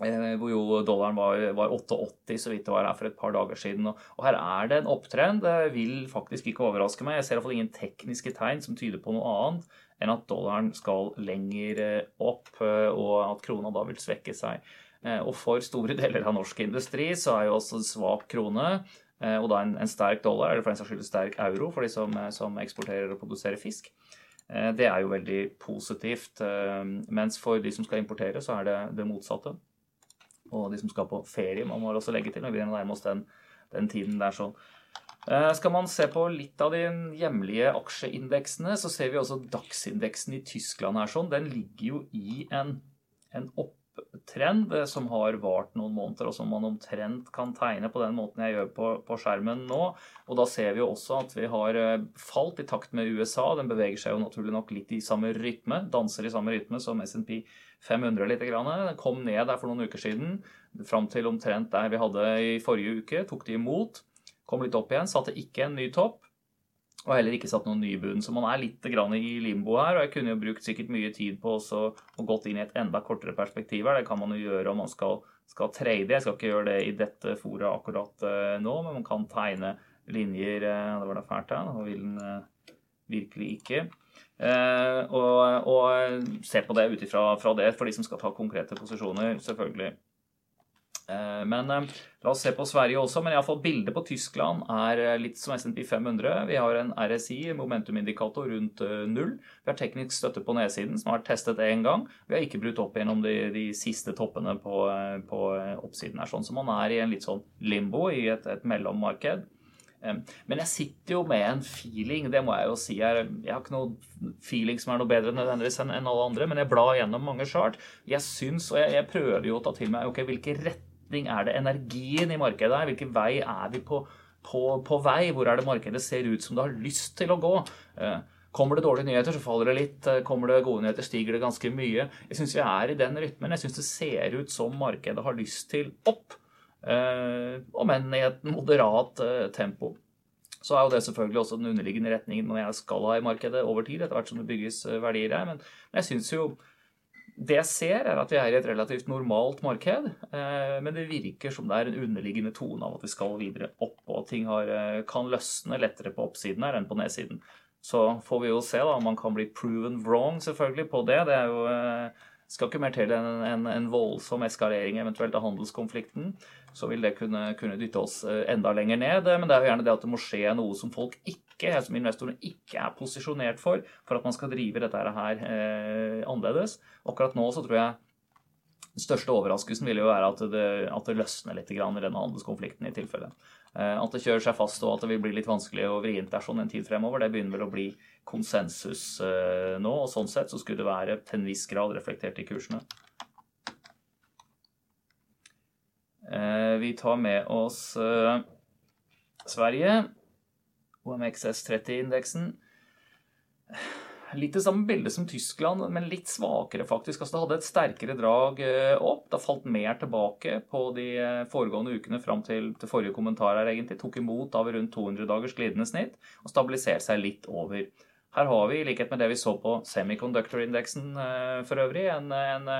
hvor 0.00 0.48
jo 0.48 0.82
dollaren 0.86 1.16
var, 1.16 1.42
var 1.52 1.72
88 1.74 2.38
så 2.40 2.50
vidt 2.50 2.64
det 2.66 2.72
var 2.72 2.86
her 2.88 2.96
for 2.96 3.10
et 3.10 3.18
par 3.18 3.32
dager 3.32 3.58
siden. 3.60 3.86
Og, 3.86 3.98
og 4.16 4.24
her 4.24 4.38
er 4.40 4.68
det 4.70 4.78
en 4.80 4.90
opptrend. 4.90 5.42
Det 5.44 5.72
vil 5.74 6.08
faktisk 6.08 6.46
ikke 6.48 6.64
overraske 6.64 7.04
meg. 7.04 7.18
Jeg 7.18 7.24
ser 7.28 7.36
iallfall 7.36 7.56
ingen 7.58 7.72
tekniske 7.72 8.32
tegn 8.38 8.62
som 8.64 8.76
tyder 8.78 9.02
på 9.02 9.12
noe 9.12 9.34
annet 9.46 9.80
enn 10.02 10.10
at 10.10 10.24
dollaren 10.26 10.72
skal 10.74 11.12
lenger 11.22 11.78
eh, 11.78 12.06
opp, 12.18 12.48
eh, 12.58 12.88
og 12.90 13.20
at 13.28 13.44
krona 13.44 13.70
da 13.70 13.84
vil 13.86 14.00
svekke 14.00 14.34
seg. 14.34 14.64
Og 15.02 15.32
for 15.34 15.58
store 15.62 15.96
deler 15.98 16.22
av 16.22 16.36
norsk 16.36 16.60
industri 16.62 17.08
så 17.18 17.36
er 17.36 17.48
jo 17.48 17.56
også 17.58 17.80
svak 17.82 18.28
krone 18.30 18.84
og 19.22 19.44
da 19.50 19.60
en, 19.62 19.76
en 19.78 19.90
sterk 19.90 20.18
dollar, 20.24 20.50
eller 20.50 20.64
for 20.64 20.72
den 20.72 20.78
saks 20.80 20.88
skyld 20.90 21.04
sterk 21.06 21.36
euro 21.44 21.68
for 21.70 21.86
de 21.86 21.90
som, 21.90 22.14
som 22.34 22.56
eksporterer 22.58 23.12
og 23.14 23.20
produserer 23.20 23.54
fisk. 23.54 23.86
Det 24.50 24.88
er 24.88 25.04
jo 25.04 25.12
veldig 25.12 25.42
positivt. 25.62 26.42
Mens 27.06 27.38
for 27.38 27.62
de 27.62 27.70
som 27.70 27.86
skal 27.86 28.02
importere, 28.02 28.42
så 28.42 28.56
er 28.58 28.66
det 28.66 28.78
det 28.98 29.06
motsatte 29.06 29.54
og 30.52 30.70
de 30.72 30.78
som 30.80 30.92
skal 30.92 31.08
på 31.10 31.22
ferie, 31.28 31.66
man 31.68 31.82
må 31.82 31.92
også 31.96 32.14
legge 32.14 32.32
til. 32.32 32.44
Vi 32.46 32.54
begynner 32.54 32.84
å 32.84 32.94
oss 32.94 33.04
den, 33.06 33.24
den 33.74 33.90
tiden 33.90 34.20
der 34.22 34.36
sånn. 34.36 34.54
Eh, 35.30 35.50
skal 35.54 35.74
man 35.74 35.90
se 35.90 36.08
på 36.10 36.24
litt 36.34 36.60
av 36.62 36.74
de 36.74 36.82
hjemlige 37.18 37.74
aksjeindeksene, 37.78 38.74
så 38.78 38.90
ser 38.90 39.12
vi 39.12 39.20
også 39.20 39.42
dagsindeksen 39.52 40.38
i 40.38 40.42
Tyskland 40.46 40.98
her 40.98 41.10
sånn. 41.10 41.30
Den 41.32 41.46
ligger 41.52 41.86
jo 41.86 42.02
i 42.12 42.48
en, 42.50 42.80
en 43.30 43.48
opptrend 43.54 43.81
eh, 43.98 44.84
som 44.84 45.08
har 45.08 45.36
vart 45.42 45.74
noen 45.78 45.92
måneder, 45.94 46.28
og 46.28 46.36
som 46.36 46.48
man 46.50 46.64
omtrent 46.64 47.30
kan 47.34 47.52
tegne 47.56 47.90
på 47.92 48.02
den 48.02 48.14
måten 48.16 48.44
jeg 48.44 48.56
gjør 48.56 48.70
på, 48.76 48.90
på, 49.06 49.18
skjermen 49.20 49.66
nå. 49.68 49.80
Og 50.28 50.38
da 50.38 50.46
ser 50.48 50.72
vi 50.72 50.82
jo 50.82 50.90
også 50.92 51.18
at 51.20 51.36
vi 51.36 51.50
har 51.52 51.78
eh, 51.78 52.06
falt 52.18 52.62
i 52.62 52.66
takt 52.68 52.94
med 52.96 53.10
USA. 53.12 53.50
Den 53.58 53.70
beveger 53.70 54.00
seg 54.00 54.16
jo 54.16 54.22
naturlig 54.22 54.54
nok 54.54 54.72
litt 54.74 54.92
i 54.96 55.02
samme 55.04 55.34
rytme, 55.36 55.84
danser 55.92 56.28
i 56.28 56.32
samme 56.32 56.54
rytme 56.54 56.80
som 56.80 57.02
SMP 57.04 57.42
500 57.82 58.30
litt. 58.30 58.42
Den 58.42 58.96
kom 59.00 59.22
ned 59.26 59.46
der 59.48 59.58
for 59.60 59.70
noen 59.70 59.88
uker 59.88 60.00
siden, 60.00 60.40
fram 60.88 61.08
til 61.12 61.28
omtrent 61.28 61.72
der 61.74 61.92
vi 61.92 62.00
hadde 62.00 62.28
i 62.40 62.58
forrige 62.64 63.02
uke. 63.02 63.24
Tok 63.28 63.46
de 63.48 63.58
imot, 63.58 64.04
kom 64.48 64.64
litt 64.64 64.76
opp 64.78 64.92
igjen, 64.92 65.10
satte 65.10 65.34
ikke 65.36 65.68
en 65.68 65.76
ny 65.80 65.90
topp. 65.94 66.22
Og 67.02 67.16
heller 67.16 67.34
ikke 67.34 67.50
satt 67.50 67.64
noen 67.66 67.80
ny 67.82 67.96
bunn. 67.98 68.22
Så 68.22 68.34
man 68.34 68.46
er 68.46 68.60
litt 68.62 68.86
i 68.86 69.32
limbo 69.42 69.78
her. 69.80 69.96
Og 69.96 70.04
jeg 70.04 70.12
kunne 70.14 70.34
jo 70.34 70.42
brukt 70.44 70.66
sikkert 70.66 70.92
mye 70.94 71.10
tid 71.14 71.40
på 71.42 71.56
også, 71.58 71.80
å 71.92 72.26
gått 72.28 72.46
inn 72.46 72.60
i 72.60 72.64
et 72.64 72.76
enda 72.78 73.02
kortere 73.02 73.34
perspektiv 73.34 73.88
her. 73.88 73.98
Det 74.00 74.08
kan 74.08 74.20
man 74.20 74.34
jo 74.36 74.42
gjøre 74.44 74.70
om 74.70 74.82
man 74.84 74.90
skal, 74.90 75.18
skal 75.50 75.72
trade. 75.74 76.12
Jeg 76.12 76.22
skal 76.22 76.36
ikke 76.36 76.52
gjøre 76.52 76.68
det 76.70 76.78
i 76.86 76.94
dette 76.98 77.34
foret 77.40 77.66
akkurat 77.66 78.26
uh, 78.26 78.54
nå, 78.62 78.76
men 78.86 79.00
man 79.00 79.06
kan 79.06 79.26
tegne 79.30 79.74
linjer 80.12 80.66
uh, 80.66 81.00
Det 81.02 81.10
var 81.10 81.18
da 81.18 81.26
fælt 81.26 81.56
her. 81.56 81.66
Nå 81.72 81.88
vil 81.88 82.06
den 82.06 82.22
uh, 82.22 82.78
virkelig 83.10 83.50
ikke. 83.58 83.84
Og, 84.42 85.68
og, 85.70 86.24
se 86.42 86.64
på 86.66 86.74
det 86.74 86.88
ut 86.90 87.02
ifra 87.04 87.52
det 87.54 87.68
for 87.76 87.86
de 87.86 87.92
som 87.94 88.02
skal 88.02 88.18
ta 88.18 88.32
konkrete 88.34 88.74
posisjoner, 88.74 89.36
selvfølgelig. 89.44 89.92
Eh, 91.08 91.44
men 91.44 91.70
eh, 91.70 91.82
la 92.22 92.30
oss 92.30 92.42
se 92.44 92.52
på 92.52 92.66
Sverige 92.66 93.00
også. 93.00 93.22
Men 93.22 93.34
iallfall 93.34 93.60
bildet 93.62 93.94
på 93.94 94.04
Tyskland 94.06 94.64
er 94.70 95.02
eh, 95.02 95.18
litt 95.20 95.40
som 95.40 95.54
SMP 95.56 95.82
500. 95.88 96.44
Vi 96.50 96.58
har 96.60 96.78
en 96.78 96.92
RSI, 96.94 97.40
momentumindikator, 97.58 98.50
rundt 98.52 98.84
null. 99.10 99.36
Vi 99.62 99.72
har 99.72 99.78
teknisk 99.78 100.14
støtte 100.16 100.44
på 100.44 100.56
nedsiden, 100.56 100.98
som 101.00 101.12
har 101.12 101.20
vært 101.20 101.32
testet 101.32 101.62
én 101.64 101.84
gang. 101.86 102.06
Vi 102.28 102.36
har 102.36 102.44
ikke 102.46 102.60
brutt 102.62 102.82
opp 102.82 102.98
gjennom 102.98 103.24
de, 103.24 103.36
de 103.54 103.66
siste 103.76 104.14
toppene 104.18 104.56
på, 104.62 104.84
på, 105.28 105.42
oppsiden 105.82 106.22
her. 106.22 106.30
Sånn 106.30 106.46
som 106.46 106.60
man 106.60 106.70
er 106.82 106.94
i 106.94 107.02
en 107.02 107.12
litt 107.12 107.26
sånn 107.26 107.42
limbo 107.64 108.08
i 108.12 108.28
et, 108.32 108.46
et 108.50 108.64
mellommarked. 108.68 109.48
Men 110.02 110.58
jeg 110.58 110.66
sitter 110.66 111.14
jo 111.14 111.20
med 111.30 111.44
en 111.46 111.60
feeling, 111.62 112.24
det 112.32 112.40
må 112.42 112.56
jeg 112.58 112.66
jo 112.66 112.78
si. 112.80 112.96
Jeg, 112.98 113.26
har 113.46 113.60
ikke 113.60 113.74
noe 113.74 114.32
feeling 114.42 114.80
som 114.82 114.96
er 114.96 114.98
noe 114.98 115.10
bedre 115.10 115.30
nødvendigvis 115.36 115.78
enn 115.84 115.92
alle 115.94 116.24
andre, 116.24 116.48
men 116.50 116.58
jeg 116.58 116.70
blar 116.72 116.96
gjennom 116.98 117.22
mange 117.30 117.46
chart. 117.46 117.78
Jeg 118.10 118.18
syns, 118.26 118.72
og 118.74 118.80
jeg, 118.80 118.96
jeg 118.96 119.10
prøver 119.12 119.46
jo 119.46 119.60
å 119.60 119.62
ta 119.62 119.70
til 119.76 119.92
meg 119.94 120.10
ok, 120.10 120.24
hvilke 120.26 120.56
rett 120.58 120.88
retning 121.12 121.28
er 121.28 121.44
det 121.44 121.56
energien 121.56 122.32
i 122.32 122.40
markedet 122.40 122.72
er? 122.72 122.88
Hvilken 122.88 123.12
vei 123.12 123.40
er 123.40 123.70
vi 123.72 123.80
på, 123.80 124.02
på, 124.42 124.82
på, 124.84 125.00
vei? 125.04 125.32
Hvor 125.32 125.48
er 125.48 125.58
det 125.58 125.66
markedet 125.66 126.02
ser 126.02 126.24
ut 126.24 126.42
som 126.42 126.56
det 126.56 126.64
har 126.64 126.78
lyst 126.82 127.16
til 127.18 127.30
å 127.32 127.40
gå? 127.40 127.54
Eh, 128.00 128.20
kommer 128.52 128.76
det 128.76 128.84
dårlige 128.84 129.06
nyheter, 129.06 129.32
så 129.32 129.42
faller 129.42 129.70
det 129.70 129.78
litt. 129.78 130.06
Eh, 130.06 130.22
kommer 130.24 130.48
det 130.48 130.64
gode 130.64 130.82
nyheter, 130.86 131.04
stiger 131.04 131.36
det 131.36 131.42
ganske 131.42 131.72
mye. 131.72 132.08
Jeg 132.28 132.38
syns 132.38 132.56
vi 132.56 132.62
er 132.64 132.92
i 132.92 132.98
den 132.98 133.18
rytmen. 133.20 133.52
Jeg 133.52 133.64
syns 133.64 133.76
det 133.76 133.88
ser 133.88 134.38
ut 134.38 134.50
som 134.50 134.72
markedet 134.78 135.24
har 135.24 135.36
lyst 135.36 135.68
til 135.72 135.92
opp. 136.08 136.38
Eh, 136.82 137.60
om 137.78 137.92
enn 137.94 138.16
i 138.16 138.24
et 138.24 138.40
moderat 138.48 139.20
tempo. 139.54 139.94
Så 140.62 140.76
er 140.78 140.84
jo 140.86 140.92
det 140.92 141.00
selvfølgelig 141.02 141.40
også 141.40 141.56
den 141.58 141.72
underliggende 141.72 142.12
retningen 142.12 142.46
når 142.46 142.60
jeg 142.60 142.74
skal 142.78 143.06
ha 143.08 143.16
i 143.18 143.24
markedet 143.26 143.64
over 143.66 143.82
tid, 143.82 144.04
etter 144.04 144.14
hvert 144.14 144.28
som 144.30 144.38
det 144.38 144.46
bygges 144.46 144.84
verdier 145.02 145.34
her. 145.34 145.48
Men 145.48 145.62
jeg 145.98 146.06
syns 146.06 146.28
jo 146.30 146.44
det 147.32 147.56
jeg 147.56 147.68
ser, 147.68 148.06
er 148.06 148.18
at 148.20 148.32
vi 148.32 148.36
er 148.36 148.52
i 148.52 148.58
et 148.58 148.66
relativt 148.68 149.08
normalt 149.08 149.62
marked, 149.64 150.10
eh, 150.36 150.76
men 150.84 150.94
det 150.94 151.08
virker 151.08 151.54
som 151.54 151.68
det 151.68 151.78
er 151.78 151.90
en 151.90 152.02
underliggende 152.04 152.52
tone 152.54 152.84
av 152.84 152.98
at 152.98 153.06
vi 153.06 153.12
skal 153.12 153.38
videre 153.40 153.70
opp, 153.82 154.02
og 154.06 154.26
ting 154.28 154.44
har, 154.50 154.68
eh, 154.68 155.02
kan 155.08 155.30
løsne 155.32 155.80
lettere 155.80 156.12
på 156.12 156.26
oppsiden 156.28 156.66
her 156.66 156.76
enn 156.76 156.88
på 156.90 156.98
nedsiden. 156.98 157.40
Så 157.82 158.20
får 158.22 158.42
vi 158.42 158.52
jo 158.52 158.60
se 158.60 158.78
da, 158.78 158.92
om 158.94 159.08
man 159.08 159.16
kan 159.16 159.34
bli 159.34 159.48
proven 159.48 160.02
wrong 160.04 160.38
selvfølgelig 160.44 160.90
på 160.92 161.06
det. 161.08 161.24
Det 161.26 161.38
jo, 161.48 161.64
eh, 161.66 162.28
skal 162.52 162.68
ikke 162.68 162.82
mer 162.84 162.92
til 162.92 163.10
enn 163.10 163.42
en, 163.48 163.66
en, 163.66 163.88
voldsom 163.90 164.44
eskalering 164.44 165.00
eventuelt 165.00 165.34
av 165.34 165.42
handelskonflikten. 165.42 166.34
Så 166.76 166.86
vil 166.88 167.00
det 167.00 167.16
kunne, 167.16 167.56
kunne 167.58 167.78
dytte 167.80 167.98
oss 167.98 168.22
enda 168.24 168.72
lenger 168.76 169.00
ned. 169.00 169.24
Men 169.24 169.48
det 169.48 169.56
er 169.56 169.64
jo 169.64 169.70
gjerne 169.72 169.84
det 169.84 169.92
at 169.92 170.04
det 170.04 170.12
må 170.12 170.20
skje 170.20 170.52
noe 170.54 170.76
som 170.76 170.92
folk 170.92 171.16
ikke, 171.24 171.51
som 171.86 171.96
investor 171.98 172.32
ikke 172.40 172.80
er 172.82 172.96
posisjonert 172.98 173.60
for, 173.62 173.84
for 174.08 174.18
at 174.18 174.26
man 174.26 174.34
skal 174.34 174.50
drive 174.50 174.82
dette 174.82 175.02
her 175.18 175.44
eh, 175.46 176.22
annerledes. 176.26 176.78
Akkurat 177.06 177.36
nå 177.38 177.46
så 177.54 177.62
tror 177.62 177.78
jeg 177.78 178.00
den 178.92 179.00
største 179.00 179.32
overraskelsen 179.32 179.88
vil 179.88 180.02
jo 180.02 180.08
være 180.10 180.26
at 180.28 180.40
det, 180.52 180.64
at 180.92 181.06
det 181.08 181.16
løsner 181.16 181.56
litt 181.56 181.70
i 181.72 181.78
denne 181.80 182.12
handelskonflikten 182.12 182.88
i 182.90 182.92
tilfelle. 182.92 183.30
Eh, 183.72 183.96
at 183.96 184.12
det 184.12 184.20
kjører 184.20 184.42
seg 184.44 184.56
fast 184.58 184.82
og 184.84 184.98
at 184.98 185.04
det 185.04 185.14
vil 185.14 185.22
bli 185.24 185.32
litt 185.38 185.48
vanskelig 185.48 185.86
å 185.88 186.02
vri 186.04 186.18
sånn 186.20 186.60
en 186.60 186.68
tid 186.68 186.84
fremover, 186.84 187.22
det 187.22 187.30
begynner 187.32 187.56
vel 187.56 187.64
å 187.64 187.72
bli 187.72 187.86
konsensus 188.28 189.22
eh, 189.24 189.78
nå. 189.80 189.94
Og 190.04 190.10
sånn 190.12 190.28
sett 190.28 190.52
så 190.52 190.60
skulle 190.60 190.82
det 190.82 190.90
være 190.90 191.16
til 191.24 191.40
en 191.40 191.48
viss 191.48 191.64
grad 191.70 191.96
reflektert 191.96 192.42
i 192.42 192.44
kursene. 192.44 192.82
Eh, 196.28 196.76
vi 196.84 196.92
tar 196.92 197.16
med 197.16 197.48
oss 197.48 197.96
Sverige. 199.48 200.02
OMXS30-indeksen. 201.08 202.52
Litt 204.34 204.54
det 204.56 204.62
samme 204.64 204.86
bildet 204.88 205.12
som 205.12 205.26
Tyskland, 205.28 205.84
men 205.92 206.08
litt 206.08 206.30
svakere, 206.30 206.86
faktisk. 206.88 207.20
Altså, 207.20 207.34
det 207.34 207.42
hadde 207.42 207.56
et 207.60 207.66
sterkere 207.66 208.14
drag 208.16 208.62
eh, 208.64 208.94
opp. 208.96 209.26
Det 209.28 209.36
har 209.36 209.44
falt 209.44 209.66
mer 209.68 209.98
tilbake 210.00 210.54
på 210.72 210.84
de 210.96 211.08
eh, 211.20 211.42
foregående 211.52 211.98
ukene 211.98 212.20
fram 212.22 212.44
til, 212.46 212.70
til 212.80 212.88
forrige 212.88 213.12
kommentar 213.16 213.58
her, 213.60 213.68
egentlig. 213.74 213.98
Tok 214.00 214.16
imot 214.22 214.56
av 214.56 214.70
rundt 214.72 214.94
200 214.94 215.28
dagers 215.28 215.56
glidende 215.58 215.88
snitt 215.88 216.16
og 216.44 216.52
stabiliserte 216.52 217.04
seg 217.10 217.20
litt 217.20 217.48
over. 217.50 217.84
Her 218.32 218.48
har 218.48 218.70
vi, 218.70 218.78
i 218.80 218.86
likhet 218.88 219.10
med 219.12 219.20
det 219.20 219.28
vi 219.28 219.36
så 219.36 219.52
på 219.60 219.74
semiconductor-indeksen 219.84 221.10
eh, 221.20 221.58
for 221.68 221.82
øvrig, 221.82 222.06
en, 222.14 222.32
en, 222.32 222.70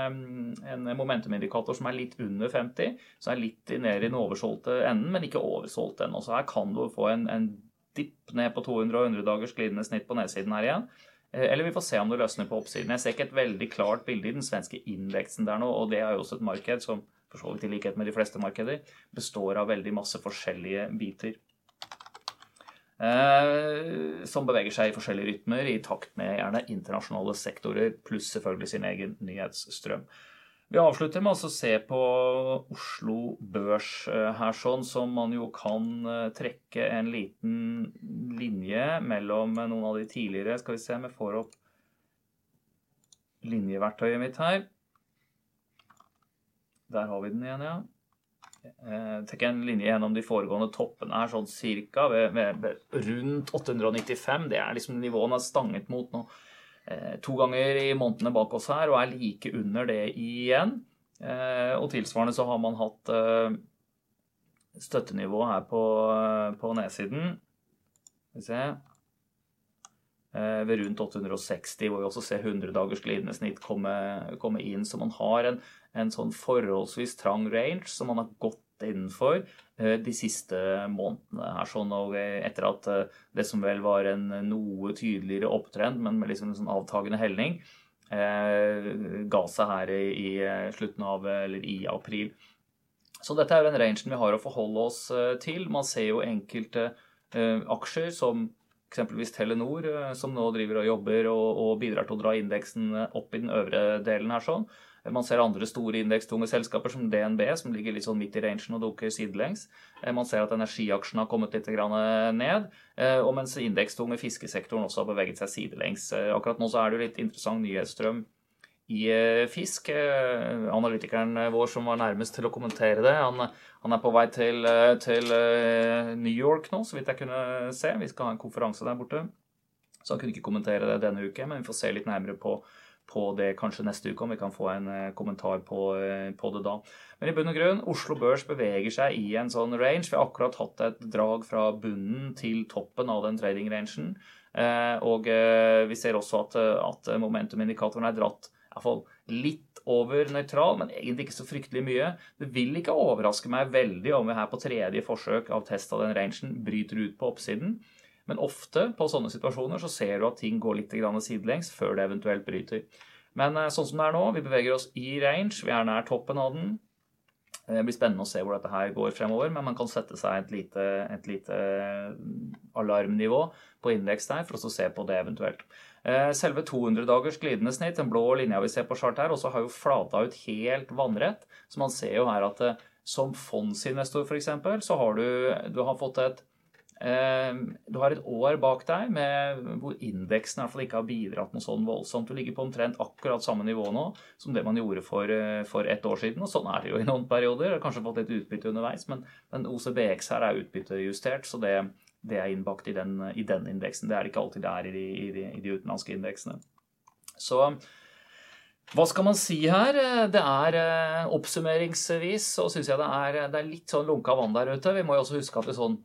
en 0.72 0.88
momentumindikator 0.96 1.76
som 1.76 1.90
er 1.90 1.98
litt 1.98 2.16
under 2.22 2.48
50, 2.48 2.96
som 3.20 3.34
er 3.34 3.42
litt 3.42 3.74
ned 3.76 3.98
i 3.98 4.06
den 4.06 4.16
oversolgte 4.16 4.78
enden, 4.88 5.12
men 5.12 5.28
ikke 5.28 5.44
oversolgt 5.44 6.00
ennå. 6.06 6.24
Så 6.24 6.32
her 6.38 6.48
kan 6.48 6.72
du 6.72 6.86
få 6.96 7.10
en, 7.12 7.28
en 7.28 7.50
dipp 7.96 8.34
ned 8.36 8.52
på 8.54 8.64
200 8.64 8.98
og 8.98 9.08
100 9.10 9.26
dagers 9.26 9.56
glidende 9.56 9.84
snitt 9.86 10.06
på 10.08 10.16
nedsiden 10.18 10.54
her 10.56 10.68
igjen. 10.68 10.86
Eh, 11.32 11.48
eller 11.48 11.68
vi 11.68 11.74
får 11.76 11.86
se 11.86 12.00
om 12.02 12.12
det 12.12 12.20
løsner 12.20 12.48
på 12.50 12.60
oppsiden. 12.60 12.92
Jeg 12.94 13.04
ser 13.04 13.16
ikke 13.16 13.28
et 13.30 13.40
veldig 13.40 13.70
klart 13.72 14.06
bilde 14.08 14.30
i 14.30 14.36
den 14.36 14.46
svenske 14.46 14.82
indeksen 14.90 15.48
der 15.48 15.60
nå, 15.62 15.68
og 15.68 15.90
det 15.92 16.02
er 16.02 16.14
jo 16.14 16.24
også 16.24 16.40
et 16.40 16.48
marked 16.52 16.84
som 16.84 17.04
for 17.32 17.40
så 17.40 17.54
vidt 17.54 17.64
i 17.64 17.72
likhet 17.72 17.96
med 17.96 18.08
de 18.08 18.12
fleste 18.12 18.40
markeder 18.42 18.82
består 19.16 19.56
av 19.62 19.70
veldig 19.72 19.94
masse 19.96 20.20
forskjellige 20.20 20.90
biter. 21.00 21.38
Eh, 23.02 24.24
som 24.28 24.46
beveger 24.46 24.74
seg 24.74 24.90
i 24.90 24.94
forskjellige 24.94 25.30
rytmer 25.30 25.70
i 25.70 25.78
takt 25.82 26.12
med 26.20 26.36
gjerne 26.36 26.66
internasjonale 26.70 27.34
sektorer, 27.38 27.96
pluss 28.04 28.28
selvfølgelig 28.34 28.68
sin 28.74 28.84
egen 28.86 29.16
nyhetsstrøm. 29.24 30.04
Vi 30.72 30.80
avslutter 30.80 31.20
med 31.20 31.36
å 31.36 31.48
se 31.52 31.74
på 31.84 31.98
Oslo 32.72 33.16
Børs 33.44 34.06
eh, 34.08 34.30
her, 34.38 34.54
sånn 34.56 34.86
som 34.88 35.10
man 35.12 35.34
jo 35.36 35.50
kan 35.52 35.88
eh, 36.08 36.30
trekke 36.32 36.86
en 36.96 37.10
liten 37.12 37.58
linje 38.38 38.86
mellom 39.04 39.52
noen 39.58 39.84
av 39.90 39.98
de 40.00 40.06
tidligere 40.08 40.56
Skal 40.62 40.78
vi 40.78 40.80
se 40.80 40.96
om 40.96 41.04
jeg 41.04 41.16
får 41.18 41.36
opp 41.42 41.58
linjeverktøyet 43.52 44.22
mitt 44.22 44.38
her. 44.40 44.62
Der 46.94 47.10
har 47.10 47.20
vi 47.20 47.32
den 47.34 47.44
igjen, 47.44 47.64
ja. 47.66 47.76
Jeg 48.62 49.26
trekker 49.28 49.50
en 49.50 49.64
linje 49.66 49.90
gjennom 49.90 50.16
de 50.16 50.22
foregående 50.24 50.70
toppene 50.72 51.18
her, 51.18 51.28
sånn 51.32 51.50
cirka 51.50 52.06
ved, 52.12 52.38
ved, 52.62 52.80
rundt 53.10 53.52
895. 53.58 54.48
Det 54.54 54.60
er 54.62 54.78
liksom 54.78 55.02
nivået 55.02 55.36
er 55.36 55.44
stanget 55.50 55.92
mot 55.92 56.14
nå. 56.14 56.24
Eh, 56.84 57.18
to 57.22 57.36
ganger 57.38 57.78
i 57.78 57.90
månedene 57.94 58.32
bak 58.34 58.54
oss 58.58 58.66
her, 58.72 58.90
og 58.90 58.98
er 58.98 59.12
like 59.14 59.52
under 59.54 59.86
det 59.88 60.00
igjen. 60.18 60.80
Eh, 61.22 61.74
og 61.78 61.90
tilsvarende 61.92 62.34
så 62.34 62.46
har 62.48 62.58
man 62.62 62.78
hatt 62.80 63.12
eh, 63.14 63.58
støttenivå 64.82 65.44
her 65.46 65.66
på, 65.70 65.82
på 66.58 66.72
nedsiden. 66.78 67.36
Skal 68.32 68.40
vi 68.40 68.48
se 68.48 68.64
ved 70.32 70.78
rundt 70.80 71.00
860, 71.04 71.90
hvor 71.92 72.00
vi 72.00 72.06
også 72.06 72.22
ser 72.24 72.40
100 72.40 72.70
dagers 72.72 73.02
glidende 73.04 73.34
snitt 73.36 73.58
komme, 73.60 73.92
komme 74.40 74.62
inn. 74.64 74.86
Så 74.88 74.96
man 74.96 75.10
har 75.12 75.44
en, 75.44 75.58
en, 75.92 76.12
sånn 76.14 76.32
forholdsvis 76.32 77.18
trang 77.20 77.44
range 77.52 77.90
som 77.92 78.08
man 78.08 78.22
har 78.22 78.30
innenfor 78.88 79.42
eh, 79.42 79.98
de 80.02 80.14
siste 80.16 80.58
månedene. 80.92 81.52
her 81.58 81.68
sånn, 81.68 81.92
og 81.94 82.16
Etter 82.16 82.68
at 82.68 82.88
eh, 82.90 83.20
det 83.36 83.46
som 83.48 83.62
vel 83.64 83.82
var 83.84 84.08
en 84.10 84.28
noe 84.48 84.94
tydeligere 84.98 85.50
opptrend, 85.52 86.00
men 86.02 86.18
med 86.20 86.32
liksom 86.32 86.50
en 86.50 86.58
sånn 86.60 86.72
avtagende 86.72 87.20
helning, 87.20 87.60
eh, 88.10 88.88
ga 89.32 89.42
seg 89.48 89.74
her 89.74 89.94
i, 89.96 90.32
slutten 90.76 91.06
av, 91.06 91.26
eller 91.26 91.64
i 91.64 91.82
april. 91.90 92.32
Så 93.22 93.36
dette 93.38 93.54
er 93.54 93.62
jo 93.62 93.70
den 93.70 93.80
rangen 93.80 94.10
vi 94.10 94.18
har 94.18 94.34
å 94.34 94.42
forholde 94.42 94.88
oss 94.88 95.04
til. 95.44 95.68
Man 95.70 95.86
ser 95.86 96.08
jo 96.08 96.24
enkelte 96.24 96.90
aksjer 97.32 98.10
som 98.10 98.48
eksempelvis 98.90 99.30
Telenor, 99.32 99.86
som 100.18 100.34
nå 100.34 100.48
driver 100.52 100.80
og 100.80 100.88
jobber 100.88 101.28
og, 101.30 101.60
og 101.62 101.76
bidrar 101.80 102.08
til 102.08 102.18
å 102.18 102.22
dra 102.24 102.32
indeksen 102.36 102.90
opp 103.06 103.30
i 103.32 103.40
den 103.44 103.54
øvre 103.54 104.02
delen 104.04 104.34
her 104.34 104.42
sånn. 104.42 104.66
Man 105.10 105.24
ser 105.26 105.40
andre 105.42 105.66
store 105.66 105.98
indekstunge 106.04 106.46
selskaper 106.46 106.92
som 106.92 107.08
DNB, 107.10 107.40
som 107.58 107.72
ligger 107.74 107.94
litt 107.94 108.04
sånn 108.06 108.20
midt 108.20 108.36
i 108.38 108.42
rangen 108.44 108.76
og 108.76 108.84
dukker 108.84 109.10
sidelengs. 109.10 109.64
Eh, 110.02 110.12
man 110.14 110.28
ser 110.28 110.44
at 110.44 110.52
energiaksjene 110.54 111.24
har 111.24 111.30
kommet 111.30 111.56
litt 111.56 111.66
eh, 111.66 112.28
ned, 112.36 112.68
eh, 112.94 113.18
og 113.18 113.34
mens 113.34 113.56
indekstunge 113.58 114.20
fiskesektoren 114.20 114.86
også 114.86 115.02
har 115.02 115.08
beveget 115.10 115.42
seg 115.42 115.50
sidelengs. 115.50 116.12
Akkurat 116.36 116.62
nå 116.62 116.70
så 116.70 116.84
er 116.84 116.90
det 116.90 116.98
jo 116.98 117.02
litt 117.02 117.18
interessant 117.24 117.64
nyhetsstrøm 117.64 118.22
i 118.92 119.02
fisk. 119.50 119.90
Analytikeren 119.90 121.34
vår 121.50 121.70
som 121.74 121.86
var 121.88 121.98
nærmest 121.98 122.36
til 122.36 122.46
å 122.46 122.52
kommentere 122.54 123.02
det, 123.02 123.14
han, 123.16 123.48
han 123.82 123.96
er 123.96 124.02
på 124.02 124.12
vei 124.14 124.26
til, 124.30 124.66
til, 125.02 125.30
New 126.20 126.34
York 126.34 126.68
nå, 126.74 126.82
så 126.86 126.98
vidt 126.98 127.10
jeg 127.10 127.22
kunne 127.24 127.72
se. 127.74 127.94
Vi 127.98 128.10
skal 128.10 128.28
ha 128.28 128.36
en 128.36 128.42
konferanse 128.42 128.86
der 128.86 128.98
borte. 128.98 129.24
Så 130.02 130.14
han 130.14 130.20
kunne 130.20 130.34
ikke 130.34 130.44
kommentere 130.44 130.86
det 130.90 131.00
denne 131.02 131.24
uke, 131.26 131.46
men 131.46 131.62
vi 131.62 131.70
får 131.70 131.78
se 131.78 131.92
litt 131.94 132.10
nærmere 132.10 132.36
på 132.38 132.58
på 133.10 133.24
det 133.36 133.52
kanskje 133.58 133.84
neste 133.86 134.12
uke, 134.12 134.24
om 134.24 134.32
vi 134.32 134.38
kan 134.40 134.54
få 134.54 134.68
en 134.72 134.86
kommentar 135.18 135.64
på, 135.66 135.88
på, 136.38 136.52
det 136.54 136.62
da. 136.64 136.76
Men 137.20 137.30
i 137.30 137.34
bunn 137.36 137.50
og 137.50 137.58
grunn, 137.58 137.82
Oslo 137.92 138.16
Børs 138.20 138.46
beveger 138.48 138.94
seg 138.94 139.18
i 139.18 139.34
en 139.40 139.52
sånn 139.52 139.76
range. 139.80 140.08
Vi 140.08 140.16
har 140.16 140.28
akkurat 140.28 140.56
hatt 140.60 140.84
et 140.86 141.04
drag 141.12 141.44
fra 141.48 141.66
bunnen 141.76 142.32
til 142.38 142.64
toppen 142.70 143.12
av 143.12 143.26
den 143.26 143.40
trading-rangen. 143.40 144.14
Og 145.08 145.28
vi 145.88 145.98
ser 145.98 146.16
også 146.16 146.42
at, 146.46 146.56
at 146.62 147.12
momentum-indikatoren 147.20 148.08
er 148.08 148.16
dratt 148.16 148.48
iallfall 148.72 149.04
litt 149.32 149.82
over 149.90 150.30
nøytral, 150.32 150.78
men 150.80 150.92
egentlig 150.94 151.28
ikke 151.28 151.38
så 151.40 151.48
fryktelig 151.48 151.82
mye. 151.84 152.12
Det 152.40 152.48
vil 152.54 152.76
ikke 152.78 152.94
overraske 152.96 153.50
meg 153.52 153.72
veldig 153.74 154.14
om 154.16 154.30
vi 154.30 154.36
her 154.38 154.48
på 154.50 154.60
tredje 154.62 155.02
forsøk 155.06 155.50
av 155.54 155.66
test 155.68 155.92
av 155.94 156.04
den 156.04 156.14
rangen 156.16 156.60
bryter 156.64 157.00
ut 157.02 157.18
på 157.18 157.32
oppsiden. 157.32 157.80
Men 158.30 158.38
ofte 158.42 158.88
på 158.98 159.08
sånne 159.10 159.32
situasjoner 159.32 159.82
så 159.82 159.90
ser 159.90 160.20
du 160.20 160.28
at 160.28 160.38
ting 160.42 160.60
går 160.62 160.78
litt 160.78 160.94
sidelengs 160.94 161.72
før 161.74 161.96
det 161.98 162.06
eventuelt 162.06 162.46
bryter. 162.46 162.86
Men 163.38 163.56
eh, 163.56 163.72
sånn 163.72 163.88
som 163.88 164.02
det 164.02 164.08
er 164.08 164.16
nå, 164.16 164.24
vi 164.36 164.44
beveger 164.44 164.76
oss 164.76 164.90
i 164.94 165.18
range, 165.22 165.64
vi 165.64 165.74
er 165.74 165.84
nær 165.88 166.06
toppen 166.08 166.38
av 166.38 166.56
den. 166.56 166.74
Det 167.62 167.84
blir 167.86 167.94
spennende 167.94 168.24
å 168.24 168.28
se 168.28 168.40
hvor 168.42 168.56
dette 168.56 168.70
her 168.72 168.90
går 168.94 169.14
fremover, 169.14 169.50
men 169.54 169.64
man 169.64 169.76
kan 169.78 169.88
sette 169.88 170.16
seg 170.18 170.40
et 170.40 170.50
lite, 170.50 170.84
et 171.14 171.28
lite 171.30 171.56
alarmnivå 172.74 173.42
på 173.82 173.92
indeks 173.94 174.26
der 174.32 174.46
for 174.48 174.58
å 174.58 174.72
se 174.72 174.88
på 174.90 175.04
det 175.06 175.20
eventuelt. 175.20 175.62
Eh, 176.02 176.32
selve 176.34 176.64
200-dagers 176.66 177.38
glidende 177.42 177.72
snitt, 177.74 178.00
den 178.00 178.10
blå 178.10 178.24
linja 178.40 178.60
vi 178.64 178.70
ser 178.72 178.88
på 178.88 178.98
chart 178.98 179.20
her, 179.22 179.30
også 179.30 179.52
har 179.54 179.62
jo 179.62 179.70
flata 179.70 180.24
ut 180.26 180.40
helt 180.48 180.90
vannrett. 180.98 181.46
Så 181.70 181.82
man 181.82 181.94
ser 181.94 182.16
jo 182.18 182.26
her 182.26 182.48
at 182.48 182.62
eh, 182.66 182.82
som 183.06 183.30
fondsinvestor 183.34 184.26
f.eks., 184.26 184.50
så 184.86 184.98
har 184.98 185.14
du, 185.18 185.26
du 185.70 185.82
har 185.86 185.98
fått 186.00 186.18
et 186.22 186.42
eh, 186.42 186.48
du 187.02 187.96
har 187.98 188.14
et 188.14 188.26
år 188.30 188.56
bak 188.62 188.84
deg 188.86 189.08
med, 189.10 189.62
hvor 189.82 189.96
indeksen 189.98 190.60
i 190.60 190.62
hvert 190.62 190.72
fall 190.74 190.82
ikke 190.84 191.00
har 191.00 191.06
bidratt 191.08 191.54
noe 191.54 191.64
sånn 191.64 191.86
voldsomt. 191.88 192.28
Du 192.30 192.38
ligger 192.38 192.54
på 192.54 192.62
omtrent 192.62 193.00
akkurat 193.02 193.42
samme 193.42 193.66
nivå 193.66 193.88
nå 193.90 194.04
som 194.38 194.54
det 194.54 194.62
man 194.62 194.78
gjorde 194.78 195.02
for, 195.02 195.32
for 195.66 195.88
ett 195.90 196.06
år 196.06 196.20
siden. 196.20 196.44
Og 196.46 196.52
sånn 196.52 196.68
er 196.70 196.84
det 196.84 196.92
jo 196.92 197.00
i 197.02 197.08
noen 197.08 197.26
perioder. 197.30 197.74
Har 197.74 197.82
kanskje 197.82 198.04
fått 198.06 198.20
litt 198.22 198.30
utbytte 198.36 198.70
underveis, 198.70 199.08
men, 199.10 199.24
men 199.50 199.66
OCBX 199.72 200.30
her 200.36 200.46
er 200.46 200.60
utbyttejustert, 200.62 201.48
så 201.48 201.58
det, 201.62 201.74
det 202.22 202.38
er 202.38 202.52
innbakt 202.52 202.92
i 202.92 202.94
den, 202.94 203.18
i 203.34 203.46
den, 203.48 203.66
indeksen. 203.72 204.06
Det 204.10 204.18
er 204.18 204.22
det 204.22 204.32
ikke 204.32 204.44
alltid 204.44 204.62
det 204.62 204.76
er 204.76 204.90
i 204.92 204.94
de, 204.94 205.08
i 205.24 205.26
de, 205.34 205.48
i 205.58 205.64
de 205.64 205.74
utenlandske 205.74 206.14
indeksene. 206.14 206.60
Så 207.34 207.64
hva 208.92 209.04
skal 209.08 209.24
man 209.24 209.36
si 209.38 209.56
her? 209.72 209.96
Det 210.28 210.40
er 210.40 210.76
eh, 210.76 211.28
Oppsummeringsvis 211.32 212.48
så 212.58 212.66
syns 212.72 212.90
jeg 212.90 213.00
det 213.00 213.08
er, 213.08 213.38
det 213.48 213.60
er, 213.60 213.68
litt 213.68 213.92
sånn 213.92 214.08
lunka 214.08 214.34
vann 214.36 214.52
der 214.52 214.74
ute. 214.74 214.92
Vi 214.92 215.04
må 215.06 215.16
jo 215.16 215.24
også 215.24 215.38
huske 215.38 215.58
at 215.60 215.70
det 215.70 215.72
er 215.74 215.80
sånn 215.80 215.96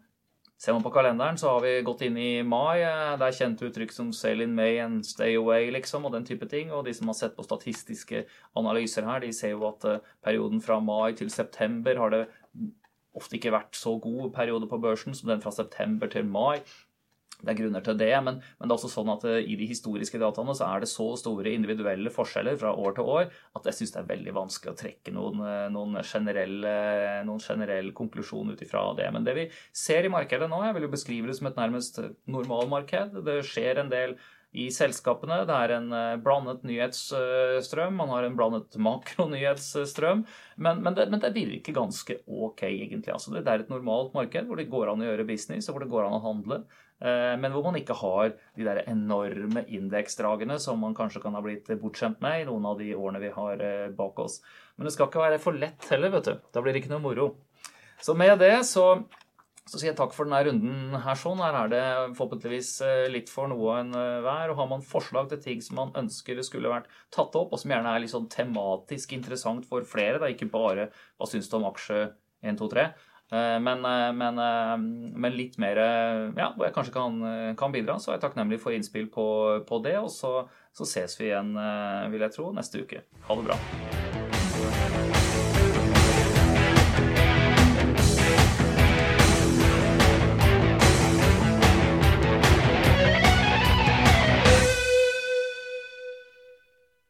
Ser 0.58 0.74
man 0.74 0.82
på 0.82 0.90
kalenderen, 0.90 1.38
så 1.38 1.52
har 1.54 1.62
vi 1.62 1.72
gått 1.86 2.02
inn 2.02 2.16
i 2.18 2.42
mai. 2.42 2.82
Det 2.82 3.28
er 3.28 3.36
kjente 3.40 3.68
uttrykk 3.68 3.92
som 3.94 4.10
'sail 4.10 4.42
in 4.42 4.56
May' 4.58 4.82
and 4.84 5.06
'stay 5.06 5.36
away', 5.38 5.70
liksom, 5.72 6.06
og 6.06 6.12
den 6.12 6.26
type 6.26 6.50
ting. 6.50 6.72
Og 6.72 6.86
de 6.86 6.94
som 6.94 7.08
har 7.08 7.14
sett 7.14 7.38
på 7.38 7.46
statistiske 7.46 8.26
analyser 8.56 9.06
her, 9.06 9.20
de 9.20 9.32
ser 9.32 9.54
jo 9.54 9.68
at 9.68 9.86
eh, 9.86 10.00
perioden 10.24 10.62
fra 10.62 10.80
mai 10.80 11.14
til 11.14 11.30
september 11.30 11.98
har 11.98 12.10
det 12.10 12.28
ofte 13.18 13.38
ikke 13.38 13.54
vært 13.54 13.78
så 13.78 14.00
god 14.02 14.34
periode 14.34 14.68
på 14.70 14.82
børsen 14.82 15.14
som 15.14 15.30
den 15.30 15.42
fra 15.42 15.52
september 15.52 16.08
til 16.08 16.26
mai. 16.26 16.62
Det 17.38 17.52
er 17.54 17.58
grunner 17.60 17.84
til 17.86 17.98
det, 18.00 18.12
men, 18.26 18.40
men, 18.42 18.66
det 18.66 18.74
er 18.74 18.78
også 18.78 18.90
sånn 18.90 19.12
at 19.14 19.26
eh, 19.30 19.42
i 19.46 19.58
de 19.60 19.68
historiske 19.70 20.22
dataene 20.22 20.56
så 20.58 20.70
er 20.72 20.82
det 20.82 20.90
så 20.92 21.10
store 21.22 21.54
individuelle 21.54 22.14
forskjeller 22.14 22.58
fra 22.58 22.72
år 22.74 22.98
til 22.98 23.12
år 23.18 23.28
at 23.30 23.70
jeg 23.70 23.80
syns 23.80 23.94
det 23.94 24.02
er 24.02 24.10
veldig 24.14 24.34
vanskelig 24.40 24.74
å 24.74 24.80
trekke 24.80 25.14
noen, 25.14 25.44
eh, 25.46 25.68
noen, 25.74 26.00
generell, 26.02 26.58
noen 27.28 27.44
generell 27.44 27.92
konklusjon 27.98 28.56
ut 28.56 28.64
ifra 28.66 28.88
det. 28.98 29.12
Men 29.14 29.28
det 29.28 29.38
vi 29.38 29.46
ser 29.76 30.08
i 30.08 30.14
markedet 30.14 30.50
nå, 30.50 30.64
jeg 30.66 30.78
vil 30.78 30.88
jo 30.88 30.96
beskrive 30.96 31.30
det 31.30 31.38
som 31.38 31.52
et 31.52 31.62
nærmest 31.62 32.02
normalmarked. 32.26 33.22
Det 33.28 33.42
skjer 33.46 33.84
en 33.84 33.94
del 33.94 34.18
i 34.56 34.68
selskapene. 34.74 35.42
Det 35.48 35.56
er 35.56 35.74
en 35.76 35.88
eh, 35.94 36.16
blandet 36.24 36.64
nyhetsstrøm, 36.68 37.98
man 38.00 38.12
har 38.14 38.28
en 38.28 38.38
blandet 38.38 38.78
makronyhetsstrøm. 38.82 40.24
Men, 40.56 40.82
men, 40.84 40.98
det, 40.98 41.08
men 41.12 41.22
det 41.24 41.34
virker 41.36 41.76
ganske 41.76 42.20
ok, 42.26 42.64
egentlig. 42.70 43.14
Altså, 43.14 43.36
det 43.36 43.46
er 43.46 43.66
et 43.66 43.74
normalt 43.74 44.16
marked 44.18 44.48
hvor 44.48 44.60
det 44.60 44.70
går 44.72 44.94
an 44.94 45.04
å 45.04 45.10
gjøre 45.10 45.28
business, 45.28 45.68
og 45.68 45.78
hvor 45.78 45.86
det 45.86 45.92
går 45.94 46.08
an 46.08 46.20
å 46.20 46.24
handle. 46.26 46.62
Eh, 46.98 47.36
men 47.38 47.54
hvor 47.54 47.66
man 47.68 47.78
ikke 47.78 47.98
har 48.00 48.32
de 48.58 48.66
der 48.66 48.82
enorme 48.90 49.62
indeksdragene 49.70 50.58
som 50.62 50.80
man 50.82 50.96
kanskje 50.98 51.22
kan 51.22 51.38
ha 51.38 51.44
blitt 51.46 51.70
bortskjemt 51.82 52.24
med 52.26 52.42
i 52.42 52.48
noen 52.48 52.66
av 52.66 52.82
de 52.82 52.90
årene 52.98 53.22
vi 53.22 53.34
har 53.36 53.62
eh, 53.62 53.92
bak 53.94 54.18
oss. 54.24 54.40
Men 54.78 54.88
det 54.88 54.96
skal 54.96 55.12
ikke 55.12 55.22
være 55.22 55.44
for 55.44 55.58
lett 55.58 55.90
heller, 55.92 56.14
vet 56.18 56.32
du. 56.32 56.36
Da 56.54 56.64
blir 56.64 56.74
det 56.74 56.84
ikke 56.84 56.96
noe 56.96 57.06
moro. 57.06 57.30
Så 58.02 58.18
med 58.18 58.38
det 58.42 58.56
så 58.70 58.90
så 59.68 59.82
sier 59.82 59.90
jeg 59.90 59.98
takk 60.00 60.14
for 60.16 60.24
denne 60.24 60.40
runden 60.48 60.94
her. 61.04 61.18
sånn. 61.20 61.42
Her 61.44 61.58
er 61.60 61.72
det 61.74 61.82
forhåpentligvis 62.16 62.70
eh, 62.88 63.08
litt 63.12 63.28
for 63.28 63.52
noe 63.52 63.82
enn 63.82 63.92
hver. 63.92 64.54
Og 64.54 64.62
har 64.62 64.70
man 64.72 64.86
forslag 64.86 65.28
til 65.28 65.42
ting 65.44 65.64
som 65.66 65.76
man 65.82 65.92
ønsker 66.00 66.40
skulle 66.40 66.72
vært 66.72 66.88
tatt 67.12 67.36
opp, 67.36 67.52
og 67.52 67.60
som 67.60 67.74
gjerne 67.74 67.92
er 67.92 68.00
litt 68.00 68.14
sånn 68.14 68.30
tematisk 68.32 69.12
interessant 69.18 69.68
for 69.68 69.84
flere, 69.84 70.22
da 70.24 70.32
ikke 70.32 70.48
bare 70.54 70.88
hva 71.20 71.28
syns 71.28 71.52
du 71.52 71.58
om 71.60 71.68
aksje 71.68 72.00
1, 72.48 72.58
2, 72.62 72.70
3, 72.72 72.88
men, 73.30 73.82
men, 74.16 74.38
men, 75.20 75.34
litt 75.36 75.58
mer 75.60 75.82
ja, 75.82 76.52
hvor 76.54 76.64
jeg 76.64 76.76
kanskje 76.78 76.94
kan, 76.96 77.18
kan, 77.60 77.74
bidra, 77.76 77.98
så 78.00 78.14
er 78.14 78.18
jeg 78.18 78.24
takknemlig 78.24 78.62
for 78.64 78.76
innspill 78.76 79.10
på, 79.12 79.28
på 79.68 79.82
det. 79.84 79.98
Og 80.00 80.08
så, 80.14 80.46
så 80.72 80.88
ses 80.88 81.20
vi 81.20 81.28
igjen, 81.34 81.52
vil 82.14 82.24
jeg 82.24 82.38
tro, 82.38 82.54
neste 82.56 82.88
uke. 82.88 83.04
Ha 83.28 83.40
det 83.42 83.50
bra. 83.52 84.27